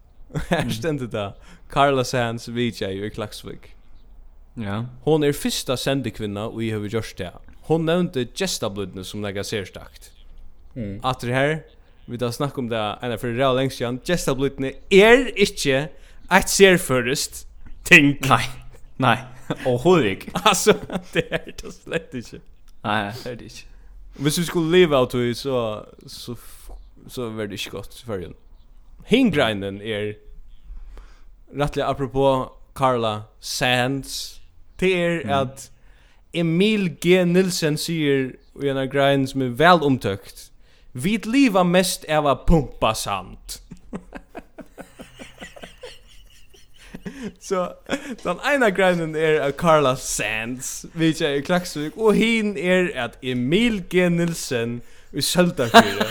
Här 0.48 0.68
ständer 0.80 1.06
det. 1.06 1.32
Carla 1.70 2.04
Sands 2.04 2.48
VJ 2.48 2.84
i 3.06 3.10
Klaxvik. 3.10 3.74
Ja. 4.54 4.84
Hon 5.02 5.22
är 5.22 5.32
första 5.32 5.76
sendekvinna 5.76 6.46
och 6.46 6.60
vi 6.60 6.70
har 6.70 6.80
gjort 6.80 7.16
det 7.16 7.32
hon 7.68 7.86
nevnte 7.88 8.26
gestablutene 8.36 9.04
som 9.04 9.22
nega 9.24 9.44
sérstakt. 9.44 10.10
Mm. 10.74 11.00
Att 11.02 11.20
det 11.20 11.34
her, 11.34 11.62
vi 12.06 12.16
da 12.20 12.32
snakk 12.32 12.58
om 12.58 12.68
det 12.68 12.82
enn 13.02 13.18
for 13.18 13.32
real 13.32 13.56
lengst 13.56 13.80
igjen, 13.80 14.00
gestablutene 14.04 14.74
er 14.92 15.30
ikkje 15.34 15.86
eit 16.32 16.50
sérførest 16.52 17.44
ting. 17.84 18.18
Nei, 18.28 18.44
nei, 18.98 19.18
Och 19.66 20.04
ikke. 20.04 20.30
altså, 20.48 20.72
det 21.14 21.24
er 21.30 21.44
det 21.44 21.72
slett 21.74 22.14
ikkje. 22.14 22.40
Nei, 22.84 23.12
det 23.12 23.30
er 23.30 23.34
det 23.34 23.50
ikkje. 23.50 23.66
Hvis 24.14 24.38
vi 24.38 24.44
skulle 24.44 24.70
leva 24.70 25.00
av 25.02 25.10
tog, 25.10 25.36
så, 25.36 25.84
så, 26.06 26.36
så 27.08 27.28
var 27.28 27.46
det 27.46 27.58
ikkje 27.58 27.70
godt, 27.70 27.94
selvfølgelig. 27.94 28.34
Hingreinen 29.04 29.82
er, 29.82 30.14
rettelig 31.52 31.84
apropos 31.84 32.48
Carla 32.76 33.22
Sands, 33.40 34.40
det 34.80 34.94
er 34.96 35.40
at 35.40 35.70
Emil 36.34 36.88
G. 37.00 37.24
Nilsen 37.24 37.78
sier 37.78 38.32
i 38.62 38.68
en 38.70 38.90
grein 38.90 39.26
som 39.26 39.42
er 39.42 39.54
vel 39.58 39.82
omtøkt. 39.86 40.50
Vi 40.92 41.16
liva 41.26 41.64
mest 41.66 42.04
av 42.10 42.26
å 42.30 42.34
pumpa 42.46 42.94
sand. 42.94 43.58
Så 47.40 47.68
den 48.22 48.38
ena 48.46 48.70
greinen 48.70 49.16
er 49.16 49.40
av 49.44 49.52
Carla 49.60 49.96
Sands, 49.96 50.86
vi 50.94 51.10
er 51.20 51.38
i 51.38 51.44
Klaksvik, 51.44 51.96
og 51.96 52.14
hin 52.14 52.56
er 52.56 52.90
at 52.96 53.18
Emil 53.22 53.82
G. 53.90 54.08
Nilsen 54.08 54.80
i 55.12 55.22
Søltafyre 55.22 56.08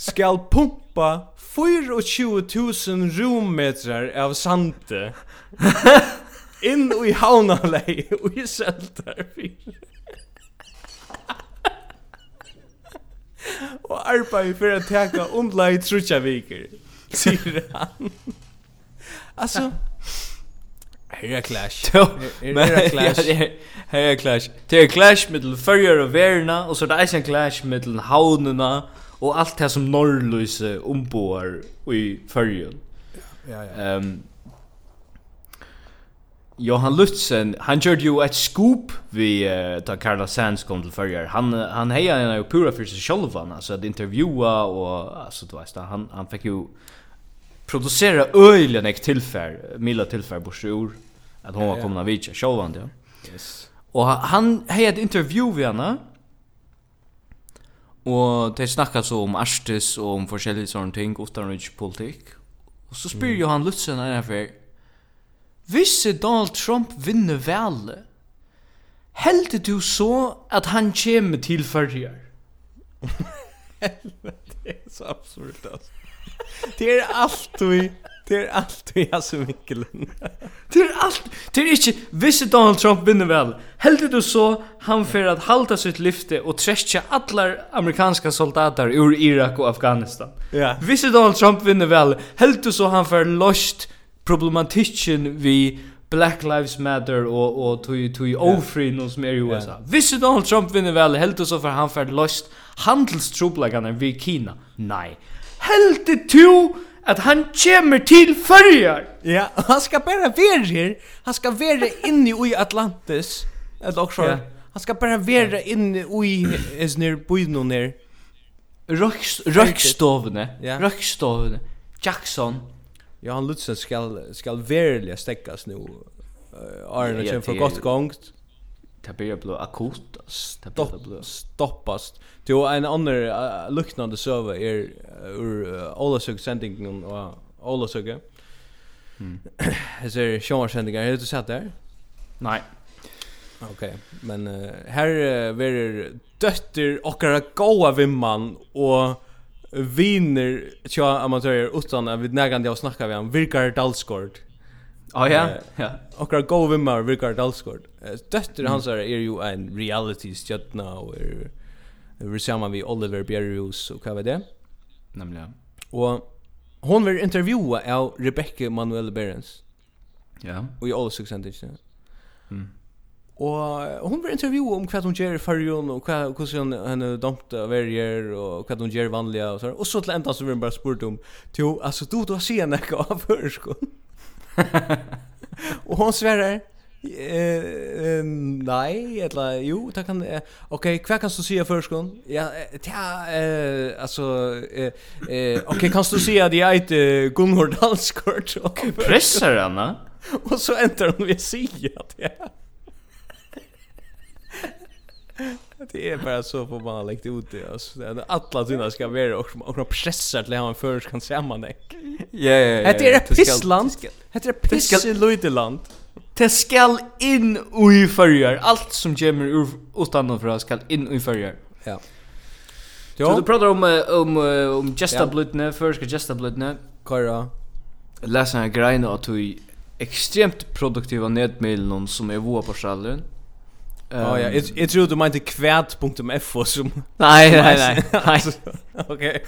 skal 0.00 0.40
pumpa 0.50 1.10
24.000 1.54 3.10
rummetrar 3.18 4.10
av 4.16 4.34
sante 4.34 5.12
inn 6.62 6.90
i 7.06 7.12
havnalei 7.16 8.04
og 8.20 8.36
i 8.38 8.46
seltar 8.46 9.24
og 13.88 13.98
arbeid 14.04 14.54
for 14.58 14.76
å 14.76 14.80
teka 14.86 15.28
omlai 15.36 15.78
trutja 15.86 16.20
viker 16.24 16.68
sier 17.10 17.62
han 17.74 18.12
altså 19.36 19.70
Her 21.20 21.36
er 21.36 21.40
clash. 21.42 21.90
Her 21.90 22.04
er 22.46 22.88
clash. 22.88 23.26
Her 23.90 24.04
er 24.12 24.14
clash. 24.16 24.46
Det 24.70 24.78
er 24.82 24.86
clash 24.88 25.26
mittel 25.32 25.56
fyrjar 25.58 25.98
og 26.04 26.12
verna, 26.14 26.60
og 26.70 26.76
så 26.78 26.86
er 26.86 26.88
det 27.02 27.14
en 27.18 27.26
clash 27.26 27.66
mittel 27.66 27.98
haununa, 28.06 28.70
og 29.20 29.40
alt 29.40 29.58
det 29.58 29.70
som 29.74 29.82
norrløse 29.90 30.78
omboar 30.80 31.58
i 31.92 32.16
fyrjun. 32.30 32.78
Ja, 33.48 33.62
ja, 33.62 33.90
ja. 33.90 33.98
Johan 36.62 36.96
Lutzen, 36.96 37.56
han 37.58 37.78
gjorde 37.78 38.02
ju 38.02 38.22
ett 38.24 38.34
scoop 38.34 38.92
vi 39.10 39.48
uh, 39.48 39.80
ta 39.80 39.96
Carla 39.96 40.26
Sands 40.26 40.64
kom 40.64 40.82
till 40.82 40.90
förr. 40.90 41.24
Han 41.24 41.52
han 41.52 41.90
hejade 41.90 42.36
ju 42.36 42.44
pura 42.44 42.72
för 42.72 42.84
sig 42.84 42.98
själv 42.98 43.34
han 43.34 43.52
alltså 43.52 43.74
att 43.74 43.84
intervjua 43.84 44.64
och 44.64 45.24
alltså 45.24 45.46
du 45.46 45.56
vet 45.56 45.76
han 45.76 46.08
han 46.12 46.26
fick 46.26 46.44
ju 46.44 46.66
producera 47.66 48.26
öjlen 48.34 48.86
ett 48.86 49.02
tillfär 49.02 49.76
milla 49.78 50.04
tillfär 50.04 50.40
bort 50.40 50.64
ur 50.64 50.90
att 51.42 51.54
hon 51.54 51.66
var 51.66 51.82
komna 51.82 52.04
vid 52.04 52.36
själv 52.36 52.60
han 52.60 52.74
ja. 52.74 52.88
Yes. 53.32 53.70
Och 53.92 54.06
han 54.06 54.64
hejade 54.68 55.00
intervju 55.00 55.52
vi 55.52 55.64
henne. 55.64 55.96
Och 58.02 58.54
det 58.56 58.68
snackas 58.68 59.06
så 59.06 59.22
om 59.22 59.36
Arstis 59.36 59.98
och 59.98 60.14
om 60.14 60.26
forskjellige 60.26 60.66
sådana 60.66 60.92
ting 60.92 61.16
utan 61.18 61.58
politik. 61.76 62.24
Och 62.88 62.96
så 62.96 63.08
spyr 63.08 63.28
mm. 63.28 63.40
Johan 63.40 63.64
Lutzen 63.64 63.98
här 63.98 64.22
för 64.22 64.59
Visse 65.72 66.12
Donald 66.12 66.54
Trump 66.54 66.88
vinner 66.96 67.34
väl. 67.34 67.98
heldur 69.12 69.58
du 69.58 69.80
så 69.80 70.36
at 70.50 70.66
han 70.66 70.92
kommer 70.92 71.38
til 71.38 71.64
fyrjar? 71.64 72.16
det 73.80 74.66
er 74.66 74.90
så 74.90 75.04
absurd, 75.04 75.66
altså. 75.72 75.90
Det 76.78 76.88
er 76.90 77.04
alltid, 77.14 77.90
det 78.28 78.36
er 78.36 78.48
alltid 78.50 79.12
har 79.12 79.20
så 79.20 79.36
mikkelen. 79.36 80.08
det 80.72 80.82
er 80.82 80.96
allt. 81.04 81.30
det 81.54 81.62
er 81.62 81.70
ikke, 81.76 81.94
Visse 82.10 82.48
Donald 82.50 82.78
Trump 82.78 83.06
vinner 83.06 83.28
vel, 83.30 83.54
heldur 83.78 84.08
du 84.08 84.20
så 84.20 84.62
han 84.88 85.04
for 85.06 85.30
at 85.30 85.46
halda 85.46 85.76
sitt 85.76 86.00
lyfte 86.00 86.42
og 86.42 86.58
trekja 86.58 87.04
allar 87.10 87.56
amerikanska 87.72 88.30
soldater 88.30 88.90
ur 88.90 89.14
Irak 89.14 89.58
og 89.58 89.68
Afghanistan. 89.68 90.34
Ja. 90.52 90.74
Visse 90.82 91.12
Donald 91.12 91.38
Trump 91.38 91.64
vinner 91.66 91.86
vel, 91.86 92.16
heldur 92.40 92.70
du 92.70 92.72
så 92.72 92.90
han 92.90 93.06
for 93.06 93.24
lost 93.24 93.88
problematikken 94.30 95.32
vi 95.42 95.78
Black 96.10 96.42
Lives 96.42 96.78
Matter 96.78 97.26
og 97.26 97.58
og 97.58 97.82
tui 97.84 98.08
tui 98.14 98.34
ofri 98.34 98.90
no 98.94 99.08
som 99.10 99.24
er 99.24 99.38
i 99.38 99.42
USA. 99.42 99.76
Yeah. 99.78 99.92
Visst 99.92 100.16
Donald 100.22 100.46
Trump 100.46 100.74
vinner 100.74 100.94
vel 100.94 101.18
helt 101.18 101.42
så 101.46 101.58
for 101.58 101.74
han 101.74 101.90
fer 101.90 102.10
lost 102.10 102.50
handelstruplegarna 102.86 103.92
vi 103.98 104.12
Kina. 104.18 104.56
Nei. 104.76 105.16
Helt 105.66 106.10
to 106.30 106.76
at 107.06 107.22
han 107.26 107.44
kommer 107.54 107.98
til 108.06 108.34
fyrjar. 108.34 109.06
Ja, 109.24 109.48
han 109.70 109.80
skal 109.80 110.02
bare 110.06 110.32
være 110.36 110.64
her. 110.66 110.94
Han 111.24 111.34
skal 111.34 111.58
vera 111.58 111.90
inne 112.06 112.34
i 112.34 112.54
Atlantis. 112.54 113.46
Ett 113.80 113.98
också. 113.98 114.22
Yeah. 114.22 114.38
Han 114.72 114.80
ska 114.80 114.94
bara 114.94 115.18
vara 115.18 115.60
inne 115.60 116.04
i 116.24 116.46
is 116.78 116.98
near 116.98 117.16
Buino 117.16 117.62
near. 117.62 117.92
Röks 118.88 119.40
rökstovne. 119.46 120.48
Ja. 120.62 120.78
Rökstovne. 120.80 121.60
Jackson 122.02 122.60
Johan 123.20 123.46
Lutzen 123.46 123.76
skal 123.76 124.34
skal 124.34 124.62
verliga 124.62 125.16
stäckas 125.16 125.66
nu. 125.66 125.74
Eh 126.52 126.92
Arne 126.92 127.24
känner 127.24 127.40
för 127.40 127.54
gott 127.54 127.80
gångt. 127.80 128.32
Det 129.00 129.16
blir 129.16 129.36
blå 129.36 129.56
akut. 129.56 130.16
Det 130.62 130.74
blir 130.74 131.04
blå 131.04 131.22
stoppas. 131.22 132.14
Det 132.44 132.52
är 132.52 132.74
en 132.74 132.84
annan 132.84 133.08
uh, 133.08 133.70
luktande 133.70 134.16
server 134.16 134.54
är 134.54 134.90
ur 135.24 135.78
alla 135.96 136.20
söker 136.20 136.38
sändningen 136.38 137.04
och 137.04 137.38
alla 137.62 137.88
söker. 137.88 138.20
Mm. 139.20 139.40
Det 140.02 140.16
är 140.16 140.40
showsändningar. 140.40 141.04
Har 141.04 141.10
du 141.10 141.18
sett 141.18 141.46
där? 141.46 141.72
Nej. 142.38 142.62
Okej, 143.62 143.72
okay. 143.72 143.92
men 144.20 144.46
uh, 144.46 144.70
här 144.86 145.08
uh, 145.08 145.52
verer 145.52 146.12
dötter 146.38 147.06
och 147.06 147.22
goa 147.54 147.92
vimman 147.92 148.56
och 148.72 149.22
viner 149.70 150.70
tja 150.84 151.20
amatörer 151.20 151.78
utan 151.78 152.08
att 152.08 152.20
vi 152.20 152.28
nägande 152.28 152.68
jag 152.68 152.78
snackar 152.78 153.08
vi 153.08 153.14
om 153.14 153.30
virkar 153.30 153.70
Dalsgård. 153.70 154.38
Ja 155.12 155.28
ja. 155.28 155.48
Ja. 155.76 155.90
Och 156.16 156.30
går 156.30 156.42
go 156.42 156.68
med 156.68 156.80
mig 156.80 157.02
virkar 157.02 157.34
dalskord. 157.34 157.88
Dötter 158.30 158.64
hans 158.64 158.86
är 158.86 158.94
ju 158.96 159.40
en 159.42 159.76
reality 159.76 160.34
stjärna 160.34 160.98
och 160.98 161.16
är 161.16 161.50
vi 162.18 162.40
samma 162.40 162.68
vi 162.68 162.84
Oliver 162.84 163.22
Berrios 163.22 163.90
och 163.90 164.06
vad 164.06 164.14
var 164.14 164.22
det? 164.22 164.40
Nämligen. 165.12 165.54
Och 165.90 166.40
hon 166.80 167.04
vill 167.04 167.18
intervjua 167.18 167.94
av 167.94 168.14
Rebecca 168.18 168.70
Manuel 168.70 169.12
Berens. 169.12 169.62
Ja. 170.40 170.66
Och 170.80 170.88
i 170.88 170.92
all 170.92 171.10
success 171.10 171.46
inte. 171.46 171.76
Mm. 172.50 172.68
Og 173.40 174.00
hon 174.04 174.20
vil 174.20 174.34
intervjuet 174.36 174.74
om 174.76 174.86
hva 174.90 175.00
hun 175.00 175.14
gjør 175.16 175.38
i 175.38 175.40
fargen, 175.40 175.88
og 175.94 176.04
hva, 176.04 176.18
hvordan 176.36 176.74
henne 176.76 177.14
domte 177.22 177.62
av 177.62 177.70
verger, 177.72 178.34
og 178.36 178.68
hva 178.68 178.76
hun 178.82 178.92
gjør 178.92 179.12
vanliga, 179.14 179.54
og 179.54 179.62
sånn. 179.62 179.78
Og 179.80 179.88
så 179.88 180.02
til 180.04 180.12
enda 180.12 180.34
så 180.36 180.44
vil 180.44 180.58
hun 180.58 180.64
bare 180.66 180.76
spurt 180.76 181.06
om, 181.08 181.16
«Jo, 181.56 181.78
altså, 181.80 182.04
du, 182.04 182.20
du 182.28 182.34
har 182.36 182.44
sett 182.44 182.60
henne 182.60 182.80
ikke 182.82 183.00
av 183.00 183.24
førskolen?» 183.24 183.94
Og 185.88 185.96
hon 186.02 186.12
sverer, 186.12 186.60
eh, 187.04 188.20
nei, 188.24 189.20
eller, 189.24 189.58
jo, 189.64 189.80
det 189.94 190.04
kan, 190.04 190.20
eh, 190.20 190.44
ok, 190.72 190.92
hva 191.08 191.20
kan 191.20 191.32
du 191.32 191.40
si 191.40 191.56
av 191.60 191.68
førskolen? 191.68 192.12
Ja, 192.28 192.50
tja, 192.76 193.08
eh, 193.32 193.96
altså, 193.96 194.28
eh, 194.68 194.92
eh, 195.28 195.64
ok, 195.64 195.88
kan 195.88 196.04
du 196.12 196.20
si 196.20 196.36
at 196.44 196.52
jeg 196.56 196.84
heter 196.84 197.32
Gunnhord 197.32 197.80
Dalsgaard? 197.80 198.58
Okay, 198.72 198.92
Presser 198.92 199.62
henne? 199.64 199.94
Og 200.52 200.58
så 200.60 200.76
ender 200.84 201.16
de 201.16 201.32
ved 201.32 201.40
å 201.40 201.44
si 201.44 201.64
at 201.88 202.18
Det 205.92 206.10
är 206.10 206.16
bara 206.16 206.42
så 206.42 206.66
på 206.66 206.78
man 206.78 207.06
läkt 207.06 207.26
ut 207.26 207.50
det 207.50 207.72
alltså. 207.72 207.98
Det 207.98 208.24
alla 208.28 208.64
tunna 208.64 208.90
ska 208.90 209.08
vara 209.08 209.38
och 209.38 209.78
och 209.78 209.88
pressar 209.88 210.42
till 210.42 210.54
han 210.54 210.68
en 210.68 210.74
förs 210.74 211.06
kan 211.06 211.20
se 211.20 211.40
man 211.40 211.60
det. 211.60 211.72
Ja 212.30 212.52
ja 212.52 212.80
ja. 212.80 212.92
Det 212.98 213.12
är 213.12 213.16
ett 213.16 213.28
pissland. 213.28 213.90
Det 214.32 214.46
är 214.46 214.50
ett 214.50 214.70
piss 214.70 215.04
i 215.04 215.14
Luiteland. 215.14 215.78
Det 216.34 216.48
skall 216.48 216.98
in 217.18 217.58
i 217.92 218.06
förjar. 218.06 218.58
Allt 218.62 218.92
som 218.92 219.16
kommer 219.16 219.44
ur 219.44 219.68
utanför 219.96 220.58
skall 220.58 220.80
in 220.88 221.12
i 221.12 221.20
förjar. 221.20 221.54
Ja. 221.84 222.00
Så 223.16 223.36
du 223.36 223.42
pratar 223.42 223.66
om 223.66 224.02
om 224.08 224.36
om 224.78 224.94
Gesta 224.96 225.26
Blutne, 225.26 225.72
förska 225.72 226.04
Gesta 226.04 226.34
Blutne. 226.34 226.76
Kara. 227.04 227.48
Läsa 228.20 228.68
grejen 228.68 229.04
att 229.04 229.22
du 229.22 229.56
extremt 229.98 230.74
produktiva 230.74 231.28
nätmedel 231.28 232.08
som 232.08 232.30
är 232.30 232.38
våra 232.38 232.62
på 232.62 232.72
skallen. 232.72 233.22
Ja, 234.12 234.38
ja, 234.38 234.50
jag 234.50 234.64
jag 234.74 234.90
tror 234.90 235.06
du 235.06 235.16
menade 235.16 235.40
kvärt.mf 235.40 236.56
som 236.64 236.92
Nej, 237.16 237.50
nej, 237.50 237.76
nej. 237.78 238.04
nej. 238.26 238.40
Okej. 239.08 239.44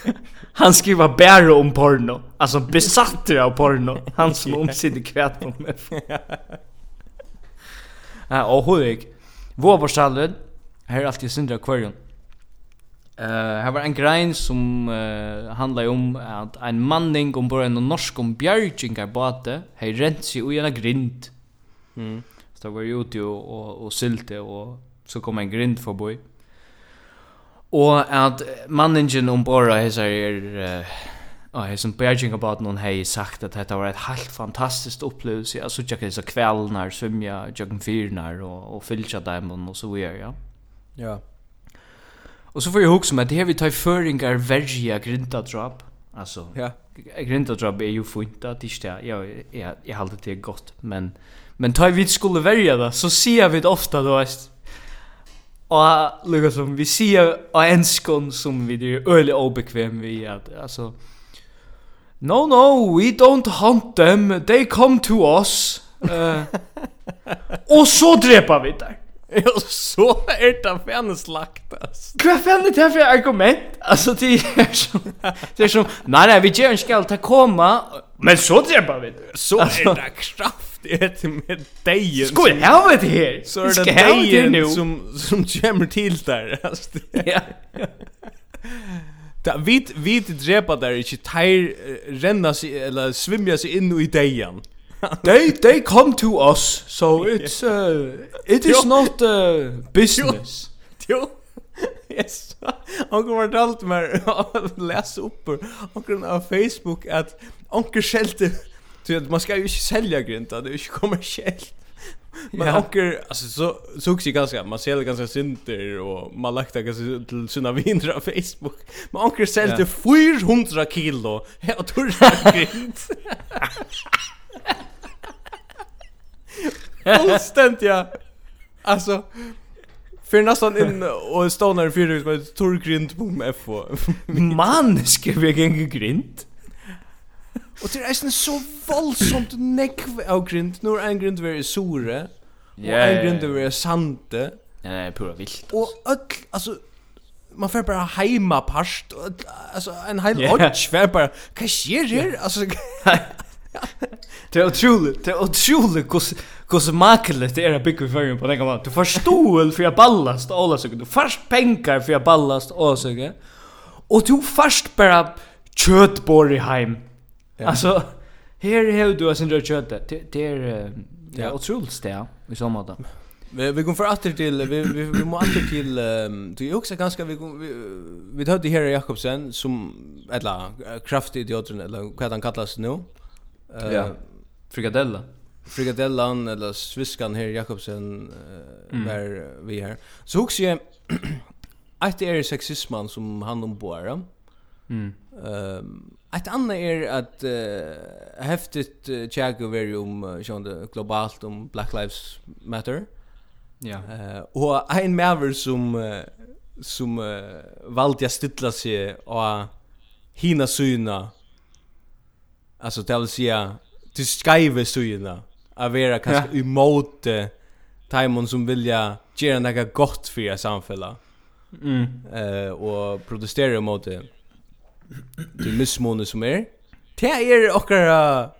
Han 0.53 0.75
skriver 0.75 1.09
bara 1.09 1.55
om 1.55 1.72
porno. 1.72 2.22
Alltså 2.37 2.61
besatt 2.61 3.31
av 3.31 3.51
porno. 3.51 3.98
Han 4.16 4.35
som 4.35 4.55
om 4.55 4.68
sin 4.68 5.03
kvärt.mf. 5.03 5.90
Ja, 8.29 8.44
och 8.44 8.64
hur 8.64 8.85
gick? 8.85 9.07
Vår 9.55 9.79
borstallad. 9.79 10.33
Här 10.85 11.01
är 11.01 11.05
alltid 11.05 11.31
syndra 11.31 11.55
akvarium. 11.55 11.92
Eh, 13.16 13.25
uh, 13.25 13.31
här 13.33 13.70
var 13.70 13.81
en 13.81 13.94
grein 13.94 14.35
som 14.35 14.88
uh, 14.88 15.51
handlar 15.51 15.88
om 15.88 16.16
att 16.16 16.57
en 16.62 16.81
manning 16.81 17.35
om 17.35 17.48
bara 17.48 17.66
en 17.66 17.75
norsk 17.75 18.18
om 18.18 18.35
bjärgingar 18.35 19.07
båte. 19.07 19.62
Hej 19.75 19.92
sig 20.22 20.42
och 20.42 20.55
en 20.55 20.75
grind. 20.75 21.27
Mm. 21.96 22.22
Så 22.62 22.70
var 22.70 22.83
jag 22.83 23.01
ute 23.01 23.20
och, 23.20 23.61
och, 23.61 23.85
och 23.85 23.92
sylte 23.92 24.38
och 24.38 24.79
så 25.05 25.20
kom 25.20 25.38
en 25.38 25.51
grind 25.51 25.79
förbi. 25.79 26.18
Och 27.70 28.14
att 28.14 28.42
mannen 28.68 29.29
ombord 29.29 29.70
av 29.70 29.77
hessar 29.77 30.05
är... 30.05 30.87
Ja, 31.53 31.68
jag 31.68 31.79
som 31.79 31.92
Beijing 31.92 32.33
about 32.33 32.61
någon 32.61 32.77
hej 32.77 33.05
sagt 33.05 33.42
att 33.42 33.53
detta 33.53 33.77
var 33.77 33.87
ett 33.87 33.96
helt 33.96 34.33
fantastiskt 34.33 35.03
upplevelse. 35.03 35.59
Jag 35.59 35.70
såg 35.70 35.85
jag 36.01 36.12
så 36.12 36.22
kvällnar 36.22 36.90
svimja 36.90 37.48
jag 37.57 37.83
fyrnar 37.83 38.42
och 38.42 38.77
och 38.77 38.85
fyllcha 38.85 39.20
dem 39.20 39.68
och 39.68 39.77
så 39.77 39.92
vidare, 39.92 40.18
ja. 40.18 40.35
Ja. 40.94 41.20
Och 42.55 42.62
så 42.62 42.70
får 42.70 42.81
jag 42.81 42.88
hugga 42.88 43.12
med 43.12 43.29
det 43.29 43.35
här 43.35 43.44
vi 43.44 43.55
tar 43.55 43.70
föringar 43.70 44.35
vergia 44.35 44.98
grinta 44.98 45.42
drop. 45.42 45.83
Alltså. 46.12 46.48
Ja. 46.55 46.70
Grinta 47.18 47.55
drop 47.55 47.81
är 47.81 47.85
ju 47.87 48.05
fint 48.05 48.44
att 48.44 48.61
det 48.61 48.85
är. 48.85 49.01
Ja, 49.03 49.25
jag 49.51 49.75
jag 49.83 49.96
håller 49.96 50.18
det 50.25 50.35
gott, 50.35 50.75
men 50.81 51.12
Men 51.62 51.72
tar 51.72 51.90
vi 51.90 52.07
skulle 52.07 52.40
välja 52.40 52.77
det 52.77 52.92
så 52.92 53.11
ser 53.11 53.48
vi 53.48 53.61
det 53.61 53.68
ofta 53.68 54.03
då 54.03 54.16
att 54.16 54.51
och 55.68 56.29
lukka 56.29 56.51
som 56.51 56.77
vi 56.77 56.85
ser 56.87 57.37
och 57.53 57.64
enskon 57.64 58.33
som 58.33 58.66
vi 58.66 58.94
är 58.94 59.09
öle 59.09 59.33
obekväm 59.33 60.01
vi 60.01 60.27
att 60.27 60.59
alltså 60.62 60.92
No 62.18 62.46
no, 62.46 62.98
we 62.98 63.05
don't 63.05 63.48
hunt 63.48 63.96
them. 63.96 64.42
They 64.46 64.64
come 64.64 64.98
to 64.98 65.38
us. 65.38 65.83
Uh, 66.11 66.42
och 67.68 67.88
så 67.88 68.16
drepa 68.16 68.59
vi 68.59 68.75
där. 68.79 68.98
Ja, 69.44 69.53
så 69.66 70.11
är 70.29 70.62
det 70.62 70.92
fan 70.92 71.16
slakt 71.16 71.75
alltså. 71.81 72.18
Vad 72.25 72.40
fan 72.40 72.66
är 72.66 72.70
det 72.70 72.90
för 72.90 73.01
argument? 73.01 73.59
Alltså 73.81 74.14
det 74.14 74.35
är 74.57 74.72
som 74.72 75.01
det 75.57 75.64
är 75.64 75.68
som 75.68 75.85
nej 76.05 76.29
nej, 76.29 76.40
vi 76.40 76.48
gör 76.48 76.70
en 76.70 76.79
skall 76.79 77.05
ta 77.05 77.16
komma, 77.16 77.81
men 78.16 78.38
så 78.38 78.61
drepa 78.61 78.98
vi. 78.98 79.12
Så 79.35 79.59
är 79.59 79.94
det 79.94 80.11
kraft 80.11 80.72
äter 80.90 81.29
med 81.29 81.64
dejen. 81.83 82.29
Ska 82.29 82.49
jag 82.49 82.66
ha 82.66 82.97
det 83.01 83.07
här? 83.07 83.42
Så 83.45 83.61
är 83.61 83.85
det 83.85 84.31
dejen 84.31 84.71
som, 84.71 85.18
som 85.18 85.45
kommer 85.45 85.87
till 85.87 86.16
där. 86.16 86.61
Alltså, 86.62 86.99
ja. 87.27 87.40
Da 89.45 89.57
vit 89.57 89.90
vit 89.97 90.29
drepa 90.29 90.77
der 90.77 90.90
ikkje 91.03 91.18
teir 91.18 91.73
renna 92.23 92.55
sig 92.55 92.79
eller 92.79 93.12
svimja 93.12 93.59
sig 93.59 93.77
inn 93.77 94.01
i 94.01 94.07
dejan. 94.07 94.62
they 95.25 95.51
they 95.51 95.81
come 95.81 96.14
to 96.16 96.38
us 96.51 96.85
so 96.87 97.25
it's 97.27 97.62
uh, 97.62 98.14
it 98.47 98.66
is 98.66 98.85
not 98.85 99.23
uh, 99.23 99.73
business. 99.92 100.71
Jo. 101.09 101.31
Yes. 102.09 102.57
Och 103.11 103.25
går 103.25 103.49
dalt 103.49 103.83
mer 103.83 104.23
läs 104.81 105.18
upp 105.18 105.49
och 105.49 106.07
på 106.07 106.40
Facebook 106.49 107.07
att 107.07 107.40
onkel 107.68 108.03
skälte 108.03 108.51
Du 109.07 109.15
vet, 109.15 109.31
man 109.31 109.41
ska 109.41 109.57
ju 109.57 109.62
inte 109.62 109.75
sälja 109.75 110.21
grinta, 110.21 110.61
det 110.61 110.69
är 110.69 110.73
ju 110.73 110.79
inte 110.79 110.88
kommersiellt. 110.88 111.75
Men 112.51 112.69
ja. 112.69 112.79
onker, 112.79 113.25
alltså 113.29 113.49
så 113.49 113.79
såg 114.01 114.23
sig 114.23 114.33
ganska, 114.33 114.65
man 114.65 114.79
säljer 114.79 115.05
ganska 115.05 115.27
synter 115.27 116.01
och 116.01 116.37
man 116.37 116.55
lagt 116.55 116.75
ganska 116.75 117.25
till 117.29 117.49
sina 117.49 117.73
viner 117.73 118.12
på 118.12 118.21
Facebook. 118.21 118.79
Men 119.11 119.23
onker 119.23 119.47
säljer 119.47 119.79
ja. 119.79 119.87
400 119.87 120.85
kilo, 120.85 121.47
jag 121.61 121.87
tror 121.87 122.05
det 122.05 122.53
grint. 122.53 123.09
Fullständigt 127.05 127.83
ja. 127.83 128.12
Alltså, 128.83 129.23
För 130.25 130.43
nästan 130.43 130.79
in 130.79 131.03
och 131.03 131.53
stånar 131.53 131.87
i 131.87 131.91
fyrhus 131.91 132.25
med 132.25 132.55
torrgrint 132.55 133.17
på 133.17 133.53
FO. 133.65 133.97
Man, 134.33 135.07
ska 135.07 135.33
vi 135.33 135.61
gänga 135.61 135.87
grint? 135.87 136.47
Og 137.83 137.90
det 137.92 138.03
er 138.03 138.09
eisen 138.09 138.31
så 138.31 138.61
voldsomt 138.87 139.57
nekv 139.59 140.23
av 140.27 140.45
grind. 140.47 140.79
Nå 140.83 140.97
er 141.01 141.11
en 141.11 141.21
grint 141.21 141.42
vi 141.42 141.57
er 141.57 141.66
sore, 141.66 142.23
og 142.79 142.88
en 142.95 143.21
grint 143.25 143.47
vi 143.55 143.66
er 143.66 143.75
sante. 143.75 144.49
Ja, 144.83 144.90
det 144.90 145.07
er 145.07 145.14
pura 145.16 145.35
vilt. 145.38 145.73
Og 145.75 145.90
öll, 146.07 146.38
altså, 146.53 146.77
man 147.57 147.71
får 147.71 147.83
bara 147.87 148.07
heima 148.16 148.61
parst, 148.66 149.12
og, 149.12 149.45
altså, 149.75 149.95
en 150.11 150.23
heil 150.23 150.40
yeah. 150.40 150.53
odds 150.53 150.87
får 150.90 151.11
bara, 151.14 151.29
hva 151.59 151.68
skjer 151.71 152.09
her? 152.11 152.35
Altså, 152.42 152.66
Det 154.53 154.61
är 154.61 154.66
otroligt, 154.66 155.25
det 155.25 155.31
är 155.31 155.42
otroligt 155.42 156.12
hur 156.12 156.87
hur 156.87 156.92
makligt 156.92 157.55
det 157.55 157.64
är 157.64 157.75
att 157.75 157.85
bygga 157.85 158.09
för 158.09 158.37
på 158.38 158.47
den 158.47 158.59
gamla. 158.59 158.81
Du 158.85 158.90
förstår 158.90 159.71
för 159.71 159.83
jag 159.83 159.95
ballast 159.95 160.51
alla 160.51 160.79
så 160.79 160.88
du 160.88 161.05
först 161.05 161.49
pengar 161.49 162.01
för 162.01 162.12
jag 162.12 162.25
ballast 162.25 162.71
och 162.71 162.99
så. 162.99 163.31
Och 164.09 164.23
du 164.27 164.42
först 164.42 164.97
bara 164.97 165.29
köttborg 165.77 166.57
hem 166.57 166.97
Alltså 167.64 168.03
här 168.59 168.92
har 168.98 169.14
du 169.14 169.29
alltså 169.29 169.35
syndra 169.35 169.61
kött. 169.61 169.88
Det 169.88 170.33
det 170.33 170.46
är 170.46 170.92
det 171.33 171.42
är 171.42 171.53
otroligt 171.53 172.03
det 172.03 172.27
i 172.48 172.57
så 172.57 172.68
mått. 172.68 172.90
Vi 173.51 173.72
vi 173.72 173.83
går 173.83 173.94
för 173.94 174.05
åter 174.05 174.33
till 174.33 174.66
vi 174.68 174.83
vi 174.83 175.03
vi 175.05 175.25
måste 175.25 175.51
åter 175.51 175.68
till 175.68 175.94
du 176.57 176.68
är 176.68 176.75
också 176.75 176.96
ganska 176.96 177.25
vi 177.25 177.38
vi 178.35 178.51
hörde 178.51 178.68
här 178.68 178.81
Jakobsen 178.81 179.53
som 179.53 179.94
eller 180.31 180.98
kraftig 181.07 181.40
idioten 181.40 181.81
eller 181.81 182.03
vad 182.20 182.31
han 182.31 182.40
kallas 182.40 182.79
nu. 182.79 182.98
Eh 183.75 183.92
ja. 183.92 184.09
Frikadella. 184.70 185.22
Frikadellan 185.64 186.48
eller 186.48 186.72
sviskan 186.72 187.35
här 187.35 187.44
Jakobsen 187.44 188.31
där 188.90 189.29
var 189.29 189.62
vi 189.62 189.81
här. 189.81 189.96
Så 190.25 190.40
också 190.40 190.62
jag 190.62 190.79
att 191.98 192.18
det 192.18 192.29
är 192.29 192.42
sexismen 192.42 193.09
som 193.09 193.42
han 193.42 193.64
omboar. 193.64 194.22
Mm. 194.88 195.12
Ehm 195.46 196.16
Ett 196.37 196.49
annat 196.49 196.77
är 196.77 197.11
att 197.11 197.45
uh, 197.45 198.45
häftigt 198.45 199.09
uh, 199.09 199.29
tjäga 199.29 199.64
över 199.64 199.97
om 199.97 200.25
uh, 200.25 200.87
globalt 200.92 201.45
om 201.45 201.68
Black 201.68 201.92
Lives 201.92 202.38
Matter. 202.62 203.07
Ja. 203.79 203.99
Eh 204.12 204.37
uh, 204.37 204.42
och 204.53 204.95
en 204.95 205.16
mäver 205.16 205.53
som 205.53 205.95
uh, 205.95 206.23
som 206.81 207.18
uh, 207.18 207.61
valde 207.85 208.27
att 208.27 208.33
stilla 208.33 208.73
sig 208.73 209.14
och 209.14 209.64
hina 210.33 210.66
syna. 210.66 211.29
Alltså 212.79 213.03
det 213.03 213.18
vill 213.18 213.29
säga 213.29 213.77
till 214.14 214.27
skaive 214.27 214.85
syna. 214.85 215.42
Att 215.75 215.92
vara 215.92 216.18
kanske 216.18 216.49
ja. 216.53 216.61
emot 216.61 217.27
uh, 217.27 217.45
timon 218.09 218.49
som 218.49 218.67
vilja 218.67 219.17
göra 219.37 219.59
något 219.59 219.92
gott 219.92 220.29
för 220.29 220.57
samhället. 220.57 221.17
Mm. 221.83 222.27
Eh 222.33 222.67
uh, 222.67 222.71
och 222.71 223.27
protestera 223.27 223.81
mot 223.81 224.04
det 224.04 224.23
til 225.63 225.79
missmåne 225.79 226.27
som 226.27 226.42
är. 226.42 226.65
Det 227.21 227.31
er 227.31 227.71
okkara... 227.75 228.50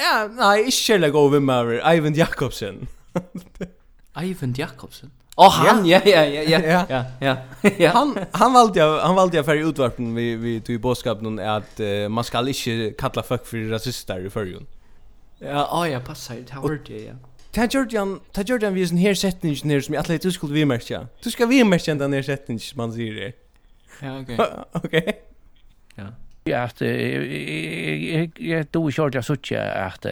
Ja, 0.00 0.26
nei, 0.28 0.58
ikke 0.66 0.76
kjærlig 0.76 1.12
med 1.12 1.30
vimmer, 1.30 1.94
Ivan 1.94 2.14
Jakobsen. 2.14 2.88
Ivan 4.22 4.54
Jakobsen? 4.58 5.12
Åh, 5.36 5.46
oh, 5.46 5.52
han, 5.52 5.86
ja, 5.86 6.00
ja, 6.04 6.22
ja, 6.22 6.42
ja, 6.42 6.84
ja, 6.88 7.04
ja, 7.20 7.36
ja. 7.78 7.90
Han, 7.90 8.18
han 8.32 8.52
valde 8.52 8.78
jag, 8.78 9.00
han 9.00 9.14
valde 9.14 9.36
jag 9.36 9.44
för 9.44 9.56
utvarpen 9.56 10.14
vi, 10.14 10.36
vi 10.36 10.60
tog 10.60 10.74
i 10.74 10.78
bådskapen 10.78 11.38
att 11.38 11.80
uh, 11.80 12.08
man 12.08 12.24
ska 12.24 12.48
inte 12.48 12.94
kalla 12.98 13.22
folk 13.22 13.46
för 13.46 13.70
rasister 13.70 14.26
i 14.26 14.30
förrjun. 14.30 14.66
Ja, 15.38 15.68
åh, 15.72 15.90
ja, 15.90 16.00
passar, 16.00 16.34
det 16.34 16.52
har 16.52 16.62
varit 16.62 16.86
det, 16.86 17.04
ja. 17.04 17.14
Ta 17.52 17.64
Jordan, 17.64 18.20
ta 18.32 18.42
Jordan 18.42 18.74
vis 18.74 18.90
en 18.90 18.96
här 18.96 19.14
setning 19.14 19.56
ner 19.64 19.80
som 19.80 19.94
jag 19.94 20.20
du 20.20 20.32
skulle 20.32 20.52
vi 20.52 20.64
märka. 20.64 21.06
Du 21.22 21.30
ska 21.30 21.46
vi 21.46 21.64
märka 21.64 21.94
den 21.94 22.12
här 22.12 22.22
setningen 22.22 22.60
man 22.74 22.92
säger 22.92 23.14
det. 23.14 23.32
Ja, 24.00 24.20
okej. 24.20 24.38
Okej. 24.72 25.31
Ja. 25.94 26.04
Ja, 26.44 26.62
att 26.62 26.80
jag 26.80 28.30
jag 28.38 28.66
då 28.70 28.90
kört 28.90 29.14
jag 29.14 29.24
såg 29.24 29.54
att 29.54 30.06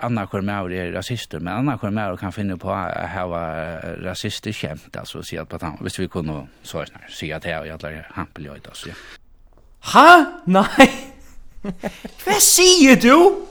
Anna 0.00 0.26
kom 0.26 0.46
med 0.46 0.72
är 0.72 0.92
rasister 0.92 1.40
men 1.40 1.54
Anna 1.54 1.78
kom 1.78 1.94
med 1.94 2.12
och 2.12 2.20
kan 2.20 2.32
finna 2.32 2.56
på 2.56 2.70
att 2.70 3.10
ha 3.10 3.36
rasister 3.82 4.52
skämt 4.52 4.96
alltså 4.96 5.22
så 5.22 5.46
att 5.50 5.62
han 5.62 5.78
visst 5.80 5.98
vi 5.98 6.08
kunde 6.08 6.46
så 6.62 6.78
här 6.78 6.88
se 7.10 7.32
att 7.32 7.44
jag 7.44 7.66
jag 7.66 7.82
lägger 7.82 8.06
hampel 8.10 8.44
jag 8.44 8.58
alltså. 8.68 8.88
Ha? 9.80 10.24
Nej. 10.44 11.12
Vad 12.26 12.42
säger 12.42 12.96
du? 12.96 13.46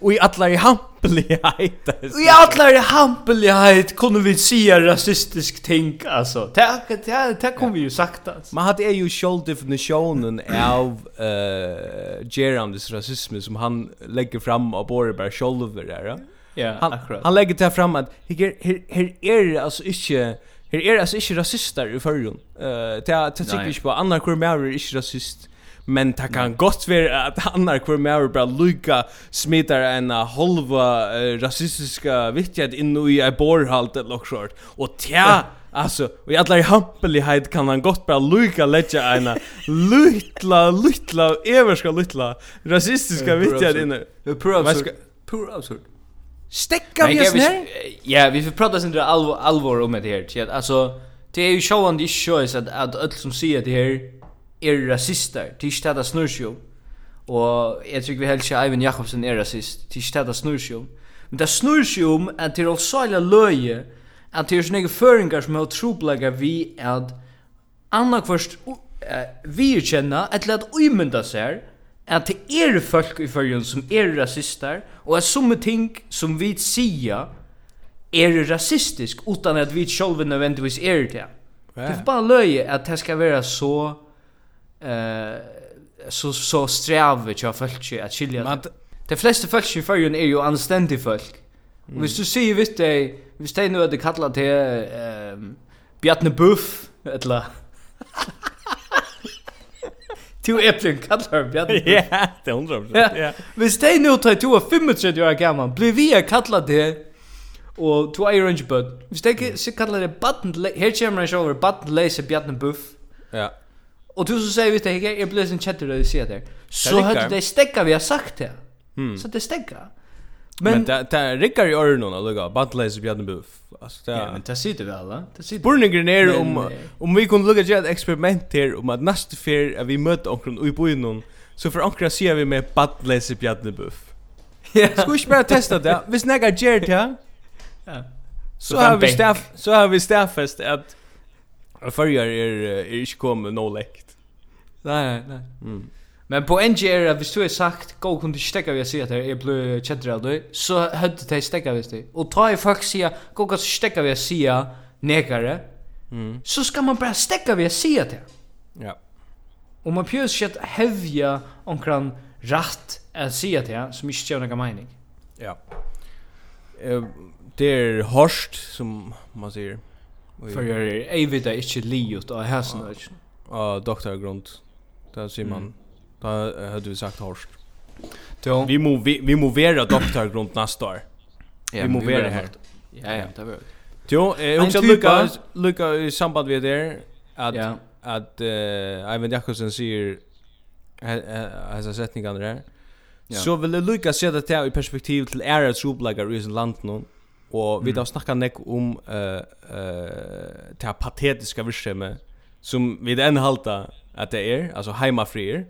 Och 0.00 0.12
i 0.12 0.18
alla 0.20 0.50
i 0.50 0.56
hampelighet. 0.56 1.42
Och 1.88 2.20
i 2.20 2.28
alla 2.28 2.70
i 2.70 2.76
hampelighet 2.76 3.96
kunde 3.96 4.20
vi 4.20 4.34
se 4.34 4.80
rasistisk 4.80 5.62
ting 5.62 6.00
alltså. 6.06 6.46
Tack 6.54 6.88
tack 7.04 7.40
tack 7.40 7.56
kom 7.56 7.72
vi 7.72 7.80
ju 7.80 7.90
sagt 7.90 8.28
alltså. 8.28 8.54
Man 8.54 8.64
hade 8.64 8.82
ju 8.82 9.08
själv 9.08 9.44
definitionen 9.46 10.40
av 10.62 11.08
eh 11.16 11.24
uh, 11.24 12.28
Gerandes 12.28 12.90
rasism 12.90 13.40
som 13.40 13.56
han 13.56 13.90
lägger 14.08 14.38
fram 14.38 14.74
av 14.74 14.86
Borberg 14.86 15.30
själv 15.30 15.74
där. 15.74 16.18
Ja, 16.54 16.74
han, 16.80 16.92
akkurat. 16.92 17.24
Han 17.24 17.34
lägger 17.34 17.54
det 17.54 17.70
fram 17.70 17.96
att 17.96 18.10
här 18.28 18.54
här 18.60 18.82
här 18.88 19.14
är 19.20 19.60
alltså 19.60 19.84
inte 19.84 20.38
här 20.70 20.80
är 20.80 20.98
alltså 20.98 21.16
inte 21.16 21.34
rasister 21.34 21.94
i 21.94 22.00
förrun. 22.00 22.38
Eh 22.60 22.66
uh, 22.66 23.02
det 23.06 23.44
tycker 23.44 23.64
jag 23.64 23.82
på 23.82 23.92
andra 23.92 24.20
kurmer 24.20 24.46
är 24.46 24.72
inte 24.72 24.98
rasist 24.98 25.48
men 25.88 26.12
det 26.12 26.28
kan 26.32 26.56
gott 26.56 26.88
vara 26.88 27.22
att 27.22 27.54
andra 27.54 27.78
kvar 27.78 27.96
mer 27.96 28.28
bara 28.28 28.44
lycka 28.44 29.04
smitar 29.30 29.80
en 29.80 30.10
halva 30.10 31.18
uh, 31.18 31.38
rasistiska 31.38 32.30
vittjad 32.30 32.74
in 32.74 33.08
i 33.08 33.20
en 33.20 33.34
borrhalt 33.38 33.96
eller 33.96 34.08
något 34.08 34.26
sånt. 34.26 34.50
Och 34.60 34.96
tja, 34.98 35.44
alltså, 35.70 36.08
och 36.24 36.32
i 36.32 36.36
alla 36.36 36.62
hampelighet 36.62 37.50
kan 37.50 37.68
han 37.68 37.82
gott 37.82 38.06
bara 38.06 38.18
lycka 38.18 38.66
lägga 38.66 39.02
en 39.02 39.28
lytla, 39.90 40.70
lytla, 40.70 41.34
everska 41.44 41.90
lytla 41.90 42.34
rasistiska 42.62 43.36
vittjad 43.36 43.76
inne 43.76 43.96
i. 43.96 44.34
Pur 44.34 44.60
absurd. 44.60 44.88
Pur 45.30 45.54
absurd. 45.54 45.80
Stäcka 46.50 47.06
vi 47.06 47.20
oss 47.20 47.34
ner? 47.34 47.66
Ja, 48.02 48.30
vi 48.30 48.42
får 48.42 48.50
prata 48.50 48.80
sin 48.80 48.98
allvar, 48.98 49.38
allvar 49.42 49.80
om 49.80 49.92
det 49.92 50.28
här. 50.34 50.50
Alltså, 50.50 51.00
det 51.32 51.42
är 51.42 51.50
ju 51.50 51.60
showande 51.60 52.02
i 52.04 52.08
shows 52.08 52.54
att, 52.54 52.68
att 52.68 52.94
öll 52.94 53.12
som 53.12 53.32
säger 53.32 53.62
det 53.64 53.70
här 53.70 54.15
er 54.62 54.86
rasister, 54.92 55.52
det 55.60 55.68
er 55.68 55.72
ikke 55.72 55.88
det 55.88 55.96
det 55.96 56.06
snur 56.06 56.26
seg 56.26 56.46
om. 56.46 56.56
Og 57.26 57.82
jeg 57.92 58.04
tror 58.04 58.18
vi 58.18 58.26
helst 58.26 58.50
ikke 58.50 58.62
Eivind 58.62 58.82
Jakobsen 58.82 59.24
er 59.24 59.38
rasist, 59.38 59.88
det 59.88 59.96
er 59.96 60.06
ikke 60.06 60.18
det 60.18 60.26
det 60.26 60.36
snur 60.36 60.58
seg 60.58 60.76
om. 60.76 60.88
Men 61.30 61.38
det 61.38 61.48
snur 61.48 61.82
seg 61.84 62.04
om 62.06 62.28
at 62.38 62.56
det 62.56 62.64
er 62.64 62.70
allsøyla 62.70 63.20
løye, 63.20 63.78
at 64.32 64.50
det 64.50 64.58
er 64.58 64.66
sånne 64.68 64.90
føringar 64.92 65.46
som 65.46 65.56
er 65.56 65.70
troblegger 65.72 66.36
vi 66.38 66.74
at 66.78 67.14
annakvørst 67.94 68.58
uh, 68.66 68.76
vi 69.44 69.74
kjenner, 69.80 70.28
eller 70.32 70.60
at 70.60 70.68
umynda 70.76 71.22
seg, 71.26 71.64
at 72.06 72.28
det 72.30 72.36
er 72.52 72.78
folk 72.80 73.18
i 73.20 73.26
fyrjun 73.26 73.64
som 73.66 73.82
er 73.90 74.12
rasister, 74.18 74.84
og 75.04 75.16
at 75.18 75.26
somme 75.26 75.56
ting 75.58 75.90
som 76.10 76.38
vi 76.38 76.52
sier 76.58 77.32
er 78.14 78.36
rasistisk, 78.50 79.24
utan 79.26 79.58
at 79.58 79.74
vi 79.74 79.86
sjálf 79.90 80.22
nødvendigvis 80.22 80.78
er 80.78 81.08
det. 81.10 81.26
Det 81.76 81.90
er 81.90 82.04
bare 82.06 82.24
løye 82.24 82.62
at 82.62 82.86
det 82.86 82.98
skal 82.98 83.18
være 83.18 83.42
så 83.42 83.94
eh 84.80 85.56
så 86.08 86.32
så 86.32 86.66
sträva 86.66 87.34
jag 87.42 87.56
folk 87.56 87.92
att 88.02 88.12
skilja. 88.12 88.44
Men 88.44 88.58
de 89.08 89.16
flesta 89.16 89.48
folk 89.48 89.76
i 89.76 89.82
förrjun 89.82 90.14
är 90.14 90.26
ju 90.26 90.40
anständiga 90.40 91.00
folk. 91.00 91.34
Mm. 91.88 92.00
Hvis 92.00 92.16
du 92.16 92.24
sier 92.24 92.54
vitt 92.54 92.78
deg, 92.78 93.12
hvis 93.38 93.52
deg 93.54 93.70
nu 93.70 93.78
er 93.82 93.90
det 93.90 94.00
kallet 94.02 94.34
til 94.34 94.86
um, 95.34 95.56
Bjarne 96.02 96.30
Buff, 96.30 96.88
eller... 97.04 97.46
Tu 100.46 100.58
Eplen 100.58 100.98
kallar 100.98 101.46
Bjarne. 101.52 101.78
Buff. 101.78 101.86
Ja, 101.86 102.26
det 102.44 102.50
är 102.50 102.54
hundra 102.54 102.80
prosent, 102.80 103.18
ja. 103.18 103.30
Hvis 103.54 103.78
deg 103.78 104.00
nu 104.02 104.16
tar 104.16 104.34
tu 104.34 104.54
er 104.54 104.60
35 104.70 105.22
år 105.22 105.38
gammal, 105.38 105.70
blir 105.76 105.92
vi 105.92 106.12
er 106.12 106.26
kalla 106.26 106.60
det 106.60 106.96
og 107.78 108.14
to 108.16 108.24
er 108.24 108.42
orange 108.42 108.64
bud. 108.64 108.90
Hvis 109.10 109.22
deg 109.22 109.42
kallar 109.76 110.00
det 110.00 110.14
button 110.20 110.54
her 110.76 110.90
kommer 110.98 111.22
jeg 111.22 111.38
over, 111.38 111.52
button 111.52 111.94
leser 111.94 112.22
Bjarne 112.26 112.58
Buff. 112.58 112.78
Ja. 113.32 113.48
Och 114.16 114.24
du 114.24 114.40
så 114.40 114.52
säger 114.52 114.72
vi 114.72 114.78
det 114.78 114.90
här, 114.90 115.20
jag 115.20 115.28
blir 115.28 115.46
sin 115.46 115.58
chatter 115.58 115.86
där 115.86 115.98
du 115.98 116.04
ser 116.04 116.26
det. 116.26 116.42
Så 116.68 117.00
hade 117.00 117.28
det 117.28 117.42
stäcka 117.42 117.84
vi 117.84 117.92
har 117.92 118.00
sagt 118.00 118.36
det. 118.36 118.50
Mm. 118.96 119.18
Så 119.18 119.28
det 119.28 119.40
stäcka. 119.40 119.76
Men, 120.60 120.72
men 120.72 120.84
det, 120.84 121.06
det 121.10 121.36
rickar 121.36 121.66
i 121.66 121.72
öronen 121.72 122.12
och 122.12 122.24
lugga, 122.24 122.48
Bantleis 122.48 122.98
Bjarne 122.98 123.22
Buff. 123.22 123.46
Alltså, 123.80 124.10
det, 124.10 124.18
ja, 124.18 124.32
men 124.32 124.42
det 124.46 124.56
sitter 124.56 124.84
väl, 124.84 125.06
va? 125.06 125.24
Det 125.36 125.42
sitter. 125.42 125.62
Spurningen 125.62 126.08
är 126.08 126.40
om, 126.40 126.70
om 126.98 127.14
vi 127.14 127.26
kunde 127.26 127.46
lugga 127.46 127.62
göra 127.62 127.78
ett 127.78 127.86
experiment 127.86 128.42
här 128.52 128.78
om 128.78 128.90
att 128.90 129.02
nästa 129.02 129.36
fair 129.36 129.78
att 129.80 129.86
vi 129.86 129.98
möter 129.98 130.30
omkring 130.30 130.88
i 130.88 130.94
någon. 130.94 131.22
så 131.54 131.70
för 131.70 131.80
omkring 131.80 132.10
ser 132.10 132.34
vi 132.34 132.44
med 132.44 132.64
Bantleis 132.74 133.30
i 133.30 133.34
Bjarne 133.34 133.72
Buff. 133.72 134.04
Ja. 134.72 134.88
Ska 134.96 135.06
vi 135.06 135.18
inte 135.18 135.30
bara 135.30 135.44
testa 135.44 135.78
det? 135.78 136.00
Vi 136.06 136.20
snackar 136.20 136.50
gärd 136.62 136.86
det. 136.86 137.14
Ja. 137.84 138.04
Så 138.58 138.76
har 138.76 138.96
vi 138.96 139.08
staff, 139.08 139.50
så 139.54 139.72
har 139.72 139.88
vi 139.88 140.00
staffest 140.00 140.60
att 140.60 140.96
Förjar 141.90 142.26
är, 142.26 142.62
är 142.62 143.00
inte 143.00 143.14
kommit 143.14 143.54
no 143.54 143.68
läkt. 143.68 144.05
Nej, 144.86 145.22
nej. 145.28 145.40
Mm. 145.62 145.90
Men 146.26 146.44
på 146.44 146.60
en 146.60 146.74
är 146.74 147.06
att 147.06 147.18
hvis 147.18 147.32
du 147.32 147.40
har 147.40 147.48
sagt 147.48 148.00
gå 148.00 148.18
kunde 148.20 148.38
stäcka 148.38 148.72
vi 148.72 148.84
ser 148.84 149.02
att 149.02 149.08
det 149.08 149.30
är 149.30 149.34
blö 149.34 149.80
chatter 149.80 150.18
då 150.18 150.38
så 150.52 150.94
hade 150.94 151.16
det 151.28 151.42
stäcka 151.42 151.72
vi 151.72 151.82
det. 151.82 152.04
Och 152.12 152.30
ta 152.30 152.50
i 152.50 152.56
folk 152.56 152.82
säga 152.82 153.12
gå 153.34 153.46
kunde 153.46 153.62
stäcka 153.62 154.02
vi 154.02 154.16
ser 154.16 154.66
negare. 155.00 155.60
Mm. 156.10 156.40
Så 156.44 156.64
ska 156.64 156.82
man 156.82 156.96
bara 156.96 157.14
stäcka 157.14 157.54
vi 157.54 157.70
ser 157.70 158.04
det. 158.04 158.20
Ja. 158.84 158.98
Och 159.82 159.92
man 159.92 160.04
pjös 160.04 160.32
shit 160.32 160.56
hevja 160.60 161.40
omkring 161.64 162.10
rätt 162.40 163.00
att 163.12 163.34
se 163.34 163.60
det 163.60 163.92
som 163.92 164.08
inte 164.10 164.32
gör 164.32 164.40
någon 164.40 164.58
mening. 164.58 164.86
Ja. 165.38 165.58
Eh 166.80 167.02
det 167.56 167.64
är 167.64 168.02
hårt 168.02 168.54
som 168.54 169.14
man 169.32 169.52
säger. 169.52 169.78
För 170.52 170.62
jag 170.62 170.82
är 170.82 171.06
evigt 171.10 171.46
inte 171.46 171.80
liot 171.80 172.30
och 172.30 172.44
häsnöj. 172.44 172.96
Ja, 173.50 173.82
doktorgrund. 173.84 174.48
Det 175.16 175.30
ser 175.30 175.44
man. 175.44 175.74
Då 176.20 176.28
hade 176.72 176.88
vi 176.88 176.96
sagt 176.96 177.18
Horst. 177.18 177.48
Jo. 178.44 178.64
Vi 178.64 178.78
må 178.78 178.96
vi, 178.96 179.20
vi 179.22 179.34
må 179.34 179.48
vara 179.48 179.84
doktor 179.84 180.28
grund 180.28 180.50
nästa 180.54 180.86
år. 180.86 181.00
Ja, 181.72 181.82
vi 181.82 181.88
må 181.88 182.00
vara 182.00 182.28
här. 182.28 182.48
Ja, 182.90 183.12
ja, 183.12 183.24
det 183.36 183.44
var. 183.44 183.56
Jo, 184.08 184.34
eh 184.34 184.60
hon 184.60 184.70
ska 184.70 184.80
lucka 184.80 185.28
lucka 185.52 185.94
i 185.94 186.10
samband 186.10 186.48
med 186.48 186.62
det 186.62 187.00
att 187.34 187.54
ja. 187.54 187.78
att 188.00 188.40
eh 188.40 188.46
uh, 188.46 189.14
Ivan 189.14 189.30
Jakobsen 189.30 189.70
säger 189.72 190.18
alltså 191.70 191.92
sättningarna 191.92 192.38
där. 192.38 192.62
Ja. 193.26 193.38
Så 193.38 193.56
vill 193.56 193.70
lucka 193.70 194.12
se 194.12 194.30
det 194.30 194.48
här 194.48 194.66
i 194.66 194.70
perspektiv 194.70 195.24
till 195.24 195.42
era 195.42 195.72
troblagare 195.72 196.36
i 196.36 196.40
landet 196.40 196.82
nu. 196.82 197.02
Och 197.50 197.86
vi 197.86 197.92
då 197.92 198.04
snackar 198.04 198.34
näck 198.34 198.54
om 198.66 199.00
eh 199.08 199.14
eh 199.14 200.06
det 200.80 200.94
patetiska 200.98 201.62
visschemet 201.62 202.26
som 202.60 202.98
vi 203.04 203.14
den 203.14 203.36
halta 203.36 203.90
att 204.16 204.30
det 204.30 204.54
är 204.54 204.72
alltså 204.76 204.90
hemmafrier 204.90 205.66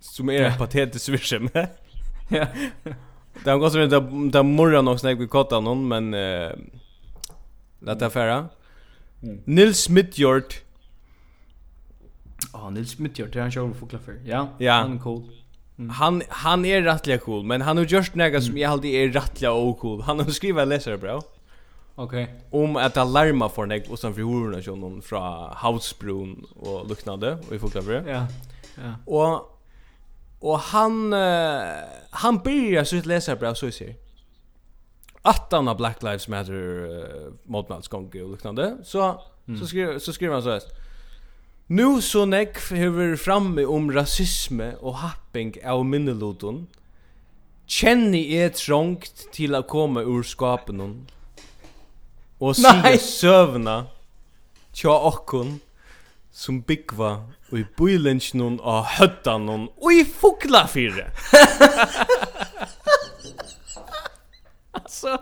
som 0.00 0.30
är 0.30 0.42
ett 0.42 0.58
patetiskt 0.58 1.08
vision. 1.08 1.50
Ja. 2.30 2.46
Det 3.44 3.50
har 3.50 3.58
gått 3.58 3.74
runt 3.74 3.90
där 3.90 4.30
där 4.30 4.42
morrar 4.42 4.82
nog 4.82 5.00
snägg 5.00 5.18
vid 5.18 5.30
kottan 5.30 5.64
någon 5.64 5.88
men 5.88 6.14
eh 6.14 6.50
låt 7.80 8.02
affära. 8.02 8.48
Mm. 9.22 9.40
Nils 9.44 9.88
Midjord. 9.88 10.54
Ja, 12.52 12.58
oh, 12.58 12.72
Nils 12.72 12.98
Midjord, 12.98 13.30
det 13.32 13.38
är 13.38 13.44
en 13.44 13.52
show 13.52 13.74
för 13.74 13.86
Klaffer. 13.86 14.20
Ja, 14.24 14.48
ja. 14.58 14.72
han 14.72 14.96
är 14.96 14.98
cool. 14.98 15.30
Mm. 15.78 15.90
Han 15.90 16.22
han 16.28 16.64
är 16.64 16.82
rättliga 16.82 17.18
cool, 17.18 17.44
men 17.44 17.60
han 17.60 17.76
har 17.76 17.84
gjort 17.84 18.14
något 18.14 18.44
som 18.44 18.58
jag 18.58 18.72
alltid 18.72 18.94
är 18.94 19.08
rättliga 19.08 19.52
och 19.52 19.78
cool. 19.78 20.02
Han 20.02 20.20
har 20.20 20.30
skrivit 20.30 20.68
läsare 20.68 20.98
bra. 20.98 21.22
Okej. 21.98 22.24
Okay. 22.24 22.34
Om 22.50 22.76
att 22.76 22.96
alarma 22.96 23.48
för 23.48 23.66
nek 23.66 23.90
och 23.90 23.98
sen 23.98 24.14
för 24.14 24.22
hurorna 24.22 24.76
någon 24.76 25.02
från 25.02 25.52
Havsbron 25.52 26.46
och 26.56 26.88
liknande 26.88 27.38
och 27.48 27.54
i 27.54 27.58
Folkabro. 27.58 28.08
Ja. 28.08 28.26
Ja. 28.74 28.94
Och 29.04 29.54
och 30.40 30.58
han 30.58 31.12
uh, 31.12 31.60
han 32.10 32.38
börjar 32.38 32.84
så 32.84 32.96
läsa 32.96 33.36
bra 33.36 33.54
så 33.54 33.70
ser. 33.70 33.94
Att 35.22 35.52
han 35.52 35.66
har 35.66 35.74
Black 35.74 36.02
Lives 36.02 36.28
Matter 36.28 36.52
uh, 36.52 37.82
gång 37.90 38.22
och 38.22 38.30
liknande. 38.30 38.76
Så 38.84 39.20
mm. 39.48 39.60
så 39.60 39.66
skriver 39.66 39.98
så 39.98 40.12
skriver 40.12 40.34
han 40.34 40.42
så 40.42 40.50
här. 40.50 40.62
Nu 41.66 42.00
så 42.00 42.24
nek 42.24 42.70
hever 42.70 43.16
framme 43.16 43.64
om 43.64 43.92
rasism 43.92 44.60
och 44.80 44.94
happing 44.94 45.54
av 45.64 45.86
minneloton. 45.86 46.66
Kjenner 47.66 48.18
jeg 48.18 48.54
trångt 48.56 49.26
til 49.32 49.52
å 49.52 49.60
komme 49.62 50.00
ur 50.00 50.22
skapen 50.24 50.80
og 52.40 52.56
sige 52.56 52.98
søvna 52.98 53.82
tja 54.74 54.94
okkun 55.10 55.60
som 56.32 56.62
byggva 56.62 57.10
og 57.50 57.58
i 57.58 57.64
bøylenskjønnen 57.76 58.60
og 58.62 58.86
høttanen 58.98 59.68
og 59.82 59.92
i 59.92 60.04
fuglafyre. 60.04 61.10
altså, 64.74 65.18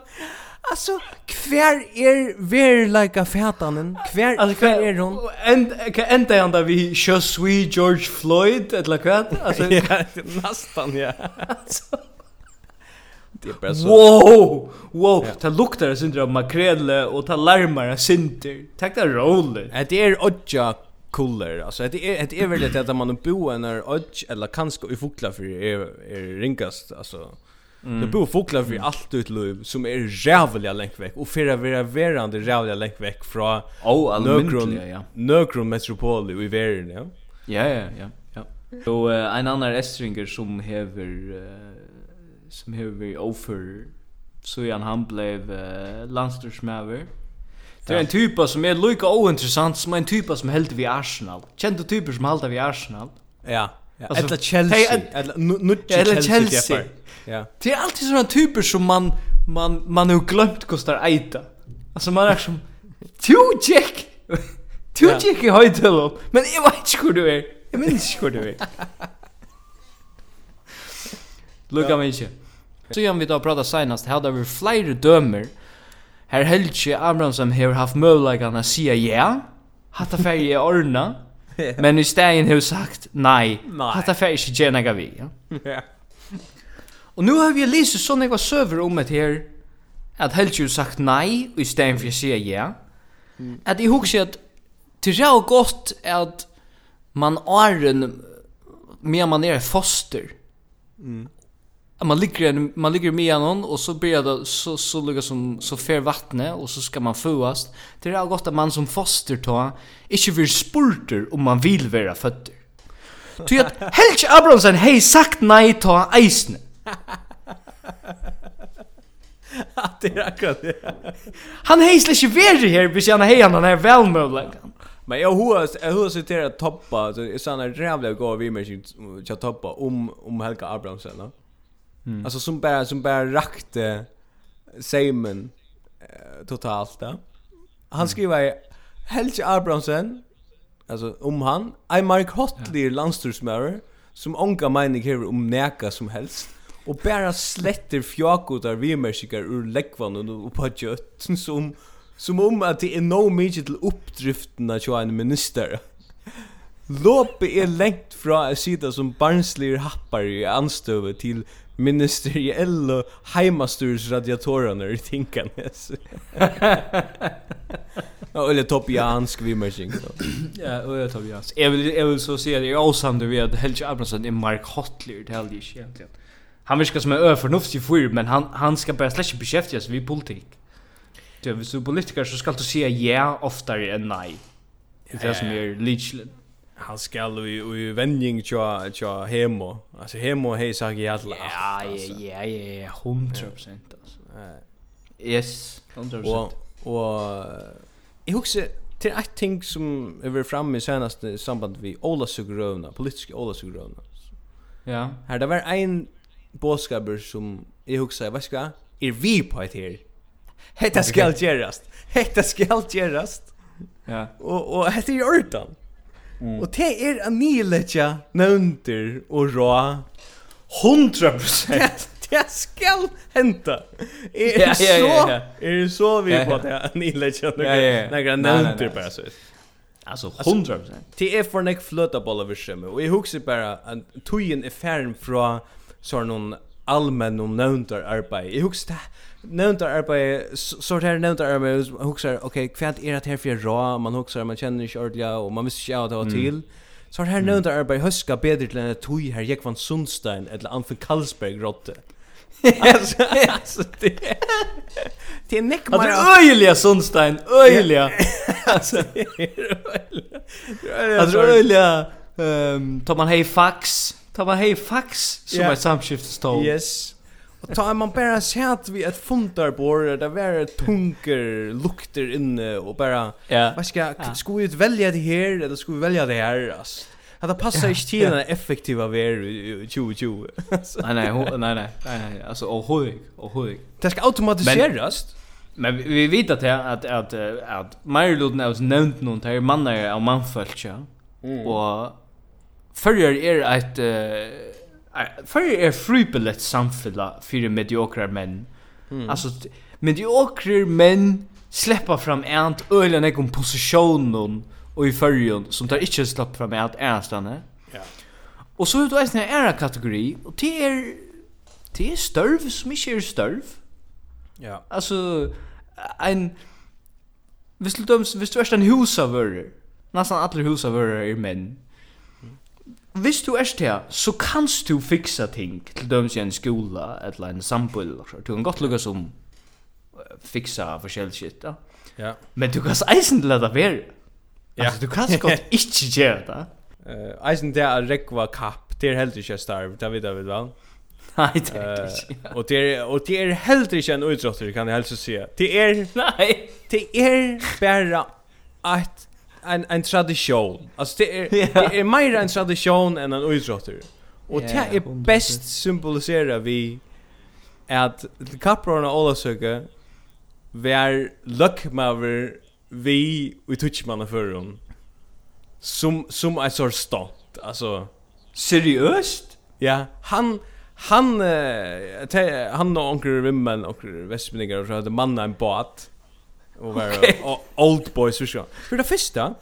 Alltså, 0.69 0.99
kvar 1.25 1.83
är 1.95 2.35
verlika 2.37 3.25
fätanen? 3.25 3.97
Kvar 4.11 4.35
alltså, 4.35 4.59
kvar 4.59 4.69
är 4.69 4.97
hon? 4.97 5.29
Änd, 5.45 5.73
ända 5.95 6.35
är 6.35 6.43
ända 6.43 6.61
vi 6.61 6.93
Je 6.93 7.21
suis 7.21 7.75
George 7.75 8.03
Floyd, 8.03 8.73
eller 8.73 8.99
vad? 9.03 9.37
Alltså, 9.43 9.63
ja, 9.71 10.05
nästan, 10.43 10.97
ja. 10.97 11.13
Alltså. 11.47 11.97
Det 13.31 13.49
är 13.49 13.53
bara 13.61 13.75
så. 13.75 13.87
Wow! 13.87 14.71
Wow! 14.91 15.25
Ja. 15.27 15.33
Det 15.41 15.57
luktar 15.57 15.89
en 15.89 15.97
synder 15.97 16.21
av 16.21 16.29
makrele 16.29 17.05
och 17.05 17.25
det 17.25 17.35
larmar 17.35 17.87
en 17.87 17.97
synder. 17.97 18.65
Tack 18.77 18.95
det 18.95 19.01
är 19.01 19.07
roligt. 19.07 19.71
Det 19.89 20.01
är 20.01 20.25
odja 20.25 20.73
kuller. 21.11 21.59
Alltså 21.59 21.87
det 21.87 22.19
är 22.19 22.27
det 22.29 22.41
är 22.41 22.47
väl 22.47 22.71
det 22.73 22.89
att 22.89 22.95
man 22.95 23.17
bo 23.23 23.57
när 23.57 23.89
odj 23.89 24.25
eller 24.29 24.47
kanske 24.47 24.93
i 24.93 24.95
fokla 24.95 25.31
för 25.31 25.43
är 25.43 25.79
är 26.11 26.39
rinkast 26.39 26.91
alltså. 26.91 27.37
Mm. 27.85 28.01
Det 28.01 28.07
bor 28.07 28.25
fokla 28.25 28.63
för 28.63 28.79
allt 28.81 29.13
ut 29.13 29.29
liv 29.29 29.63
som 29.63 29.85
är 29.85 30.27
jävliga 30.27 30.73
långt 30.73 30.99
veck 30.99 31.13
och 31.15 31.27
för 31.27 31.47
att 31.47 31.59
vara 31.59 31.83
verande 31.83 32.39
jävliga 32.39 32.75
långt 32.75 33.01
veck 33.01 33.23
från 33.25 33.61
oh, 33.83 34.25
Nökron, 34.25 34.79
ja. 34.89 35.03
Nökron 35.13 35.69
metropol 35.69 36.43
i 36.43 36.47
världen, 36.47 36.89
ja. 36.89 37.05
Ja, 37.45 37.69
ja, 37.69 37.83
ja. 37.99 38.09
ja. 38.33 38.43
Så 38.85 39.09
uh, 39.09 39.37
en 39.37 39.47
annan 39.47 39.75
estringer 39.75 40.25
som 40.25 40.59
hever... 40.59 41.05
uh, 41.05 41.66
som 42.49 42.73
hever 42.73 42.91
varit 42.91 43.17
offer 43.17 43.85
så 44.43 44.71
han 44.71 44.81
han 44.81 45.05
blev 45.05 45.51
uh, 45.51 46.11
landstorsmäver 46.11 47.05
Det 47.87 47.93
är 47.93 47.99
en 47.99 48.07
typ 48.07 48.49
som 48.49 48.65
är 48.65 48.75
lika 48.75 49.09
ointressant 49.09 49.77
som 49.77 49.93
en 49.93 50.05
typ 50.05 50.37
som 50.37 50.49
helt 50.49 50.71
vid 50.71 50.87
Arsenal. 50.87 51.41
Kända 51.55 51.83
typer 51.83 52.11
som 52.11 52.25
hällde 52.25 52.49
vid 52.49 52.59
Arsenal. 52.59 53.09
Ja. 53.47 53.69
Ja, 53.97 54.07
alltså, 54.07 54.25
eller 54.25 54.37
Chelsea, 54.37 55.01
eller 55.11 55.33
nu 55.37 55.77
Chelsea. 55.87 56.21
Chelsea. 56.21 56.83
Ja. 57.25 57.45
Det 57.59 57.71
är 57.71 57.77
alltid 57.77 58.07
såna 58.07 58.23
typer 58.23 58.61
som 58.61 58.83
man 58.83 59.11
man 59.47 59.83
man 59.87 60.09
har 60.09 60.19
glömt 60.19 60.65
kostar 60.65 61.07
äta. 61.07 61.41
Alltså 61.93 62.11
man 62.11 62.27
är 62.27 62.35
som 62.35 62.59
Tjo 63.21 63.35
Jack. 63.69 64.07
Tjo 64.99 65.07
Jack 65.07 65.43
i 65.43 65.49
höjden. 65.49 66.11
Men 66.31 66.43
jag 66.55 66.63
vet 66.63 66.77
inte 66.77 66.97
hur 67.01 67.13
du 67.13 67.31
är. 67.31 67.43
Jag 67.71 67.79
minns 67.81 68.13
inte 68.13 68.25
hur 68.25 68.31
du 68.31 68.49
är. 68.49 68.55
Lukka 71.71 71.95
ja. 71.95 71.97
mykje. 71.97 72.29
Så 72.91 73.03
gjør 73.03 73.17
vi 73.19 73.27
da 73.27 73.39
prata 73.43 73.63
senast, 73.67 74.07
her 74.07 74.21
har 74.21 74.31
vi 74.31 74.45
flere 74.47 74.93
dømer. 74.93 75.47
Her 76.31 76.43
Helge 76.43 76.95
Abrahamsen 76.95 77.51
har 77.55 77.75
haft 77.75 77.95
møvlegan 77.99 78.55
å 78.55 78.63
si 78.63 78.87
ja, 78.87 79.29
Hatta 79.97 80.17
det 80.17 80.23
ferdig 80.23 80.49
i 80.51 80.57
ordna, 80.59 81.03
men 81.83 81.97
i 81.97 82.03
stegen 82.05 82.49
har 82.51 82.59
sagt 82.61 83.07
nei, 83.13 83.57
hatt 83.79 83.95
Hatta 83.95 84.13
ferdig 84.13 84.41
ikke 84.41 84.57
gjerne 84.59 84.83
gav 84.85 84.99
vi. 84.99 85.07
Ja. 85.17 85.29
ja. 85.73 85.81
Og 87.17 87.25
nu 87.25 87.39
har 87.39 87.55
vi 87.55 87.65
lyst 87.65 87.97
sånne 87.97 88.27
jeg 88.27 88.35
var 88.35 88.43
søver 88.43 88.83
om 88.83 88.99
et 89.01 89.09
her, 89.09 89.39
at 90.21 90.35
Helge 90.37 90.67
har 90.67 90.73
sagt 90.73 90.99
nei, 91.01 91.49
og 91.55 91.63
i 91.63 91.65
stegen 91.67 91.97
for 91.99 92.11
å 92.11 92.13
si 92.13 92.35
ja. 92.45 92.73
At 93.65 93.81
jeg 93.81 93.89
husker 93.93 94.27
at 94.27 94.37
det 95.05 95.15
er 95.15 95.29
jo 95.29 95.41
godt 95.47 95.93
at 96.03 96.45
man 97.17 97.37
er 97.47 97.83
en, 97.89 98.05
mer 99.01 99.27
man 99.29 99.45
er 99.47 99.59
foster, 99.63 100.29
mm 100.97 101.25
man 102.03 102.19
ligger 102.19 102.79
man 102.79 102.93
ligger 102.93 103.11
med 103.11 103.39
någon 103.39 103.63
och 103.63 103.79
så 103.79 103.93
blir 103.93 104.23
det 104.23 104.45
så 104.45 104.77
så 104.77 105.01
lugga 105.01 105.21
som 105.21 105.61
så 105.61 105.77
fer 105.77 105.99
vattne 105.99 106.53
och 106.53 106.69
så 106.69 106.81
ska 106.81 106.99
man 106.99 107.15
föas. 107.15 107.69
Det 107.99 108.09
är 108.09 108.25
gott 108.25 108.47
att 108.47 108.53
man 108.53 108.71
som 108.71 108.87
foster 108.87 109.37
ta 109.37 109.71
inte 110.07 110.31
vill 110.31 110.49
spurter 110.49 111.33
om 111.33 111.41
man 111.41 111.59
vill 111.59 111.89
vara 111.89 112.15
fötter. 112.15 112.53
Ty 113.47 113.59
att 113.59 113.73
Helge 113.79 114.27
Abramsen 114.29 114.75
hej 114.75 115.01
sagt 115.01 115.41
nej 115.41 115.73
ta 115.73 116.09
isen. 116.17 116.57
Att 119.73 120.01
det 120.01 120.17
är 120.17 120.27
akkurat 120.27 120.61
det. 120.61 120.95
Han 121.63 121.81
hej 121.81 121.99
släsch 121.99 122.23
värre 122.23 122.67
här, 122.67 122.87
vi 122.87 123.11
han 123.11 123.21
hej 123.21 123.41
han 123.41 123.63
är 123.63 123.75
välmöjlig. 123.75 124.49
Men 125.05 125.19
jag 125.19 125.35
hus 125.35 125.75
jag 125.81 125.91
hus 125.91 126.13
citerar 126.13 126.49
toppa 126.49 127.13
så 127.13 127.21
är 127.21 127.37
såna 127.37 127.67
jävla 127.67 128.13
går 128.13 128.37
vi 128.37 128.51
med 128.51 128.67
jag 129.25 129.41
toppa 129.41 129.71
om 129.71 130.09
om 130.09 130.41
Helge 130.41 130.67
Abramsen. 130.67 131.11
No? 131.17 131.31
Mm. 132.07 132.25
Alltså 132.25 132.39
som 132.39 132.59
bara 132.59 132.85
som 132.85 133.01
bara 133.01 133.33
rakte 133.33 134.05
Simon 134.79 135.49
eh, 135.99 136.45
totalt 136.47 136.99
då. 136.99 137.19
Han 137.89 138.07
skriver 138.07 138.41
mm. 138.41 138.57
Helge 139.07 139.47
Abrahamsen 139.47 140.23
alltså 140.87 141.17
om 141.21 141.41
han 141.41 141.71
I 141.99 142.01
Mark 142.01 142.29
Hotley 142.29 142.83
ja. 142.83 142.89
landstursmörer 142.89 143.79
som 144.13 144.35
onka 144.35 144.69
mening 144.69 145.01
här 145.01 145.27
om 145.27 145.49
näka 145.49 145.91
som 145.91 146.09
helst 146.09 146.49
och 146.85 146.99
bara 147.03 147.33
slätter 147.33 148.01
fjakotar 148.01 148.75
vimersikar 148.75 149.39
ur 149.39 149.65
läckvan 149.65 150.29
och 150.29 150.53
på 150.53 150.69
kött 150.69 151.15
som 151.17 151.75
som 152.17 152.39
om 152.39 152.61
att 152.61 152.79
det 152.79 152.95
är 152.95 153.01
no 153.01 153.29
mycket 153.29 153.65
till 153.65 153.75
uppdriften 153.81 154.69
att 154.69 154.87
en 155.01 155.15
minister. 155.15 155.79
Loppe 157.03 157.45
är 157.45 157.67
längt 157.67 158.13
fra 158.13 158.51
att 158.51 158.59
sida 158.59 158.91
som 158.91 159.15
barnslir 159.19 159.77
happar 159.77 160.23
i 160.23 160.45
anstövet 160.45 161.19
till 161.19 161.45
ministeriella 161.77 163.03
heimasturs 163.33 164.11
radiatorerna 164.11 164.89
i 164.89 164.97
Tinkanes. 164.97 165.91
Ja, 168.33 168.49
eller 168.51 168.63
topiansk 168.63 169.41
vimmerking. 169.41 169.91
Ja, 170.53 170.65
eller 170.65 171.09
topiansk. 171.09 171.53
Jag 171.57 171.69
vill 171.69 171.85
jag 171.85 172.05
vill 172.05 172.19
så 172.19 172.37
se 172.37 172.59
det 172.59 172.71
är 172.71 172.75
awesome 172.87 173.19
det 173.19 173.25
vet 173.25 173.55
Helge 173.55 173.87
Abrahamsson 173.87 174.25
är 174.25 174.31
Mark 174.31 174.65
Hotler 174.65 175.23
det 175.27 175.33
helt 175.33 175.51
är 175.51 175.55
egentligen. 175.55 176.11
Han 176.63 176.79
viskar 176.79 176.99
som 176.99 177.11
en 177.11 177.17
överförnuftig 177.17 177.83
fyr, 177.83 178.09
men 178.09 178.27
han 178.27 178.43
han 178.53 178.77
ska 178.77 178.93
bara 178.93 179.11
släppa 179.11 179.37
beskäftiga 179.39 179.81
sig 179.81 179.91
vid 179.91 180.07
politik. 180.07 180.45
Du, 181.41 181.53
hvis 181.53 181.71
du 181.71 181.77
er 181.77 181.81
politiker, 181.81 182.23
så 182.23 182.37
skal 182.37 182.53
du 182.53 182.63
säga 182.63 182.87
ja 182.87 183.37
oftare 183.41 183.95
än 183.95 184.07
nej. 184.07 184.35
Det 185.11 185.23
är 185.23 185.27
det 185.27 185.35
som 185.35 185.47
är 185.47 185.75
lite 185.75 186.27
han 186.77 186.97
skal 186.97 187.47
i 187.47 187.57
i 187.57 187.91
vending 187.91 188.43
tja 188.43 188.91
tja 188.93 189.25
hemo. 189.25 189.77
Alltså 189.99 190.17
hemo 190.17 190.55
hej 190.55 190.73
sagt 190.73 190.99
i 190.99 191.07
alla. 191.07 191.35
Ja, 191.35 191.83
ja, 191.83 192.43
ja, 192.43 192.43
ja, 192.43 192.89
100% 193.03 193.69
alltså. 194.01 194.19
Yes, 195.19 195.81
100%. 195.95 196.23
Och 196.23 196.53
och 196.87 197.45
jag 198.25 198.33
huxar 198.33 198.63
till 198.99 199.11
ett 199.11 199.35
ting 199.35 199.63
som 199.63 200.15
över 200.23 200.43
fram 200.43 200.75
i 200.75 200.81
senaste 200.81 201.37
samband 201.37 201.77
vi 201.77 201.97
Ola 202.01 202.27
Sugrövna, 202.27 202.91
politiska 202.91 203.35
Ola 203.35 203.53
Sugrövna. 203.53 204.03
Ja. 204.83 205.09
Här 205.27 205.39
det 205.39 205.45
var 205.45 205.55
en 205.57 206.07
boskaber 206.51 207.17
som 207.17 207.65
jag 207.85 207.99
huxar, 207.99 208.29
vad 208.29 208.43
ska? 208.43 208.69
Är 208.99 209.11
vi 209.11 209.43
på 209.43 209.61
ett 209.61 209.73
här? 209.73 209.97
Hetta 210.73 211.03
skal 211.03 211.33
gerast. 211.37 211.83
Hetta 212.07 212.43
skal 212.43 212.83
gerast. 212.89 213.53
Ja. 214.05 214.27
Och 214.39 214.77
och 214.77 214.87
hetta 214.87 215.11
er 215.11 215.23
ordan. 215.23 215.75
Mm. 216.39 216.59
Og 216.61 216.69
det 216.75 216.91
er 217.01 217.23
aniletja 217.25 218.11
nøvnter 218.33 219.19
og 219.29 219.55
rå. 219.55 219.73
100%! 220.83 221.73
Det, 221.73 222.09
det 222.29 222.43
skal 222.51 223.07
henta. 223.33 223.79
Er 224.33 224.59
ja, 224.59 224.73
ja, 224.79 224.97
ja, 224.97 224.97
ja. 224.99 225.25
så, 225.25 225.41
er 225.61 225.87
så 225.87 226.21
vi 226.21 226.31
ja, 226.31 226.43
ja. 226.43 226.49
på 226.49 226.55
at 226.55 226.65
jeg 226.65 226.89
aniletja 226.93 227.53
nøvnter 227.57 228.35
nøvnter 228.35 228.89
bare 228.93 229.11
så. 229.11 229.29
Alltså 230.07 230.29
100%. 230.29 230.79
Det 231.17 231.37
är 231.37 231.43
för 231.43 231.61
nek 231.61 231.81
flöta 231.81 232.21
på 232.21 232.31
alla 232.31 232.43
vischemme. 232.43 232.87
Och 232.87 233.01
jag 233.01 233.09
huxar 233.09 233.39
bara 233.39 233.73
att 233.73 234.23
tojen 234.23 234.63
är 234.63 234.69
färn 234.69 235.15
från 235.21 235.59
sån 236.01 236.27
någon 236.27 236.55
allmän 236.85 237.39
och 237.39 237.49
nöndar 237.49 238.01
arbete. 238.01 238.55
Jag 238.55 238.61
huxar 238.61 238.95
det 238.95 238.99
nämnt 239.49 239.81
arbete 239.81 240.57
sort 240.57 241.03
här 241.03 241.19
nämnt 241.19 241.39
arbete 241.39 241.91
huxar 242.03 242.39
okej 242.41 242.67
kvant 242.67 242.99
er 243.03 243.13
det 243.13 243.25
her 243.25 243.37
for 243.37 243.55
rå 243.55 243.97
man 243.97 244.13
huxar 244.13 244.43
man 244.43 244.57
känner 244.57 244.83
inte 244.83 244.99
ordliga 244.99 245.37
och 245.37 245.51
man 245.51 245.65
visste 245.65 245.91
inte 245.91 246.03
att 246.03 246.11
ha 246.11 246.25
till 246.25 246.61
så 247.09 247.23
här 247.23 247.41
nämnt 247.41 247.65
arbete 247.65 248.03
huska 248.03 248.37
bättre 248.37 248.67
till 248.67 248.77
en 248.77 248.95
tui 248.95 249.31
här 249.31 249.41
gick 249.41 249.63
van 249.63 249.75
Sundstein 249.75 250.47
eller 250.47 250.69
Anfen 250.69 250.97
Karlsberg 250.97 251.57
rotte 251.57 251.93
Alltså, 252.81 253.23
alltså 253.47 253.83
det 253.99 254.37
Det 255.49 255.57
är 255.57 255.61
näck 255.61 255.89
man. 255.89 256.07
Öjliga 256.39 256.75
Sundstein, 256.75 257.39
öjliga. 257.49 258.11
Alltså, 258.65 258.97
Alltså 261.19 261.39
är 261.39 261.47
öjliga. 261.47 262.05
Ehm, 262.37 263.01
tar 263.05 263.15
man 263.15 263.27
hej 263.27 263.43
fax, 263.43 264.15
tar 264.33 264.45
man 264.45 264.57
hej 264.57 264.75
fax 264.75 265.41
som 265.45 265.61
är 265.61 265.75
samskiftestål. 265.75 266.65
Yes 266.65 267.15
ta 267.75 267.93
man 267.93 268.11
bara 268.11 268.41
sett 268.41 268.89
vi 268.89 269.03
ett 269.03 269.23
fundarbord 269.23 270.19
där 270.19 270.27
var 270.27 270.65
tunker 270.65 271.73
lukter 271.73 272.35
inne 272.35 272.77
och 272.77 272.95
bara 272.95 273.33
ja. 273.47 273.73
vad 273.75 273.85
ska 273.85 274.13
skulle 274.13 274.35
ska 274.35 274.53
vi 274.53 274.67
välja 274.67 275.11
det 275.11 275.19
här 275.19 275.63
eller 275.63 275.75
ska 275.75 275.91
vi 275.91 275.99
välja 275.99 276.25
det 276.25 276.33
här 276.33 276.75
alltså 276.79 277.05
Hade 277.39 277.53
passar 277.53 277.89
inte 277.89 278.07
till 278.07 278.29
den 278.29 278.39
effektiva 278.39 279.07
ver 279.07 279.35
2020. 279.87 280.47
nej 280.69 281.13
nej, 281.13 281.33
nej 281.33 281.57
nej, 281.57 281.75
nej 281.75 281.89
nej, 282.05 282.43
alltså 282.47 282.65
och 282.65 282.87
hög 282.87 283.19
och 283.35 283.51
hög. 283.51 283.79
Det 284.01 284.09
ska 284.09 284.21
automatiseras. 284.25 285.35
Men 285.75 285.97
vi, 285.97 286.03
vi 286.03 286.27
vet 286.27 286.49
att 286.49 286.63
att 286.63 287.05
att 287.05 287.33
att 287.67 288.05
Marlon 288.05 288.59
har 288.59 288.81
nämnt 288.81 289.21
någon 289.21 289.39
där 289.39 289.59
mannar 289.59 290.09
av 290.09 290.21
manfolk 290.21 290.85
ja. 290.85 291.05
Och 291.65 292.11
förr 292.93 293.21
är 293.21 293.77
ett 293.77 293.99
uh, 293.99 294.05
Fyrir 295.45 295.87
er 295.87 295.91
fribillet 295.91 296.61
samfella 296.61 297.39
fyrir 297.41 297.69
mediokrar 297.69 298.31
menn. 298.31 298.65
Mm. 299.09 299.29
Alltså, 299.29 299.49
mediokrar 299.99 300.85
men 300.85 301.47
släppa 301.69 302.17
fram 302.17 302.43
ent 302.43 302.83
öliga 302.91 303.19
nekon 303.19 303.49
positionen 303.49 304.63
och 304.95 305.07
i 305.07 305.11
fyrjun 305.11 305.65
som 305.69 305.87
tar 305.87 305.97
inte 305.97 306.25
släpp 306.25 306.55
fram 306.57 306.73
ent 306.73 306.95
enstande. 306.97 307.61
Ja. 307.91 308.01
Och 308.75 308.87
så 308.87 309.05
är 309.05 309.09
det 309.09 309.35
en 309.35 309.49
ära 309.49 309.73
kategori 309.73 310.37
och 310.43 310.53
det 310.57 310.85
är 310.85 311.13
det 311.97 312.11
är 312.11 312.15
störv 312.15 312.69
som 312.69 312.91
inte 312.91 313.11
är 313.11 313.19
störv. 313.19 313.61
Ja. 314.55 314.83
Alltså 314.87 315.49
en 316.19 316.51
Hvis 317.77 317.93
du 317.93 318.03
døms, 318.03 318.33
hvis 318.33 318.49
du 318.49 318.59
er 318.59 318.73
en 318.73 318.81
husavører, 318.81 319.69
nesten 320.13 320.37
alle 320.37 320.63
husavører 320.65 321.27
er 321.29 321.35
menn, 321.35 321.77
hvis 323.21 323.41
du 323.45 323.53
er 323.53 323.63
til, 323.63 323.99
så 324.09 324.31
kanst 324.31 324.89
du 324.89 324.99
fixa 324.99 325.45
ting 325.45 325.81
til 325.95 326.09
dømes 326.09 326.35
i 326.35 326.39
en 326.39 326.51
skola 326.51 327.17
eller 327.27 327.47
en 327.47 327.61
sambull. 327.61 328.17
Du 328.47 328.55
kan 328.55 328.63
godt 328.63 328.81
lukka 328.81 328.97
som 328.97 329.29
fixa 330.43 330.97
forskjellig 331.01 331.33
shit, 331.33 331.63
ja. 331.63 331.73
Ja. 332.17 332.31
Men 332.55 332.71
du 332.73 332.81
kan 332.81 332.95
eisen 333.13 333.41
til 333.41 333.49
det 333.49 333.73
være. 333.73 333.99
Ja. 334.77 334.83
Altså, 334.83 334.99
du 335.01 335.07
kan 335.07 335.27
godt 335.39 335.63
ikke 335.77 336.09
gjøre 336.15 336.41
det. 336.47 336.65
Eisen 337.51 337.73
det 337.75 337.83
er 337.83 338.09
rekva 338.09 338.47
kapp, 338.53 338.93
det 339.01 339.09
er 339.09 339.19
heller 339.19 339.37
ikke 339.37 339.57
starv, 339.57 339.97
det 339.97 340.11
vet 340.11 340.23
jeg 340.23 340.35
vel 340.35 340.47
vel. 340.47 340.71
Nei, 341.37 341.53
det 341.53 341.75
er 341.75 342.07
ikke. 342.07 342.55
Og, 342.55 342.69
det 342.69 342.77
er, 342.77 343.03
og 343.03 343.21
det 343.27 343.41
er 343.41 343.53
heller 343.53 343.93
ikke 343.93 344.13
en 344.13 344.23
utrotter, 344.23 344.71
kan 344.73 344.87
jeg 344.89 344.95
helst 344.95 345.17
si. 345.21 345.37
Det 345.57 345.69
er, 345.81 346.01
nei, 346.17 346.47
det 346.91 347.03
er 347.13 347.59
bare 347.81 348.25
et 348.97 349.26
en 349.67 349.85
en 349.89 350.03
tradition. 350.03 350.89
Alltså 350.95 351.15
det 351.17 351.39
är 351.39 351.53
yeah. 351.53 351.89
det 351.89 351.99
är 351.99 352.03
mer 352.03 352.35
en 352.35 352.47
tradition 352.47 353.17
än 353.17 353.33
en 353.33 353.43
utrotter. 353.43 353.99
Och 354.47 354.61
yeah, 354.61 354.91
det 354.91 354.97
är 354.97 355.15
bäst 355.15 355.81
symbolisera 355.81 356.59
vi 356.59 356.99
att 357.87 358.25
kaprarna 358.59 359.07
alla 359.07 359.35
söker 359.35 359.87
vär 360.71 361.31
luckmaver 361.43 362.53
vi 362.89 363.53
vi 363.65 363.75
touchmanna 363.75 364.27
för 364.27 364.53
dem. 364.53 364.79
Som 365.79 366.25
som 366.29 366.57
är 366.57 366.69
så 366.69 366.91
stolt. 366.91 367.57
Alltså 367.63 368.07
seriöst? 368.53 369.57
Ja, 369.79 370.05
han 370.23 370.59
han 370.95 371.41
uh, 371.41 372.25
te, 372.25 372.69
han 372.73 372.97
och 372.97 373.11
onkel 373.11 373.41
Wimmen 373.41 373.85
och 373.85 374.03
västmänningar 374.03 374.85
så 374.85 374.93
hade 374.93 375.09
manna 375.09 375.43
en 375.43 375.53
båt 375.53 376.09
och 376.79 376.93
var 376.93 377.59
old 377.75 378.13
boys 378.13 378.37
så 378.37 378.47
så. 378.47 378.65
För 378.89 378.97
det 378.97 379.03
första 379.03 379.55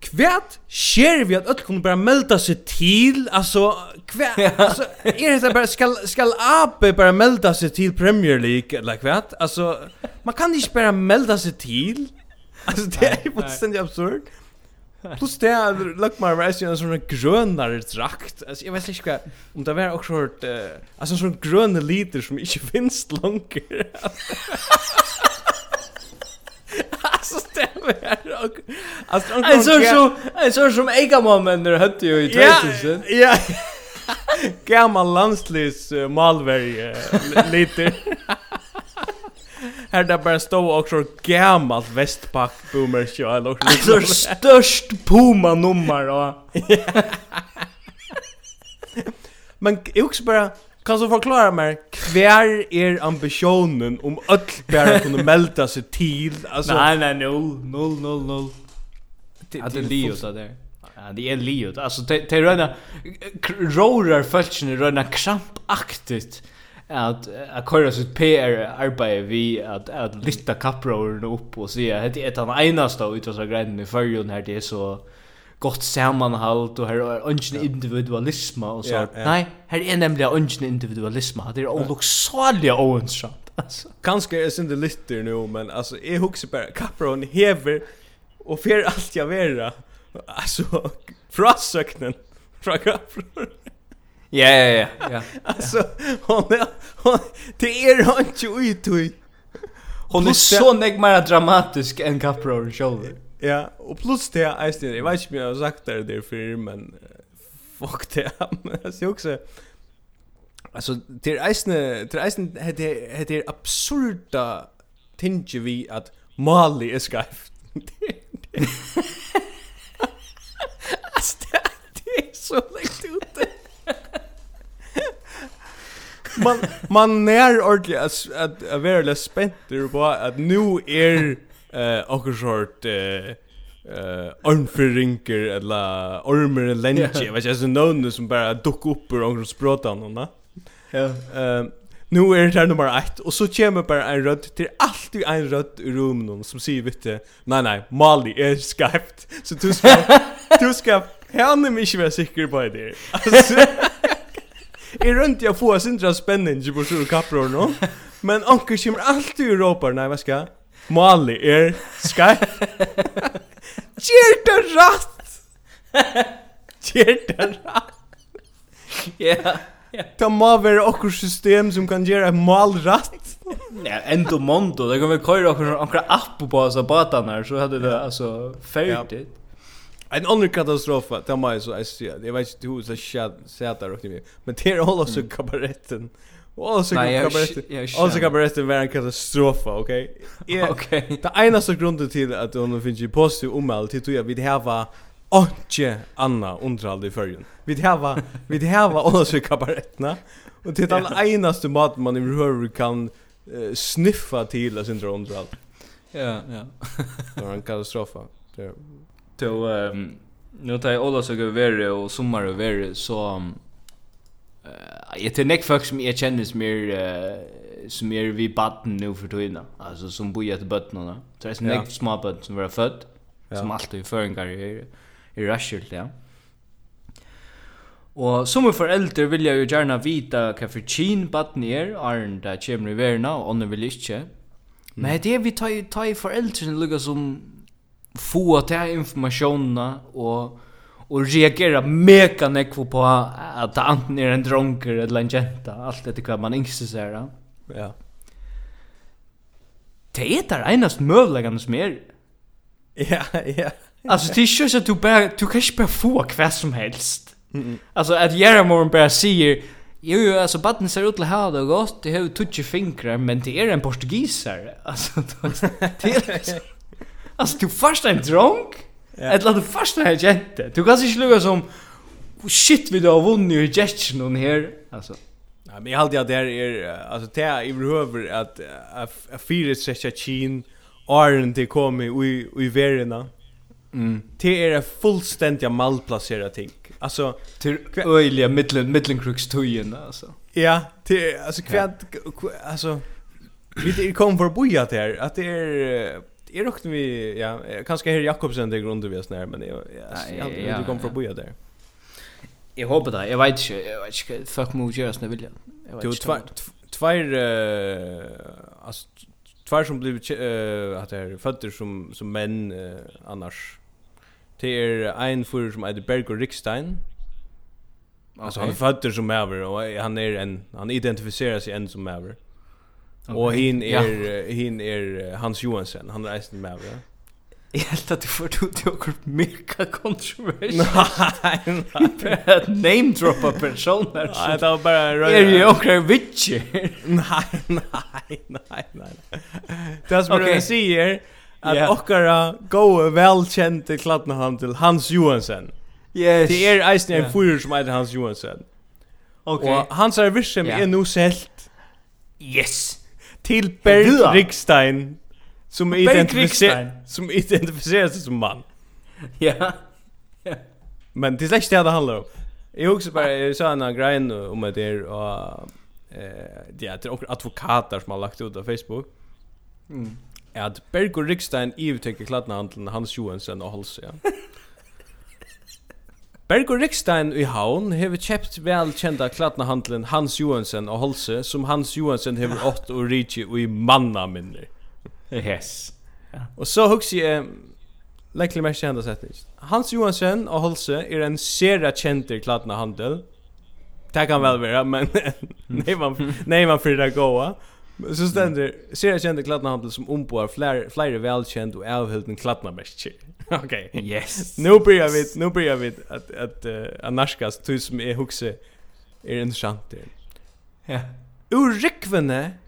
Kvärt 0.00 0.58
sker 0.68 1.24
vi 1.24 1.34
att 1.34 1.46
öll 1.46 1.54
kunde 1.54 1.80
bara 1.82 1.96
melda 1.96 2.38
sig 2.38 2.54
till 2.54 3.28
alltså 3.32 3.74
kvärt 4.06 4.38
ja. 4.38 4.50
alltså 4.56 4.84
är 5.02 5.40
det 5.40 5.54
bara 5.54 5.66
ska 5.66 5.94
ska 6.04 6.34
AB 6.38 6.96
bara 6.96 7.12
melda 7.12 7.54
sig 7.54 7.70
till 7.70 7.96
Premier 7.96 8.38
League 8.38 8.78
eller 8.78 8.96
kvärt 8.96 9.32
alltså 9.38 9.78
man 10.22 10.34
kan 10.34 10.54
inte 10.54 10.70
bara 10.74 10.92
melda 10.92 11.38
sig 11.38 11.52
till 11.52 12.08
alltså 12.64 12.84
det 12.84 13.06
är 13.06 13.18
ju 13.24 13.32
fullständigt 13.32 13.80
absurd 13.80 14.22
Plus 15.18 15.38
det 15.38 15.48
är 15.48 15.72
look 15.96 16.18
my 16.18 16.26
ration 16.26 16.76
som 16.76 16.92
en 16.92 17.02
grönare 17.08 17.78
drakt. 17.78 18.42
Alltså 18.48 18.64
jag 18.64 18.72
vet 18.72 18.88
inte 18.88 19.02
vad 19.04 19.20
om 19.54 19.64
det 19.64 19.74
var 19.74 19.90
också 19.90 20.12
hört 20.12 20.44
alltså 20.98 21.16
sån 21.16 21.38
gröna 21.40 21.80
liter 21.80 22.20
som 22.20 22.38
inte 22.38 22.58
finns 22.58 23.06
långt. 23.10 23.54
så 27.34 27.40
stämmer 27.40 27.96
här 28.02 28.44
och 28.44 28.56
alltså 29.06 29.34
en 29.34 29.64
sån 29.64 29.82
så 29.82 30.12
en 30.34 30.52
sån 30.52 30.72
som 30.72 30.88
Ega 30.88 31.20
mamma 31.20 31.56
när 31.56 31.78
hade 31.78 32.06
ju 32.06 32.22
i 32.22 32.28
2000. 32.28 33.02
Ja. 33.08 33.16
Ja. 33.16 33.36
Gammal 34.64 35.14
landslis 35.14 35.92
Malveri 36.08 36.94
lite. 37.50 37.92
Här 39.90 40.04
där 40.04 40.18
bara 40.18 40.40
stå 40.40 40.66
och 40.66 40.88
så 40.88 41.04
gammalt 41.22 41.90
västpack 41.90 42.52
boomer 42.72 43.06
show 43.06 43.36
eller 43.36 44.06
så 44.06 44.14
störst 44.14 45.04
puma 45.04 45.54
nummer 45.54 46.06
då. 46.06 46.44
Men 49.58 49.78
jag 49.94 50.06
också 50.06 50.24
bara 50.24 50.50
Kan 50.84 51.00
du 51.00 51.08
forklara 51.08 51.50
mer 51.50 51.76
hver 52.12 52.50
er 52.70 52.98
ambitionen 53.00 53.96
om 54.02 54.18
öll 54.28 54.50
bara 54.72 54.98
kunna 55.00 55.22
melda 55.22 55.66
sig 55.68 55.82
till 55.82 56.34
alltså 56.50 56.74
Nej 56.74 56.98
nej 56.98 57.14
no 57.14 57.38
no 57.64 57.88
no 58.00 58.18
no 58.26 58.50
Ja, 59.52 59.68
det 59.68 59.82
Leo 59.82 60.16
så 60.16 60.32
där 60.32 60.50
Ja, 60.96 61.12
det 61.12 61.30
är 61.30 61.36
Leo. 61.36 61.80
Alltså 61.80 62.02
det 62.02 62.30
det 62.30 62.42
röna 62.42 62.74
rorar 63.58 64.22
fältchen 64.22 64.76
röna 64.76 65.04
krampaktigt 65.04 66.42
att 66.88 67.28
att 67.52 67.70
köra 67.70 67.92
sitt 67.92 68.14
PR 68.14 68.70
arbete 68.78 69.20
vi 69.20 69.62
att 69.62 69.88
att 69.88 70.24
lyfta 70.24 70.54
kapprorna 70.54 71.26
upp 71.26 71.58
och 71.58 71.70
se 71.70 71.92
att 71.92 72.14
det 72.14 72.24
är 72.24 72.30
den 72.30 72.58
ena 72.58 72.88
stå 72.88 73.32
så 73.32 73.44
grejen 73.46 73.80
i 73.80 73.86
förrjun 73.86 74.30
här 74.30 74.42
det 74.42 74.56
är 74.56 74.60
så 74.60 75.00
gott 75.58 75.82
sammanhalt 75.82 76.78
och 76.78 76.88
här 76.88 76.94
är 76.94 77.20
ungen 77.20 77.64
individualism 77.64 78.62
och 78.62 78.84
så. 78.84 78.92
Ja, 78.92 79.06
ja. 79.14 79.24
Nej, 79.24 79.46
här 79.66 79.80
är 79.80 79.96
nämligen 79.96 80.30
ungen 80.30 80.64
individualism. 80.64 81.40
Det 81.54 81.60
är 81.60 81.68
olycksaliga 81.68 82.76
oönskant. 82.76 83.50
Alltså. 83.54 83.88
Kanske 84.02 84.46
är 84.46 84.50
synd 84.50 84.68
det 84.68 84.76
lite 84.76 85.14
nu, 85.14 85.46
men 85.46 85.70
alltså 85.70 85.98
jag 85.98 86.20
huxar 86.20 86.48
bara 86.48 86.70
Capron 86.70 87.22
hever 87.22 87.82
och 88.38 88.60
för 88.60 88.82
allt 88.82 89.16
jag 89.16 89.26
vera. 89.26 89.72
Alltså 90.26 90.90
frasöknen 91.30 92.14
från 92.60 92.78
Capron. 92.78 93.46
Ja, 94.30 94.48
ja, 94.48 94.86
ja. 95.00 95.08
ja. 95.10 95.22
Alltså 95.44 95.84
hon 96.22 96.52
är 96.52 96.66
hon 96.96 97.18
det 97.58 97.84
är 97.84 98.20
inte 98.20 98.46
utui. 98.46 99.12
Hon 100.08 100.26
är 100.26 100.32
så 100.32 100.74
mer 100.74 101.26
dramatisk 101.26 102.00
än 102.00 102.20
Capron 102.20 102.72
själv. 102.72 103.16
Ja, 103.44 103.70
och 103.76 103.98
plus 103.98 104.28
det 104.30 104.42
är 104.42 104.66
just 104.66 104.80
det. 104.80 104.96
Jag 104.96 105.04
vet 105.04 105.20
inte 105.20 105.34
om 105.34 105.40
jag 105.40 105.54
har 105.54 105.54
sagt 105.54 105.84
det 105.84 106.02
där 106.02 106.20
för 106.20 106.56
men 106.56 106.94
fuck 107.78 108.14
det. 108.14 108.30
Men 108.62 108.78
Alltså 108.84 109.06
också 109.06 109.38
alltså 110.72 110.94
det 111.06 111.36
är 111.36 111.50
isne 111.50 112.04
det 112.04 112.14
är 112.14 112.26
isne 112.26 112.72
det 112.76 113.28
det 113.28 113.44
absurda 113.46 114.70
tinge 115.16 115.58
vi 115.58 115.88
att 115.90 116.12
Mali 116.36 116.90
är 116.90 116.98
skajft. 116.98 117.52
Alltså 121.14 121.36
det 122.04 122.10
är 122.10 122.32
så 122.32 122.54
lätt 122.54 123.04
ute. 123.04 123.50
man 126.36 126.58
man 126.88 127.24
när 127.24 127.60
ordentligt 127.60 127.98
att 127.98 128.62
att 128.62 128.82
vara 128.82 129.00
lite 129.00 129.20
spänd 129.20 129.52
på 129.92 130.04
att 130.04 130.38
nu 130.38 130.80
är 130.86 131.36
eh 131.74 132.00
och 132.10 132.34
sort 132.34 132.84
eh 132.84 133.30
eh 133.94 134.32
ormförrinker 134.42 135.38
eller 135.38 136.20
ormer 136.24 136.74
lenge 136.74 137.10
länge 137.14 137.30
vad 137.30 137.44
jag 137.44 137.56
så 137.56 137.66
någon 137.66 138.12
som 138.12 138.28
bara 138.28 138.54
duck 138.54 138.86
upp 138.86 139.12
ur 139.12 139.22
och 139.22 139.48
språta 139.48 139.88
honom 139.88 140.26
Ja. 140.90 141.10
Ehm 141.34 141.70
nu 142.08 142.20
är 142.20 142.48
det 142.48 142.66
nummer 142.66 143.02
8 143.14 143.22
och 143.22 143.34
så 143.34 143.48
kommer 143.48 143.82
bara 143.82 144.04
en 144.04 144.24
röd 144.24 144.42
till 144.42 144.68
alltid 144.78 145.22
en 145.26 145.48
röd 145.48 145.66
i 145.78 145.90
rummet 145.90 146.46
som 146.46 146.60
säger 146.60 146.82
vet 146.82 147.02
du 147.02 147.18
nej 147.44 147.62
nej 147.62 147.82
Mali 147.88 148.42
är 148.42 148.56
skypt 148.56 149.28
så 149.42 149.54
du 149.54 149.74
ska 149.74 149.88
du 150.60 150.74
ska 150.74 151.02
henne 151.30 151.70
mig 151.70 151.80
inte 151.80 151.98
vara 151.98 152.10
säker 152.10 152.46
på 152.46 152.60
det. 152.62 152.94
Alltså 153.10 153.54
är 155.00 155.14
runt 155.14 155.42
jag 155.42 155.58
får 155.58 155.78
sin 155.78 156.14
spänning 156.14 156.74
på 156.74 156.84
sjur 156.84 157.04
kapror 157.04 157.48
nu. 157.48 157.88
Men 158.20 158.44
onkel 158.44 158.78
kommer 158.78 158.98
alltid 158.98 159.46
i 159.46 159.56
ropar 159.56 159.92
nej 159.92 160.08
vad 160.08 160.20
ska 160.20 160.46
Mali 160.88 161.36
er 161.40 161.72
skai. 162.04 162.36
Kjerta 163.96 164.56
rast. 164.74 165.38
Kjerta 166.84 167.46
rast. 167.54 168.00
Ja. 169.18 169.56
Det 169.94 170.28
må 170.32 170.50
være 170.58 170.82
okkur 170.88 171.12
system 171.14 171.70
som 171.74 171.86
kan 171.88 172.04
gjøre 172.06 172.32
et 172.32 172.36
mål 172.36 172.78
rast. 172.86 173.20
Ja, 173.84 173.98
endo 174.08 174.38
mondo. 174.40 174.86
Det 174.88 174.96
kan 175.02 175.10
vi 175.10 175.18
køyre 175.20 175.50
okkur 175.50 175.74
okkur 175.84 176.04
app 176.08 176.38
på 176.40 176.60
oss 176.62 176.78
av 176.80 176.86
batan 176.88 177.28
her, 177.28 177.42
så 177.44 177.58
hadde 177.60 177.82
det 177.82 177.92
altså 177.92 178.28
ferdig. 178.64 179.26
En 180.14 180.24
annan 180.30 180.48
katastrofa, 180.54 181.20
det 181.26 181.36
må 181.36 181.50
jeg 181.52 181.64
så, 181.66 181.76
jeg 182.00 182.32
vet 182.32 182.54
ikke 182.54 182.62
du 182.62 182.80
det 182.86 182.96
skjad, 183.00 183.34
sätar 183.46 183.92
och 183.92 184.04
men 184.44 184.54
det 184.54 184.72
er 184.72 184.80
også 184.80 185.26
kabaretten. 185.28 186.08
Mm. 186.08 186.33
Och 186.54 186.70
alltså 186.70 186.94
kabaretten. 186.94 187.88
Alltså 187.98 188.18
kabaretten 188.18 188.66
var 188.66 188.74
en 188.74 188.88
katastrof, 188.88 189.66
okej. 189.66 190.16
Okej. 190.70 191.20
Det 191.22 191.30
ena 191.34 191.60
grunden 191.78 192.08
till 192.08 192.34
att 192.34 192.54
hon 192.54 192.82
finns 192.82 193.00
i 193.00 193.08
positiv 193.08 193.50
omväl 193.50 193.88
till 193.88 194.20
att 194.20 194.26
vi 194.26 194.34
det 194.34 194.42
här 194.42 194.58
var 194.58 194.86
Onkje 195.28 196.00
Anna 196.14 196.58
underhald 196.58 197.04
i 197.04 197.10
färgen. 197.10 197.44
Vi 197.64 197.80
hava 197.80 198.22
vi 198.46 198.66
hava 198.66 199.00
alltså 199.00 199.40
kabaretterna 199.40 200.16
och 200.64 200.72
det 200.72 200.82
är 200.82 200.86
den 200.86 201.26
enaste 201.26 201.68
mat 201.68 201.96
man 201.96 202.16
i 202.16 202.20
överhuvud 202.20 202.74
kan 202.74 203.10
uh, 203.54 203.74
sniffa 203.74 204.44
till 204.44 204.78
alltså 204.78 204.92
inte 204.92 205.06
underhald. 205.06 205.48
Ja, 206.10 206.40
ja. 206.50 206.66
Det 207.34 207.44
var 207.44 207.52
en 207.52 207.62
katastrof. 207.62 208.08
Det. 208.56 208.72
Då 209.36 209.66
ehm 209.66 210.12
nu 210.62 210.78
tar 210.78 210.90
jag 210.90 211.06
alla 211.06 211.22
så 211.22 211.34
går 211.34 211.44
värre 211.44 211.90
och 211.90 212.10
sommar 212.10 212.44
och 212.44 212.60
värre 212.60 212.94
så 212.94 213.42
Uh, 214.66 215.24
jag 215.24 215.34
tror 215.34 215.44
näck 215.44 215.64
folk 215.64 215.84
som 215.84 216.00
jag 216.00 216.18
känner 216.18 216.44
som 216.44 216.62
är 216.62 216.76
uh, 216.76 217.38
som 217.88 218.12
är 218.12 218.24
vid 218.24 218.54
baden 218.54 218.96
nu 218.96 219.14
för 219.14 219.28
tiden. 219.28 219.58
Alltså 219.78 220.10
som 220.10 220.32
bor 220.32 220.44
i 220.44 220.50
ett 220.50 220.62
bötterna. 220.62 221.20
Så 221.38 221.48
det 221.48 221.50
är 221.50 221.54
som 221.54 221.66
ja. 221.66 221.86
små 221.86 222.16
bötter 222.22 222.42
som 222.42 222.56
var 222.56 222.68
född. 222.68 223.04
Ja. 223.48 223.56
Som 223.56 223.70
alltid 223.70 224.00
i 224.00 224.04
föringar 224.04 224.46
i, 224.46 224.84
i 225.34 225.46
Rashid, 225.46 225.84
ja. 225.90 226.08
Og 228.14 228.48
som 228.48 228.72
foreldre 228.72 229.26
vil 229.30 229.42
jeg 229.42 229.58
jo 229.58 229.66
gjerne 229.66 229.96
vite 230.04 230.40
hva 230.54 230.68
for 230.70 230.86
kjinn 230.86 231.26
baden 231.32 231.64
er, 231.66 231.96
Arne 231.98 232.38
det 232.44 232.60
kommer 232.62 232.92
i 232.92 232.98
verden, 232.98 233.26
og 233.26 233.48
andre 233.50 233.68
vil 233.72 233.88
ikke. 233.88 234.20
Men 234.94 235.18
det 235.22 235.34
er 235.34 235.42
vi 235.42 235.50
tar, 235.50 235.72
tar 235.90 236.12
i 236.12 236.14
foreldrene 236.14 236.78
lukket 236.78 237.02
som 237.02 237.24
få 238.14 238.60
til 238.68 239.00
informasjonene, 239.00 239.88
og 240.14 240.60
og 241.14 241.28
reagera 241.30 241.80
mega 241.86 242.48
nekvo 242.50 242.84
på 242.90 243.02
at 243.06 243.74
det 243.76 243.84
anten 243.86 244.18
er 244.18 244.32
en 244.34 244.42
dronker 244.42 245.04
eller 245.04 245.22
en 245.22 245.30
jenta 245.30 245.76
alt 245.86 246.08
etter 246.10 246.26
hva 246.26 246.38
man 246.42 246.56
inte 246.56 246.74
ser 246.74 247.14
ja 247.74 247.92
det 250.16 250.26
er 250.38 250.42
där 250.48 250.64
enast 250.72 251.00
mövligan 251.00 251.58
som 251.58 251.74
er. 251.74 251.98
ja 252.96 253.22
ja 253.56 253.70
alltså 254.08 254.32
det 254.34 254.42
är 254.42 254.70
ju 254.70 254.76
att 254.76 254.86
du 254.86 254.94
bara 254.94 255.28
du 255.28 255.46
kan 255.46 255.60
inte 255.60 255.76
bara 255.76 255.88
få 255.88 256.26
vad 256.38 256.52
som 256.52 256.72
helst 256.72 257.36
mm 257.54 257.66
-mm. 257.66 257.78
alltså 257.92 258.14
att 258.14 258.32
Jeremorn 258.32 258.88
bara 258.88 259.10
säger 259.10 259.62
Jo, 260.06 260.18
jo, 260.18 260.38
alltså 260.38 260.58
baden 260.58 260.88
ser 260.88 261.08
ut 261.08 261.20
att 261.20 261.28
ha 261.28 261.50
det 261.50 261.64
gott. 261.64 262.02
Det 262.02 262.12
har 262.12 262.30
ju 262.52 262.62
fingrar, 262.62 263.16
men 263.16 263.40
det 263.40 263.60
är 263.60 263.68
en 263.68 263.80
portugisare. 263.80 264.74
Alltså, 264.84 265.22
det 266.00 266.04
är 266.04 266.32
liksom... 266.34 266.58
Alltså, 267.36 267.58
du 267.58 267.68
först 267.68 268.04
en 268.04 268.22
dronk? 268.22 268.76
eller 269.16 269.44
lade 269.44 269.62
första 269.62 270.02
här 270.02 270.24
jente. 270.24 270.70
Du 270.74 270.84
kan 270.84 271.02
inte 271.04 271.18
lukka 271.18 271.40
som 271.40 271.62
shit 272.48 272.90
vi 272.92 273.00
då 273.00 273.20
vunnit 273.20 273.56
i 273.56 273.80
gestern 273.80 274.20
hon 274.20 274.36
här 274.36 274.70
alltså. 274.90 275.14
Nej, 275.62 275.80
men 275.80 275.92
jag 275.92 275.98
hade 275.98 276.16
jag 276.16 276.26
där 276.26 276.44
är 276.44 276.98
alltså 277.10 277.30
det 277.34 277.42
är 277.42 277.68
överhuvud 277.68 278.30
att 278.30 278.60
a 278.92 279.06
fyra 279.38 279.74
sätta 279.74 280.10
chin 280.10 280.62
Arn 281.08 281.52
det 281.52 281.66
kommer 281.66 282.24
i 282.24 282.48
i 282.58 282.68
verna. 282.68 283.26
Mm. 283.92 284.22
Det 284.36 284.64
är 284.64 284.80
fullständigt 284.80 285.72
malplacerat 285.72 286.54
ting. 286.54 286.70
Alltså 286.98 287.38
till 287.58 287.78
öliga 287.96 288.48
mitten 288.48 288.92
mittenkrux 288.92 289.48
tojen 289.48 289.96
alltså. 290.06 290.34
Ja, 290.52 290.80
det 291.06 291.38
alltså 291.38 291.62
kvant 291.62 292.04
alltså 292.64 293.00
vi 293.84 293.92
det 293.92 294.12
kommer 294.12 294.36
för 294.36 294.46
att 294.46 294.54
det 294.86 295.18
att 295.20 295.34
det 295.34 295.46
är 295.46 296.20
jag 296.54 296.66
rökte 296.66 296.88
vi 296.88 297.34
ja 297.40 297.60
kanske 297.86 298.10
här 298.10 298.20
Jakobsen 298.20 298.70
det 298.70 298.80
grundar 298.80 299.08
vi 299.08 299.22
snär 299.22 299.46
men 299.46 299.62
jag 299.62 299.82
jag 300.38 300.78
du 300.78 300.84
kommer 300.84 301.00
från 301.00 301.14
boja 301.14 301.34
där. 301.34 301.52
Jag 302.74 302.88
hoppas 302.88 303.12
det. 303.12 303.28
Jag 303.28 303.38
vet 303.38 303.48
inte 303.48 303.90
jag 303.90 304.00
vet 304.04 304.30
inte 304.30 304.50
fuck 304.50 304.72
mot 304.72 304.96
görs 304.96 305.20
när 305.20 305.28
vill 305.28 305.42
jag. 305.42 306.02
Du 306.02 306.12
två 306.12 306.36
två 306.90 307.10
eh 307.10 308.24
alltså 308.82 309.08
två 309.64 309.84
som 309.84 310.00
blev 310.00 310.14
eh 310.14 311.02
att 311.02 311.10
det 311.10 311.16
är 311.18 311.36
fötter 311.36 311.70
som 311.70 312.10
som 312.14 312.32
män 312.32 312.72
eh, 312.72 312.98
annars 313.26 313.78
är 314.60 315.04
en 315.04 315.44
för 315.44 315.70
som 315.70 315.84
heter 315.84 316.00
Berg 316.00 316.24
och 316.24 316.38
Rickstein. 316.38 316.98
Alltså 318.38 318.60
han 318.60 318.68
är 318.68 318.72
fötter 318.72 319.10
som 319.10 319.30
över 319.30 319.60
och 319.62 319.82
han 319.82 320.18
är 320.18 320.32
en 320.32 320.64
han 320.72 320.90
identifierar 320.90 321.60
sig 321.60 321.72
en 321.72 321.88
som 321.88 322.06
över. 322.06 322.36
Okay. 323.28 323.36
Och 323.36 323.54
hin 323.54 323.82
är 323.82 323.86
er, 323.86 324.44
ja. 324.46 324.52
hin 324.52 324.80
är 324.80 324.84
er 324.84 325.36
Hans 325.36 325.64
Johansson. 325.64 326.10
Han 326.10 326.24
är 326.24 326.34
nästan 326.34 326.60
med. 326.60 326.72
Ja? 326.72 326.98
Jag 327.74 327.80
helt 327.80 328.10
att 328.10 328.20
du 328.20 328.28
får 328.28 328.48
du 328.48 328.72
till 328.72 328.88
och 328.88 329.08
mega 329.24 329.84
kontroversiellt. 329.90 330.88
Nej, 331.42 332.44
att 332.46 332.68
name 332.68 333.12
droppa 333.12 333.52
personer. 333.52 334.30
Nej, 334.34 334.58
det 334.58 334.68
var 334.68 334.78
bara 334.78 335.16
röra. 335.16 335.30
Är 335.30 335.50
ju 335.50 335.64
också 335.64 336.00
witcher. 336.00 336.62
Nej, 337.04 337.62
nej, 337.66 338.40
nej, 338.48 338.86
nej. 338.92 339.40
Det 340.08 340.24
som 340.24 340.40
okay. 340.40 340.54
jag 340.54 340.62
säger 340.62 341.20
att 341.60 341.74
yeah. 341.74 341.90
okkara 341.90 342.54
goa 342.70 343.10
välkända 343.10 343.98
kladnahandel 343.98 344.74
Hans 344.74 345.10
Johansson. 345.10 345.70
Yes. 346.14 346.48
Det 346.48 346.66
är 346.66 346.76
er 346.76 346.90
Eisner 346.90 347.18
yeah. 347.18 347.32
Fuhrer 347.32 347.58
som 347.58 347.72
heter 347.72 347.90
Hans 347.90 348.12
Johansson. 348.12 348.62
Okay. 349.44 349.74
Och 349.74 349.86
hans 349.90 350.18
är 350.18 350.30
visst 350.30 350.52
som 350.52 350.66
yeah. 350.66 350.80
är 350.80 350.86
nu 350.86 351.04
selt. 351.04 351.70
Yes 352.38 353.03
till 353.44 353.72
Berg 353.82 354.06
Rickstein 354.34 355.18
som 355.68 355.94
identifierar 355.94 356.90
som 357.06 357.30
identifierar 357.30 358.08
sig 358.08 358.20
som 358.20 358.36
man. 358.36 358.62
Ja. 359.38 359.72
Men 361.12 361.36
det 361.36 361.44
är 361.44 361.48
släkt 361.48 361.70
det 361.70 361.90
handlar 361.90 362.16
om. 362.16 362.24
Jag 362.72 362.92
också 362.92 363.10
bara 363.10 363.32
jag 363.32 363.56
sa 363.56 363.72
en 363.72 363.94
grej 363.94 364.32
om 364.48 364.64
att 364.64 364.74
det 364.74 364.82
är 364.82 365.02
och 365.02 365.68
eh 366.10 366.28
det 366.70 366.86
är 366.86 367.10
också 367.10 367.26
advokater 367.28 368.00
som 368.00 368.10
har 368.10 368.18
lagt 368.18 368.40
ut 368.40 368.54
på 368.54 368.64
Facebook. 368.64 369.06
Mm. 369.90 370.16
Att 370.54 370.92
Berg 370.92 371.08
Rickstein 371.08 371.72
i 371.76 371.88
uttrycker 371.88 372.24
kladna 372.24 372.54
handeln 372.54 372.88
Hans 372.88 373.18
Johansson 373.18 373.62
och 373.62 373.70
Holse. 373.70 374.02
Ja. 374.02 374.30
Bergur 376.48 376.76
Rikstein 376.76 377.32
i 377.32 377.46
Havn 377.48 377.94
hever 377.96 378.20
kjept 378.20 378.58
velkjenta 378.60 379.30
klatnahandelen 379.32 380.02
Hans 380.10 380.34
Johansen 380.36 380.90
og 380.92 380.98
Holse, 381.00 381.38
som 381.40 381.64
Hans 381.64 381.94
Johansen 381.96 382.36
hever 382.36 382.60
ått 382.68 382.90
og 382.94 383.06
rikje 383.08 383.46
og 383.46 383.62
i 383.62 383.64
manna 383.64 384.26
minner. 384.28 384.66
Yes. 385.32 385.94
Og 386.58 386.68
så 386.68 386.84
hugsi 386.92 387.22
jeg, 387.22 387.46
lekkelig 388.36 388.66
mest 388.66 388.84
kjenda 388.84 389.00
setning. 389.06 389.32
Hans 389.70 389.94
Johansen 389.96 390.44
og 390.44 390.66
Holse 390.66 391.00
er 391.00 391.24
en 391.24 391.40
sera 391.40 391.94
kjenter 391.96 392.44
klatnahandel. 392.44 393.22
Det 394.12 394.26
kan 394.28 394.44
vel 394.44 394.60
være, 394.60 394.84
men 394.84 395.08
nej 395.80 395.96
man, 395.96 396.20
nej 396.44 396.66
man 396.68 396.82
fyrir 396.84 397.00
det 397.06 397.14
goa. 397.16 397.54
Så 397.98 398.28
ständer 398.28 398.74
ser 398.92 399.10
jag 399.10 399.22
kände 399.22 399.42
kladnahandel 399.42 399.90
som 399.90 400.10
omboar 400.10 400.48
fler 400.48 400.88
fler 400.88 401.18
välkänd 401.18 401.74
och 401.76 401.86
avhulten 401.86 402.36
kladnamärke. 402.36 403.10
Okej. 403.50 403.90
Okay. 403.92 404.02
Yes. 404.02 404.58
Nu 404.58 404.78
börjar 404.78 405.08
vi 405.08 405.24
nu 405.36 405.50
börjar 405.50 405.76
vi 405.76 405.92
att 406.08 406.30
att 406.30 406.66
uh, 406.66 406.86
anaskas 407.02 407.58
tus 407.58 407.84
som 407.84 408.00
är 408.00 408.14
huxe 408.14 408.54
är 409.22 409.40
intressant 409.42 409.90
där. 409.90 410.00
Ja. 410.84 411.00
Ur 411.50 411.80
rikvene 411.80 412.58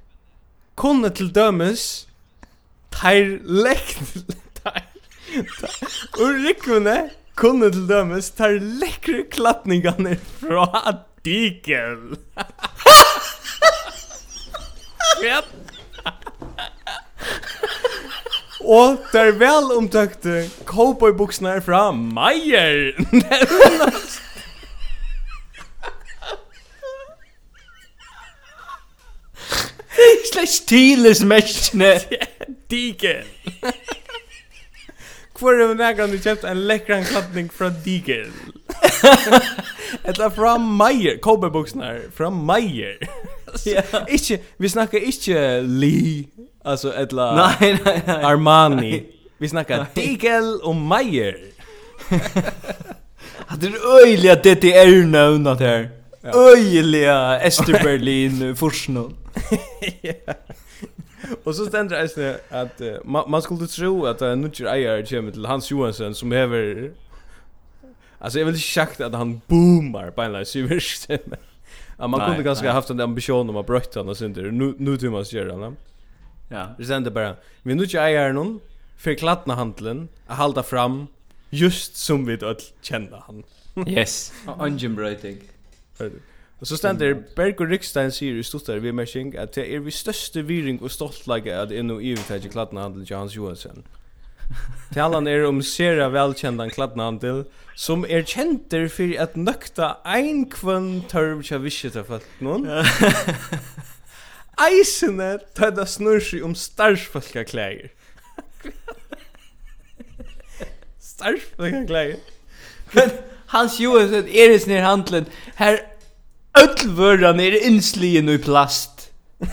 kunne 0.75 1.11
til 1.11 1.33
dømes 1.35 2.07
teir 2.95 3.39
lekn 3.43 4.07
Ur 6.23 6.39
rikvene 6.45 7.11
kunne 7.35 7.71
til 7.73 7.89
dømes 7.89 8.31
teir 8.37 8.61
lekre 8.61 9.25
klatningane 9.33 10.17
fra 10.39 10.95
dikel. 11.25 12.17
Skräp! 15.17 15.45
Og 18.61 18.99
der 19.13 19.31
vel 19.39 19.77
omtøkte 19.77 20.51
cowboybuksene 20.65 21.61
fra 21.63 21.91
Meyer 21.93 22.93
nevnes. 23.13 24.23
Slash 30.33 30.67
tilis 30.67 31.25
mestne. 31.25 31.93
Dike. 32.71 33.23
Hvor 35.39 35.51
er 35.51 35.75
nægran 35.75 36.11
du 36.11 36.19
kjøpt 36.19 36.45
en 36.45 36.67
lekkran 36.67 37.05
klappning 37.05 37.53
fra 37.53 37.71
Dike? 37.85 38.25
Etla 40.09 40.29
fra 40.33 40.57
Meyer, 40.59 41.21
cowboybuksene 41.23 41.93
fra 42.17 42.31
Meyer. 42.31 42.97
Ikke, 44.17 44.39
vi 44.59 44.69
snakker 44.69 44.99
ikke 44.99 45.63
Lee, 45.63 46.25
altså 46.65 46.93
etla 46.93 47.31
nei, 47.43 47.73
nei, 47.85 48.01
nei, 48.07 48.23
Armani. 48.23 49.03
Vi 49.39 49.49
snakker 49.49 49.85
Digel 49.97 50.61
og 50.63 50.77
Meyer. 50.77 51.35
Att 53.49 53.61
det 53.61 53.67
är 53.67 54.03
öjliga 54.03 54.35
DDR-növna 54.35 55.55
där. 55.55 55.91
Öjliga 56.35 57.41
Österberlin 57.41 58.57
Forsnån. 58.57 59.17
Och 61.45 61.55
så 61.55 61.67
ständer 61.67 61.97
det 62.17 62.23
här 62.23 62.63
att 62.63 62.81
uh, 62.81 62.95
man, 63.05 63.31
man 63.31 63.43
skulle 63.43 63.67
tro 63.67 64.07
att 64.07 64.23
uh, 64.23 64.37
Nutcher 64.37 64.67
Eier 64.67 65.07
kommer 65.07 65.33
till 65.33 65.47
Hans 65.47 65.71
Johansson 65.71 66.15
som 66.15 66.33
hever... 66.33 66.91
Alltså 68.19 68.39
jag 68.39 68.47
vill 68.47 68.55
inte 68.55 68.67
sagt 68.67 69.01
att 69.01 69.13
han 69.13 69.41
boomar 69.47 70.11
på 70.11 70.23
en 70.23 70.35
eller 70.35 70.57
i 70.57 70.63
verkstämmen. 70.63 71.39
Ja, 71.99 72.07
man 72.07 72.21
kunde 72.21 72.43
ganska 72.43 72.73
haft 72.73 72.91
en 72.91 73.01
ambition 73.01 73.51
om 73.51 73.57
att 73.57 73.67
brötta 73.67 74.01
och 74.01 74.17
sånt 74.17 74.35
där. 74.35 74.51
Nu 74.51 74.75
nu 74.79 74.97
tror 74.97 75.11
man 75.11 75.25
ska 75.25 75.37
göra 75.37 75.57
det. 75.57 75.75
Ja, 76.49 76.75
det 76.79 76.85
sen 76.85 77.15
bara. 77.15 77.37
Vi 77.63 77.75
nu 77.75 77.83
inte 77.83 78.01
äger 78.01 78.33
någon 78.33 78.61
för 78.97 79.15
klattna 79.15 79.55
handeln 79.55 80.09
att 80.27 80.39
hålla 80.39 80.63
fram 80.63 81.07
just 81.51 81.97
som 81.97 82.27
vi 82.27 82.39
öll 82.43 82.57
känner 82.81 83.23
han. 83.27 83.43
yes, 83.89 84.33
Ungen 84.59 84.95
Brötig. 84.95 85.43
Och 86.59 86.69
så 86.69 86.77
ständer 86.77 87.23
Berg 87.37 87.55
och 87.55 87.69
Rickstein 87.69 88.13
säger 88.13 88.35
i 88.35 88.43
stortare 88.43 88.81
vi 88.81 88.93
meshing 88.93 89.37
att 89.37 89.53
det 89.53 89.75
är 89.75 89.79
vi 89.79 89.91
största 89.91 90.41
viring 90.41 90.79
och 90.79 90.93
stoltleik 90.93 91.47
at 91.47 91.71
ennå 91.71 92.01
i 92.01 92.15
vi 92.15 92.49
klattna 92.49 92.81
handel 92.81 93.07
till 93.07 93.17
Hans 93.17 93.35
Johansen. 93.35 93.83
Talan 94.95 95.29
er 95.29 95.45
om 95.49 95.63
sera 95.65 96.09
velkjendan 96.15 96.73
kladnandel 96.75 97.45
som 97.77 98.07
er 98.09 98.25
kjenter 98.25 98.87
fyrir 98.93 99.21
at 99.21 99.37
nøkta 99.37 99.97
ein 100.09 100.47
kvann 100.53 101.03
tørv 101.11 101.43
tja 101.45 101.59
visjet 101.61 101.99
av 102.01 102.09
folk 102.09 102.29
noen. 102.45 102.65
Eisene 104.67 105.37
tøyda 105.57 105.85
snur 105.85 106.23
seg 106.25 106.45
om 106.47 106.55
starfsfolka 106.57 107.45
klæger. 107.45 107.91
starfsfolka 111.13 111.85
klæger? 111.91 112.23
Men 112.97 113.13
Hans 113.53 113.77
Johansson 113.81 114.27
er 114.33 114.55
i 114.55 114.59
snir 114.63 114.83
handlen 114.87 115.29
her 115.61 115.83
öll 116.57 116.89
vörran 116.97 117.41
er 117.41 117.59
inslien 117.69 118.29
i 118.33 118.39
plast. 118.41 119.11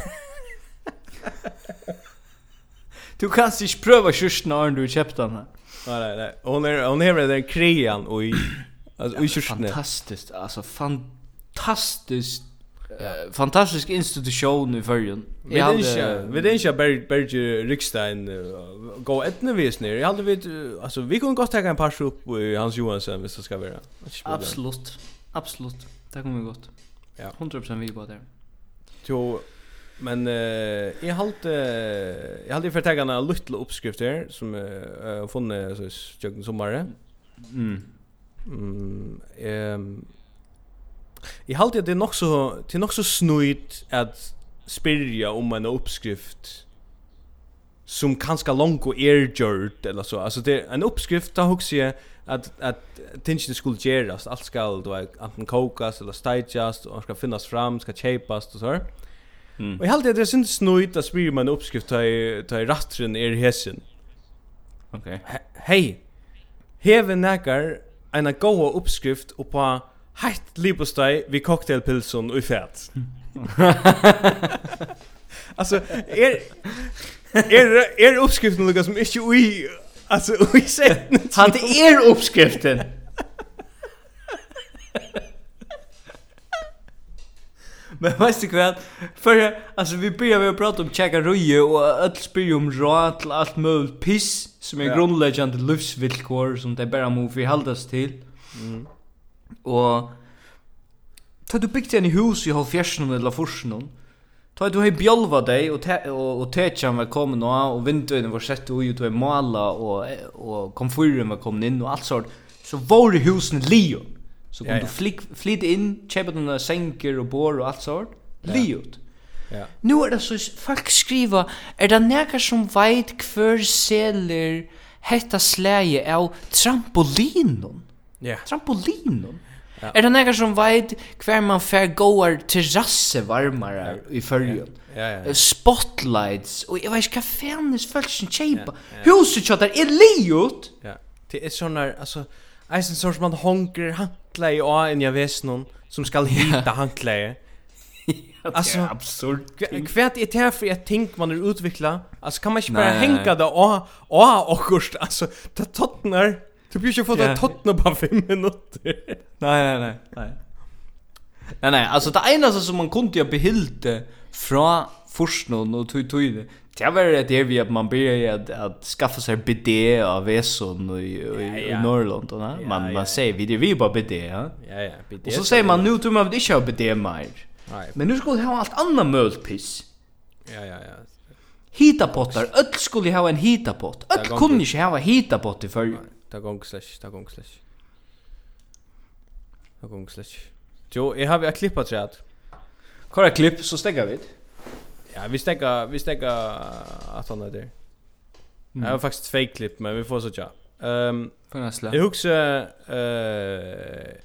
Du 3.24 3.30
kan 3.30 3.52
inte 3.62 3.78
pröva 3.78 4.12
kyrsten 4.12 4.50
när 4.50 4.72
du 4.72 4.88
köpt 4.88 5.16
den 5.16 5.32
här. 5.32 5.46
Nej, 5.88 6.00
nej, 6.00 6.18
nej. 6.18 6.36
Hon 6.44 6.66
är, 6.66 6.88
hon 6.88 7.02
är 7.02 7.14
den 7.14 7.44
krean 7.44 8.08
och 8.08 8.24
i, 8.24 8.34
alltså, 8.98 9.24
i 9.24 9.28
kyrsten. 9.28 9.64
Fantastiskt, 9.64 10.32
alltså 10.32 10.64
fantastiskt. 10.64 12.44
Uh, 12.92 13.32
fantastisk 13.32 13.90
institution 13.90 14.76
i 14.76 14.82
förrjun. 14.82 15.26
Vi 15.46 15.60
hade 15.60 15.78
inte, 15.78 16.28
vi 16.30 16.38
hade 16.38 16.54
inte 16.54 16.74
Berg 16.74 17.08
Berg 17.08 17.64
Rickstein 17.64 18.30
gå 18.98 19.24
etnevis 19.24 19.80
ner. 19.80 19.96
Jag 19.96 20.08
hade 20.08 20.24
vi 20.24 20.40
alltså 20.82 21.02
vi 21.02 21.20
kunde 21.20 21.36
gott 21.36 21.52
ta 21.52 21.58
en 21.58 21.76
pass 21.76 22.02
upp 22.02 22.28
i 22.28 22.56
Hans 22.56 22.76
Johansson 22.76 23.22
hvis 23.22 23.36
det 23.36 23.44
ska 23.44 23.58
vara. 23.58 23.80
Absolut. 24.24 25.00
Absolut. 25.32 25.88
Det 26.14 26.22
kommer 26.22 26.40
vi 26.40 26.46
gott. 26.46 26.70
Ja. 27.16 27.32
100% 27.40 27.80
vi 27.80 27.92
bara 27.92 28.06
där. 28.06 28.20
Jo, 29.06 29.40
Men 29.98 30.28
eh 30.28 31.08
jag 31.08 31.16
halt 31.16 31.46
jag 32.48 32.54
hade 32.54 32.72
förtäckt 32.72 33.06
några 33.06 33.22
lilla 33.22 33.58
uppskrifter 33.58 34.28
som 34.30 34.54
jag 34.54 35.22
uh, 35.22 35.28
funnit 35.28 35.78
så 35.78 35.84
jag 36.20 36.46
sommare. 36.46 36.86
Mm. 37.54 37.84
Mm. 38.48 39.22
Ehm 39.38 40.06
Jag 41.46 41.58
halt 41.58 41.86
det 41.86 41.96
nog 41.96 42.16
så 42.16 42.58
till 42.68 42.80
nog 42.80 42.94
så 42.94 43.04
snuit 43.04 43.86
att 43.90 44.36
spyrja 44.66 45.32
om 45.32 45.54
en 45.54 45.66
uppskrift 45.66 46.66
som 47.86 48.16
kanske 48.16 48.54
långt 48.54 48.86
och 48.86 49.00
ergjort 49.00 49.86
eller 49.86 50.04
så. 50.04 50.20
Alltså 50.20 50.42
det 50.42 50.62
en 50.62 50.84
uppskrift 50.84 51.36
där 51.36 51.44
hooks 51.44 51.74
jag 51.74 51.94
att 52.26 52.62
att 52.62 53.00
tingen 53.24 53.56
skulle 53.56 53.78
göras 53.80 54.28
allt 54.28 54.44
skall 54.44 54.84
då 54.84 54.94
antingen 55.20 55.46
kokas 55.46 56.02
eller 56.02 56.12
stageas 56.12 56.86
och 56.86 57.04
ska 57.04 57.16
finnas 57.16 57.46
fram 57.46 57.80
ska 57.80 57.94
chapas 57.94 58.54
och 58.54 58.60
så. 58.60 58.68
Mm 58.68 58.82
Mm. 59.60 59.78
jeg 59.82 59.92
halte 59.92 60.10
at 60.10 60.16
det 60.16 60.28
synd 60.28 60.84
at 60.84 60.98
att 60.98 61.06
spyr 61.06 61.32
man 61.32 61.50
uppskrift 61.50 61.88
ta 61.88 62.02
i 62.02 62.44
ta 62.44 62.60
i 62.60 62.66
rattren 62.66 63.16
er 63.16 63.36
hesen. 63.36 63.82
Okej. 64.92 65.14
Okay. 65.14 65.38
Hej. 65.56 65.98
Heven 66.80 67.22
näkar 67.22 67.78
en 68.14 68.34
goa 68.40 68.72
uppskrift 68.72 69.34
og 69.38 69.48
på 69.48 69.80
heitt 70.22 70.58
libostei 70.58 71.24
vi 71.30 71.40
cocktailpilson 71.40 72.32
og 72.32 72.38
i 72.38 72.42
fett. 72.42 72.92
alltså 75.58 75.82
er, 76.08 76.36
er, 77.34 77.84
er 78.00 78.20
uppskriften 78.20 78.68
Lucas 78.68 78.86
som 78.86 78.98
inte 78.98 79.20
ui, 79.20 79.68
alltså 80.10 80.34
ui 80.34 80.68
sett. 80.68 81.36
Han 81.36 81.52
det 81.52 81.82
är 81.82 82.12
uppskriften. 82.12 82.82
Men 88.04 88.12
vet 88.20 88.42
du 88.42 88.48
vad? 88.48 88.76
För 89.16 89.58
alltså 89.76 89.96
vi 89.96 90.12
börjar 90.12 90.40
med 90.40 90.50
att 90.50 90.58
prata 90.58 90.82
om 90.82 90.90
checka 90.90 91.22
ruje 91.22 91.62
och 91.62 91.82
öll 91.82 92.16
spyr 92.16 92.56
om 92.56 92.72
råd 92.72 93.20
till 93.20 93.32
allt 93.32 93.56
möjligt 93.58 94.00
piss 94.00 94.50
som 94.60 94.82
är 94.82 94.86
ja. 94.86 94.96
grundläggande 94.96 95.58
livsvillkor 95.58 96.56
som 96.56 96.76
det 96.76 96.86
bara 96.86 97.10
måste 97.10 97.46
hållas 97.46 97.88
till. 97.88 98.24
Mm. 98.62 98.88
Och 99.64 100.12
Ta 101.50 101.60
du 101.60 101.68
byggt 101.68 101.94
en 101.94 102.06
hus 102.06 102.48
i 102.48 102.52
halvfjersen 102.52 103.12
eller 103.14 103.32
forsen 103.32 103.90
Ta 104.58 104.70
du 104.70 104.80
hei 104.82 104.92
bjolva 104.92 105.42
deg 105.46 105.72
og, 105.74 105.80
te 105.82 105.96
og, 106.10 106.42
og 106.44 106.48
tetjan 106.54 106.98
var 106.98 107.08
kommet 107.14 107.40
nå 107.42 107.50
og 107.50 107.86
vinduene 107.86 108.30
var 108.34 108.44
sett 108.44 108.72
og 108.74 108.84
du 108.86 109.06
og 109.06 109.16
mala 109.16 109.64
og, 109.72 110.10
og 110.34 110.74
komfyren 110.78 111.32
var 111.34 111.40
kommet 111.42 111.70
inn 111.70 111.80
og 111.82 111.92
alt 111.94 112.06
sånt 112.06 112.36
så 112.64 112.80
var 112.90 113.18
husene 113.26 113.66
lio 113.70 114.02
Så 114.54 114.64
kan 114.64 114.76
ja, 114.76 114.82
ja. 114.84 114.86
du 114.86 114.92
flik 114.94 115.24
flyt 115.34 115.64
inn, 115.66 115.88
köpa 116.10 116.32
några 116.36 116.60
senker 116.62 117.18
og 117.18 117.32
bor 117.32 117.58
og 117.58 117.72
alt 117.72 117.82
sånt. 117.82 118.14
Ja. 118.46 118.54
Liot. 118.54 119.00
Ja. 119.54 119.66
Nu 119.82 120.00
er 120.06 120.14
det 120.14 120.22
så 120.22 120.38
folk 120.58 120.90
skriva, 120.94 121.48
er 121.78 121.90
det 121.90 122.02
nekar 122.06 122.42
som 122.42 122.68
veit 122.74 123.16
kvar 123.22 123.62
seler 123.66 124.64
hetta 125.10 125.40
släge 125.40 126.04
av 126.10 126.32
trampolinon? 126.54 127.84
Ja. 128.24 128.38
Trampolinon. 128.48 129.42
Ja. 129.82 129.92
Er 129.92 130.06
det 130.06 130.14
nekar 130.14 130.38
som 130.38 130.56
veit 130.58 130.96
hver 131.26 131.42
man 131.44 131.62
fer 131.62 131.90
goar 131.98 132.38
terrasse 132.48 133.26
varmare 133.28 133.88
ja. 133.90 133.98
i 134.10 134.22
fyrjun? 134.24 134.72
Ja, 134.96 135.10
ja, 135.10 135.20
ja. 135.26 135.34
Spotlights, 135.34 136.64
og 136.70 136.78
jeg 136.78 136.94
veis 136.94 137.10
hva 137.10 137.24
fænnes 137.26 137.86
folk 137.90 138.10
som 138.14 138.30
kjeipa. 138.30 138.76
Ja, 138.78 139.02
ja. 139.02 139.06
Huset 139.10 139.50
kjøttar 139.50 139.74
er 139.74 139.90
liot! 139.90 140.70
Ja, 140.86 141.00
det 141.34 141.42
er 141.42 141.54
sånn 141.54 141.80
altså, 141.82 142.28
eisen 142.70 142.98
sånn 142.98 143.16
som 143.18 143.26
man 143.26 143.40
honker, 143.42 143.98
handklæði 144.34 144.62
á 144.66 144.92
inn 144.92 145.02
i 145.02 145.12
vesnum 145.14 145.66
som 145.90 146.06
skal 146.06 146.26
hitta 146.32 146.74
handklæði. 146.74 147.36
Alltså 148.44 148.80
absurd. 148.92 149.46
Kvärt 149.88 150.18
är 150.18 150.26
det 150.32 150.52
för 150.54 150.72
att 150.72 150.86
tänk 150.86 151.18
man 151.18 151.32
är 151.32 151.50
utveckla. 151.50 152.02
Alltså 152.20 152.42
kan 152.42 152.54
man 152.54 152.62
inte 152.62 152.72
bara 152.72 153.00
hänga 153.00 153.36
det 153.36 153.44
och 153.44 153.88
och 154.10 154.52
och 154.52 154.84
alltså 155.00 155.28
ta 155.54 155.66
tottnar. 155.66 156.40
Du 156.72 156.80
blir 156.80 156.92
ju 156.92 157.04
fått 157.04 157.20
att 157.20 157.40
tottna 157.40 157.74
på 157.74 157.96
fem 157.96 158.24
minuter. 158.28 158.96
Nej 159.40 159.64
nej 159.64 159.80
nej. 159.80 159.96
Nej. 160.16 160.30
Nej 161.62 161.72
nej, 161.72 161.86
alltså 161.86 162.12
det 162.12 162.20
enda 162.34 162.52
som 162.52 162.76
man 162.76 162.90
kunde 162.90 163.20
ju 163.20 163.26
behilde 163.26 164.04
från 164.32 164.86
forskningen 165.08 165.76
och 165.76 165.90
tog 165.90 166.10
tog 166.10 166.22
det 166.22 166.48
Det 166.78 166.90
var 166.90 167.04
det 167.04 167.44
vi 167.44 167.60
att 167.60 167.70
man 167.70 167.90
började 167.90 168.34
att, 168.34 168.50
att 168.50 168.84
skaffa 168.84 169.22
sig 169.22 169.38
BD 169.38 170.02
av 170.04 170.26
Veson 170.26 171.00
i, 171.00 171.04
i, 171.04 171.70
i 171.70 171.78
Norrland. 171.84 172.28
Ja, 172.32 172.58
man, 172.68 172.94
man 172.94 173.06
säger 173.06 173.34
vi 173.34 173.46
det 173.46 173.58
vi 173.58 173.76
bara 173.76 173.90
BD. 173.90 174.12
Ja, 174.12 174.50
ja, 174.70 174.92
BD. 175.10 175.28
Och 175.28 175.34
så 175.34 175.44
säger 175.44 175.64
man 175.64 175.84
nu 175.84 175.98
tror 175.98 176.12
man 176.12 176.28
att 176.28 176.34
inte 176.34 176.54
ha 176.54 176.62
BD 176.62 176.82
mer. 176.82 177.28
Nej. 177.72 177.92
Men 177.94 178.08
nu 178.08 178.18
skulle 178.18 178.42
ha 178.42 178.60
allt 178.60 178.74
annat 178.74 179.08
mölpiss. 179.08 179.84
Ja, 180.54 180.66
ja, 180.66 180.66
ja. 180.66 180.96
Hitapottar, 181.72 182.44
öll 182.44 182.74
skulle 182.74 183.12
ha 183.12 183.30
en 183.30 183.36
hitapott. 183.36 184.14
Öll 184.14 184.38
kunde 184.38 184.64
inte 184.64 184.78
ha 184.78 184.98
hitapott 184.98 185.64
i 185.64 185.70
förr. 185.70 185.98
Ta 186.32 186.40
gång 186.40 186.64
slash, 186.64 187.00
ta 187.02 187.10
gång 187.10 187.30
slash. 187.30 187.60
Ta 189.82 189.88
gång 189.88 190.10
slash. 190.10 190.40
Jo, 190.92 191.16
jag 191.18 191.30
har 191.30 191.40
vi 191.40 191.48
ett 191.48 191.58
klipp 191.58 191.78
att 191.78 191.88
säga. 191.88 192.10
Klipp 193.36 193.66
så 193.66 193.78
stänger 193.78 194.06
vi 194.06 194.12
det. 194.12 194.43
Ja, 195.16 195.22
vi 195.30 195.38
stäcker 195.38 195.88
vi 195.88 196.00
stäcker 196.00 196.28
att 196.28 197.30
han 197.30 197.40
där. 197.40 197.50
Mm. 197.50 197.70
Jag 198.74 198.92
har 198.92 199.00
faktiskt 199.00 199.32
två 199.32 199.46
klipp 199.56 199.80
men 199.80 199.96
vi 199.96 200.04
får 200.04 200.20
så 200.20 200.32
tja. 200.32 200.50
Ehm 200.80 200.90
um, 200.90 201.32
för 201.50 201.60
nästa. 201.60 201.96
Jag 201.96 202.04
huxar 202.04 202.68
eh 202.88 204.16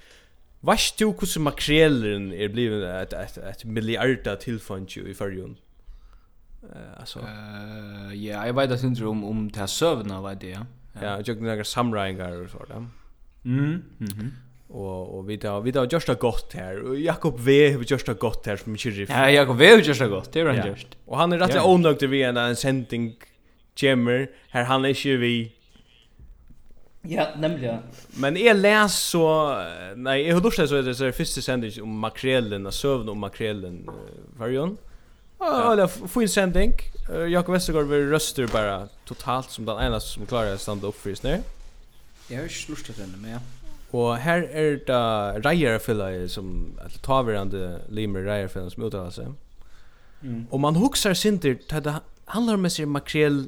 Vast 0.61 0.99
du 0.99 1.05
hur 1.05 1.41
makrelen 1.41 2.33
är 2.33 2.49
blivit 2.49 2.85
ett 2.85 3.13
ett 3.13 3.39
ett 3.39 3.65
miljarda 3.65 4.37
tillfund 4.37 4.91
ju 4.91 5.09
i 5.09 5.15
förrjun. 5.15 5.57
Eh 6.63 7.01
alltså. 7.01 7.19
Eh 7.19 8.15
ja, 8.15 8.47
jag 8.47 8.55
vet 8.55 8.71
att 8.71 8.83
inte 8.83 9.05
om 9.05 9.25
om 9.25 9.53
det 9.53 9.61
här 9.61 9.67
sövna 9.67 10.21
vad 10.21 10.39
det 10.41 10.53
är. 10.53 10.67
Ja, 10.93 11.17
jag 11.17 11.25
tycker 11.25 11.43
några 11.43 11.65
samraingar 11.65 12.43
och 12.43 12.51
så 12.51 12.65
där. 12.65 12.87
Mm. 13.45 13.83
Mhm. 13.99 14.33
Och 14.69 15.19
och 15.19 15.31
vi 15.31 15.39
tar 15.39 15.61
vi 15.61 15.73
tar 15.73 15.89
just 15.91 16.07
det 16.07 16.15
gott 16.15 16.53
här 16.55 16.83
och 16.83 17.01
Jakob 17.01 17.41
V 17.41 17.73
har 17.73 17.85
just 17.87 18.07
det 18.07 18.15
gott 18.15 18.47
här 18.47 18.57
som 18.57 18.77
sheriff. 18.77 19.11
Ja, 19.11 19.31
Jakob 19.31 19.57
V 19.57 19.71
har 19.71 19.79
just 19.79 20.01
det 20.01 20.09
gott. 20.09 20.33
Det 20.33 20.41
är 20.41 20.47
han 20.47 20.67
just. 20.67 20.87
Och 21.07 21.17
han 21.19 21.33
är 21.33 21.39
rätt 21.39 21.65
onöjd 21.65 21.99
till 21.99 22.09
vi 22.09 22.23
en 22.23 22.57
sending 22.57 23.17
jammer 23.77 24.31
här 24.49 24.65
han 24.65 24.85
är 24.85 25.07
ju 25.07 25.17
vi 25.17 25.53
Ja, 27.03 27.27
nämligen. 27.39 27.79
Men 28.09 28.37
jag 28.37 28.57
läs 28.57 28.99
så 28.99 29.55
nej, 29.97 30.27
jag 30.27 30.35
har 30.35 30.41
då 30.41 30.51
så 30.51 30.83
det 30.83 31.07
är 31.07 31.13
första 31.13 31.41
sändning 31.41 31.83
om 31.83 31.99
makrellen 31.99 32.67
och 32.67 32.75
sövn 32.75 33.09
om 33.09 33.19
makrellen 33.19 33.91
varion. 34.37 34.77
Ja, 35.39 35.77
det 35.77 35.89
fin 35.89 36.23
en 36.23 36.29
sändning. 36.29 36.73
Jakob 37.29 37.55
Westergaard 37.55 37.87
vill 37.87 38.09
röster 38.09 38.47
bara 38.47 38.89
totalt 39.05 39.51
som 39.51 39.65
den 39.65 39.79
enda 39.79 40.01
som 40.01 40.27
klarar 40.27 40.55
att 40.55 40.61
stanna 40.61 40.87
upp 40.87 40.97
för 40.97 41.11
just 41.11 41.23
nu. 41.23 41.43
Jag 42.29 42.37
har 42.37 42.43
ju 42.43 42.49
slustat 42.49 42.97
den 42.97 43.23
med. 43.23 43.33
Ja. 43.35 43.39
Og 43.97 44.19
her 44.21 44.45
er 44.51 44.77
det 44.85 45.45
reierfilla 45.47 46.11
som 46.29 46.75
eller 46.77 46.99
taverande 47.03 47.81
limer 47.89 48.27
reierfilla 48.27 48.71
som 48.71 48.85
uttalar 48.85 49.15
seg. 49.15 49.31
Mm. 50.21 50.47
Og 50.51 50.61
man 50.61 50.77
huxar 50.77 51.15
sinter 51.17 51.57
til 51.69 51.85
det 51.85 51.95
handlar 52.29 52.59
om 52.59 52.69
seg 52.69 52.89
makrel 52.89 53.47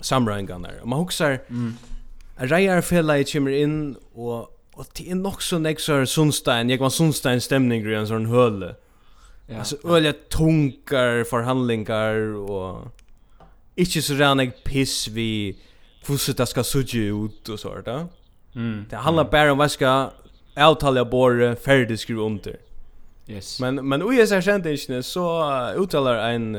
samrøynganar. 0.00 0.82
Og 0.82 0.88
man 0.88 1.02
huxar 1.02 1.40
mm. 1.48 1.74
reierfilla 2.38 3.18
kommer 3.32 3.58
inn 3.58 3.96
og 4.14 4.54
og 4.78 4.86
det 4.94 5.08
er 5.10 5.16
nok 5.18 5.42
så 5.42 5.58
nek 5.58 5.80
så 5.82 6.04
Sundstein, 6.06 6.70
jeg 6.70 6.78
var 6.78 6.92
Sundstein 6.94 7.40
stemning 7.42 7.82
i 7.82 7.96
en 7.98 8.06
sånn 8.06 8.28
høle. 8.30 8.76
Ja, 9.48 9.64
altså, 9.64 9.78
øyla 9.82 10.12
tunkar 10.30 11.24
forhandlingar 11.26 12.36
og 12.38 13.48
ikke 13.80 14.02
så 14.04 14.14
rannig 14.20 14.52
piss 14.62 15.08
vi 15.14 15.56
hvordan 16.06 16.36
det 16.38 16.48
skal 16.52 16.66
sudje 16.68 17.10
ut 17.10 17.50
og 17.50 17.58
sånt 17.58 17.88
da. 17.88 17.96
Mm. 18.58 18.84
Det 18.90 18.96
handlar 18.96 19.24
bara 19.24 19.52
om 19.52 19.58
vad 19.58 19.70
ska 19.70 20.10
avtala 20.56 21.04
bor 21.04 21.54
färdig 21.54 21.98
skriva 21.98 22.22
under. 22.22 22.56
Yes. 23.26 23.60
Men 23.60 23.88
men 23.88 24.02
och 24.02 24.14
jag 24.14 24.28
sen 24.44 24.66
inte 24.66 25.02
så 25.02 25.52
uttalar 25.76 26.14
en 26.14 26.54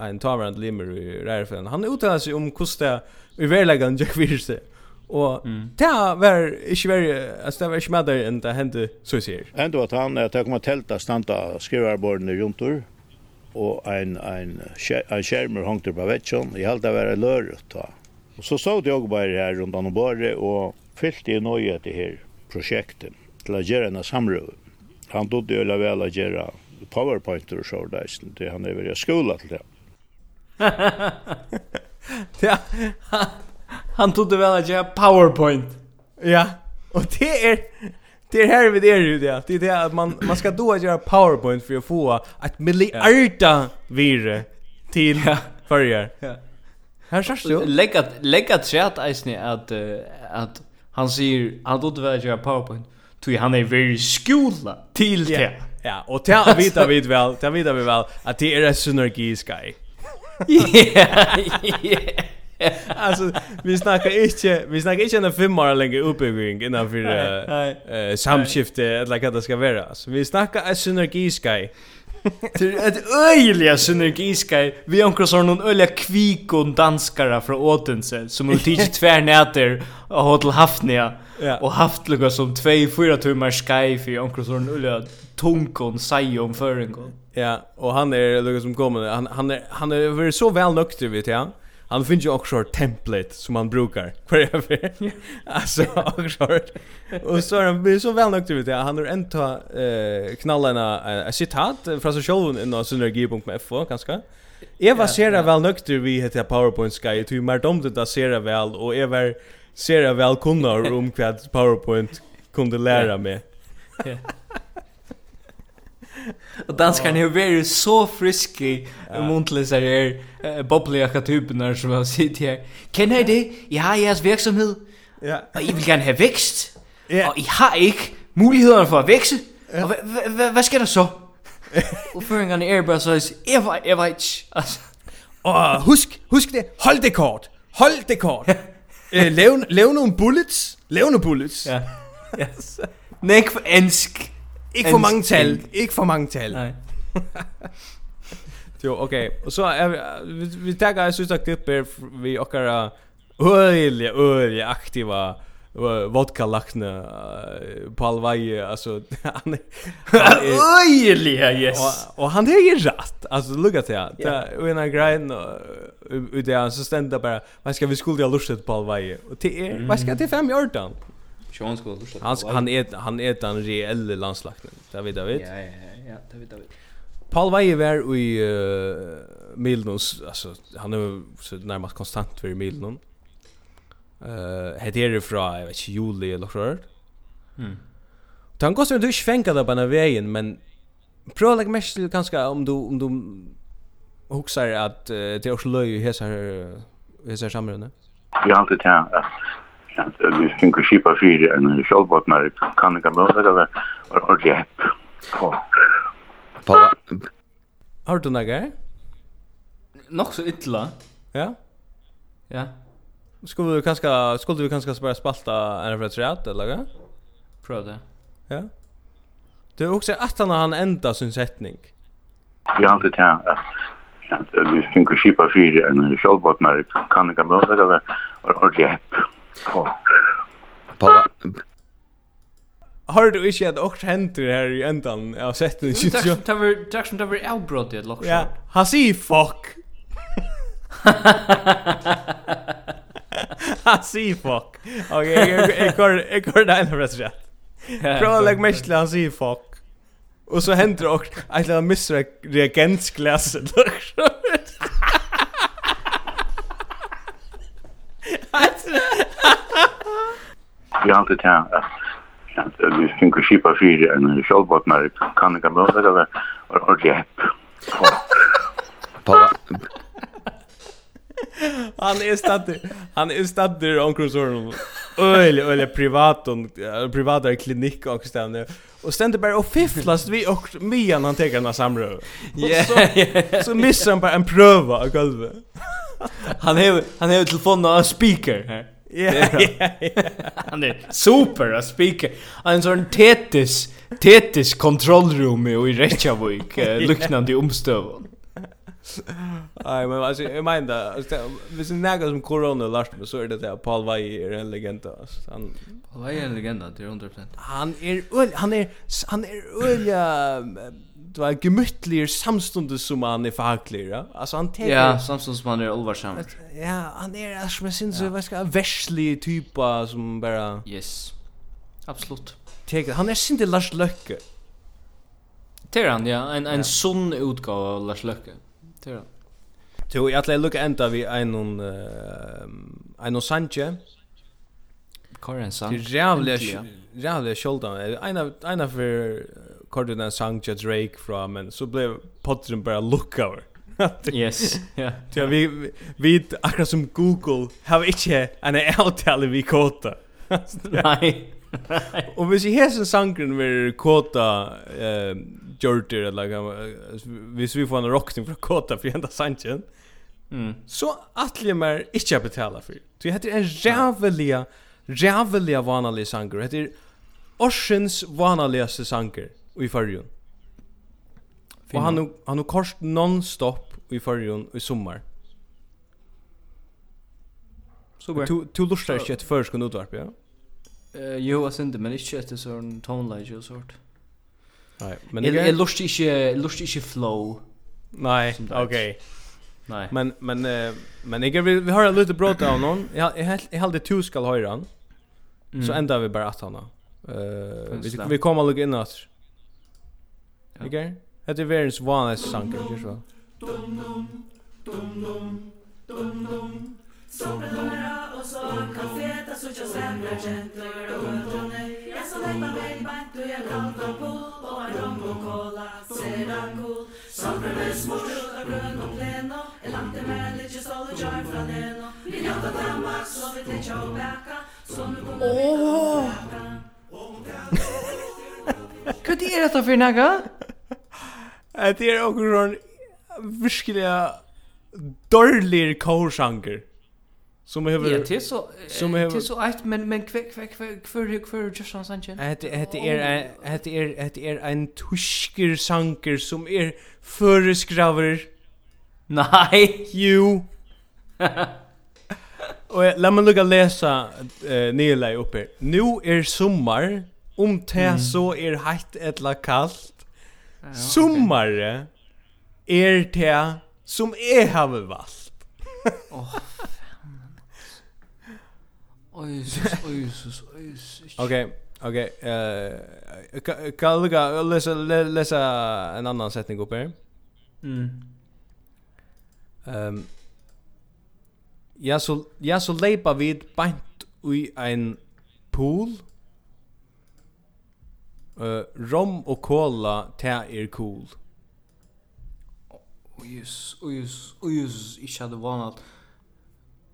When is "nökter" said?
90.74-91.08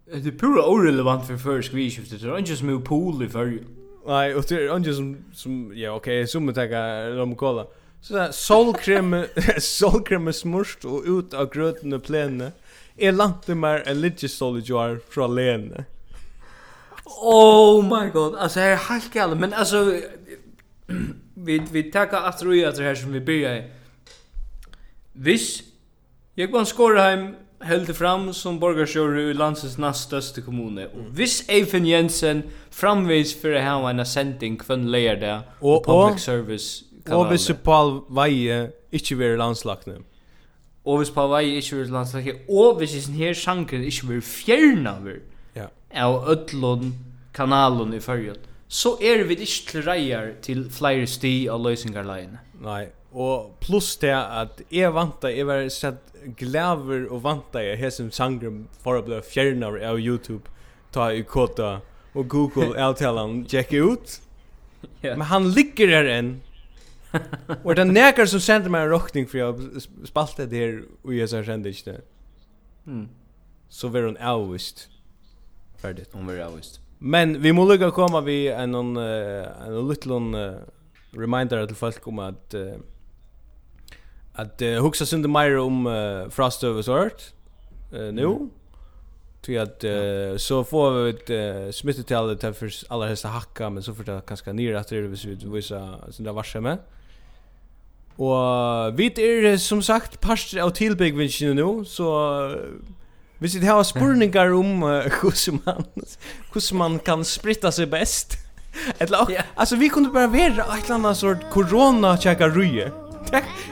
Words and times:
Det 0.08 0.26
er 0.26 0.38
pura 0.38 0.64
orelevant 0.68 1.26
for 1.26 1.36
først 1.36 1.68
skvidskiftet. 1.68 2.20
Det 2.20 2.30
er 2.30 2.36
ikke 2.36 2.56
som 2.56 2.68
er 2.68 2.78
pool 2.78 3.22
i 3.22 3.28
fyrju. 3.28 3.60
Nei, 4.06 4.34
og 4.36 4.44
det 4.48 4.58
er 4.58 4.76
ikke 4.76 4.94
som, 4.94 5.10
som 5.32 5.72
ja, 5.76 5.94
ok, 5.96 6.08
som 6.28 6.48
er 6.48 6.56
takka 6.56 6.80
rom 7.18 7.32
og 7.36 7.40
cola. 7.40 7.64
Så 8.04 8.14
det 8.16 8.22
er 8.22 8.34
solkrem, 8.36 9.14
solkrem 9.58 10.32
smurst 10.42 10.84
og 10.84 11.08
ut 11.08 11.36
av 11.36 11.48
grøtene 11.52 12.00
plene. 12.04 12.52
Jeg 13.00 13.16
lante 13.16 13.56
meg 13.56 13.84
en 13.88 14.00
lidgestol 14.00 14.60
i 14.60 14.64
joar 14.64 14.98
fra 15.12 15.28
lene. 15.28 15.86
Oh 17.24 17.80
my 17.84 18.10
god, 18.12 18.36
altså, 18.36 18.60
jeg 18.60 18.72
er 18.72 18.82
helt 18.88 19.12
gale, 19.12 19.38
men 19.40 19.52
altså, 19.52 20.00
vi 21.34 21.62
vi 21.72 21.82
tackar 21.82 22.22
att 22.22 22.42
ro 22.42 22.54
ju 22.54 22.64
att 22.64 22.76
det 22.76 22.82
här 22.82 22.94
som 22.94 23.12
vi 23.12 23.20
börjar. 23.20 23.64
Vis 25.12 25.62
jag 26.34 26.50
var 26.52 26.64
Skorheim 26.64 27.34
helt 27.60 27.96
fram 27.96 28.34
som 28.34 28.58
borgarsjöre 28.58 29.22
i 29.22 29.34
landsens 29.34 29.78
näst 29.78 30.04
största 30.04 30.40
kommune. 30.40 30.86
Och 30.86 31.18
vis 31.18 31.48
Eifen 31.48 31.86
Jensen 31.86 32.42
framvis 32.70 33.40
för 33.40 33.52
att 33.52 33.64
ha 33.64 33.90
en 33.90 34.00
assenting 34.00 34.56
kvön 34.56 34.90
lejer 34.90 35.16
där 35.16 35.40
och 35.60 35.84
public 35.84 36.22
service 36.22 36.82
kanaler. 37.04 37.26
Och 37.26 37.32
vis 37.32 37.50
Paul 37.62 38.00
Vaje 38.08 38.70
inte 38.90 39.14
vara 39.14 39.36
landslagna. 39.36 39.94
Och 40.82 41.02
vis 41.02 41.10
Paul 41.10 41.30
Vaje 41.30 41.56
inte 41.56 41.76
vara 41.76 41.86
landslagna. 41.86 42.32
Och 42.48 42.82
vis 42.82 43.04
sin 43.04 43.14
här 43.14 43.34
sjanken 43.34 43.84
inte 43.84 44.06
vara 44.06 44.20
fjärna 44.20 44.96
över. 44.96 45.20
Ja. 45.52 45.68
Av 46.04 46.28
öllon 46.28 46.92
kanalen 47.32 47.94
i 47.94 48.00
förrjön 48.00 48.36
så 48.74 48.96
er 48.98 49.22
vi 49.28 49.36
ikke 49.38 49.70
til 49.70 49.84
reier 49.86 50.32
til 50.42 50.64
flere 50.72 51.06
sti 51.06 51.46
av 51.52 51.62
løysingarleien. 51.62 52.38
Nei, 52.64 52.88
og 53.14 53.52
pluss 53.62 53.92
det 54.02 54.10
at 54.14 54.64
jeg 54.74 54.90
vanta, 54.96 55.30
jeg 55.30 55.46
var 55.46 55.68
sett 55.70 56.10
glaver 56.40 57.06
og 57.06 57.22
vanta 57.22 57.62
jeg 57.62 57.92
som 57.94 58.10
sangrum 58.14 58.64
for 58.82 58.98
å 58.98 59.04
bli 59.06 59.20
fjernar 59.22 59.78
av 59.78 60.00
YouTube, 60.02 60.50
ta 60.94 61.12
i 61.14 61.22
kåta 61.22 61.76
og 62.14 62.26
Google 62.32 62.74
avtalan 62.88 63.44
tjekke 63.50 63.78
ut. 63.78 64.18
Yeah. 65.04 65.14
Men 65.14 65.28
han 65.30 65.50
ligger 65.54 65.94
her 65.94 66.10
enn. 66.10 66.34
og 67.62 67.76
det 67.76 67.84
er 67.84 67.92
nekar 67.92 68.26
som 68.26 68.42
sender 68.42 68.72
meg 68.74 68.88
en 68.88 68.94
råkning 68.96 69.28
for 69.30 69.38
jeg 69.38 69.84
spalte 70.10 70.48
det 70.50 70.64
her 70.64 70.78
og 71.06 71.14
jeg 71.14 71.30
som 71.30 71.46
sender 71.46 71.70
ikke 71.70 71.92
det. 71.92 72.00
Mm. 72.90 73.06
Så 73.70 73.94
var 73.94 74.08
hun 74.10 74.18
avvist. 74.18 74.88
Ferdig. 75.78 76.10
Hun 76.10 76.26
var 76.26 76.48
avvist. 76.48 76.83
Men 76.98 77.42
vi 77.42 77.52
må 77.52 77.64
lukka 77.68 77.90
komma 77.90 78.20
vi 78.20 78.48
en 78.48 78.74
en 78.74 78.96
en 78.96 79.88
liten 79.88 80.34
uh, 80.34 80.56
reminder 81.16 81.66
til 81.66 81.76
folk 81.76 82.08
om 82.08 82.18
att 82.18 82.54
uh, 82.54 82.74
att 84.34 84.62
uh, 84.62 84.82
huxa 84.82 85.04
synd 85.04 85.26
mer 85.26 85.58
om 85.58 85.86
uh, 85.86 86.30
frost 86.30 86.60
sort 86.60 87.32
uh, 87.92 88.12
nu. 88.12 88.24
Mm. 88.24 88.50
Ty 89.42 89.56
att 89.58 89.84
uh, 89.84 90.36
så 90.36 90.64
får 90.64 90.90
vi 90.92 91.10
ett 91.10 91.30
uh, 91.30 91.72
smittetal 91.72 92.36
det 92.36 92.52
för 92.54 92.72
alla 92.88 93.06
hästar 93.06 93.28
hacka 93.28 93.70
men 93.70 93.82
så 93.82 93.94
får 93.94 94.04
det 94.04 94.26
ganska 94.26 94.52
ner 94.52 94.74
att 94.74 94.88
det 94.88 95.00
vi 95.00 95.34
vissa 95.44 95.98
där 96.18 96.32
varse 96.32 96.60
med. 96.60 96.78
Och 98.16 98.98
vi 98.98 99.06
är 99.06 99.56
som 99.56 99.82
sagt 99.82 100.20
parster 100.20 100.60
av 100.60 100.70
tillbyggvinchen 100.70 101.56
nu 101.56 101.84
så 101.84 102.38
Vi 103.38 103.48
sitter 103.48 103.66
här 103.66 103.76
och 103.76 103.86
spurningar 103.86 104.52
om 104.52 104.82
hur 104.82 105.50
uh, 105.50 105.60
man 105.64 105.84
hur 106.52 106.74
man 106.74 106.98
kan 106.98 107.24
spritta 107.24 107.72
sig 107.72 107.86
bäst. 107.86 108.36
Eller 108.98 109.30
yeah. 109.30 109.44
alltså 109.54 109.76
vi 109.76 109.88
kunde 109.88 110.08
bara 110.08 110.26
vara 110.26 110.76
ett 110.78 110.90
annat 110.90 111.16
sort 111.16 111.50
corona 111.50 112.18
checka 112.18 112.48
ruje. 112.48 112.92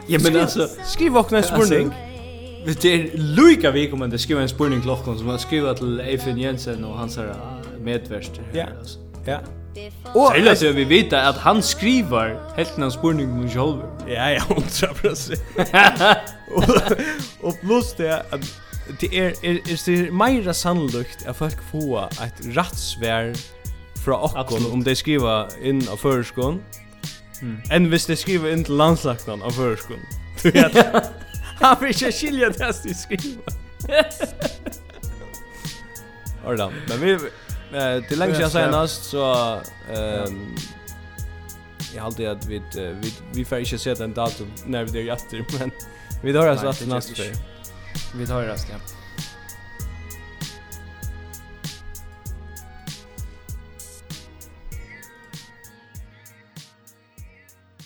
Ja 0.07 0.19
men 0.23 0.37
alltså 0.41 0.69
skriv 0.85 1.17
också 1.17 1.37
en 1.37 1.43
spurning. 1.43 1.91
Vi 2.65 2.75
det 2.75 3.11
Luca 3.15 3.71
vi 3.71 3.91
kommer 3.91 4.15
att 4.15 4.21
skriva 4.21 4.43
en 4.43 4.49
spurning 4.49 4.83
klockan 4.83 5.19
som 5.19 5.27
man 5.27 5.39
skriver 5.39 5.75
till 5.75 6.01
Eifen 6.01 6.39
Jensen 6.39 6.85
och 6.85 6.99
hans 6.99 7.17
här 7.17 7.35
medvärst. 7.81 8.41
Ja. 8.53 8.67
Ja. 9.27 9.41
Och 10.15 10.37
eller 10.37 10.55
så 10.55 10.73
vi 10.73 10.85
vet 10.85 11.13
att 11.13 11.37
han 11.37 11.63
skriver 11.63 12.41
helt 12.57 12.79
en 12.79 12.91
spurning 12.91 13.33
om 13.33 13.49
själv. 13.49 13.79
Ja 14.07 14.31
ja, 14.31 14.41
100%. 14.49 15.41
och 16.55 17.49
och 17.49 17.61
plus 17.61 17.95
det 17.97 18.23
att 18.31 18.62
det 19.01 19.19
er 19.19 19.35
er 19.43 19.59
er 19.71 19.83
det 19.87 20.13
mer 20.13 20.53
sannolikt 20.53 21.27
at 21.27 21.37
folk 21.37 21.63
får 21.71 22.23
eitt 22.23 22.57
rattsvær 22.57 23.35
fra 24.05 24.19
okkon 24.25 24.67
om 24.73 24.85
de 24.85 24.95
skriver 24.95 25.53
inn 25.63 25.83
av 25.89 25.97
førskon. 26.03 26.61
Mm. 27.43 27.59
Enn 27.71 27.87
hvis 27.91 28.07
de 28.07 28.17
skriver 28.17 28.53
inn 28.53 28.65
til 28.65 28.75
landslagnan 28.79 29.43
av 29.43 29.53
førskon. 29.53 30.03
Du 30.43 30.51
vet. 30.55 30.77
Han 31.63 31.77
vil 31.81 31.89
ikke 31.95 32.13
skilja 32.13 32.49
det 32.55 32.69
at 32.69 32.83
de 32.85 32.95
skriver. 32.95 33.59
Ordan. 36.45 36.73
men 36.89 37.01
vi 37.01 37.11
eh, 37.13 38.05
till 38.09 38.19
lenge 38.19 38.35
siden 38.35 38.51
senast 38.51 39.05
så 39.11 39.27
ehm 39.95 40.27
um, 40.27 40.57
jag 41.95 42.03
hade 42.03 42.31
att 42.31 42.47
vi 42.47 42.63
vi 42.73 43.13
vi 43.35 43.45
får 43.45 43.59
inte 43.59 43.79
se 43.79 43.95
den 43.95 44.15
datum 44.15 44.47
när 44.67 44.85
vi 44.85 44.93
det 45.31 45.37
är 45.37 45.59
men 45.59 45.71
vi 46.23 46.33
drar 46.33 46.47
alltså 46.47 46.67
att 46.67 46.87
nästa 46.87 47.23
Vi 48.15 48.27
tar 48.27 48.43
det 48.43 48.49
rest, 48.49 48.69
ja. 48.71 49.02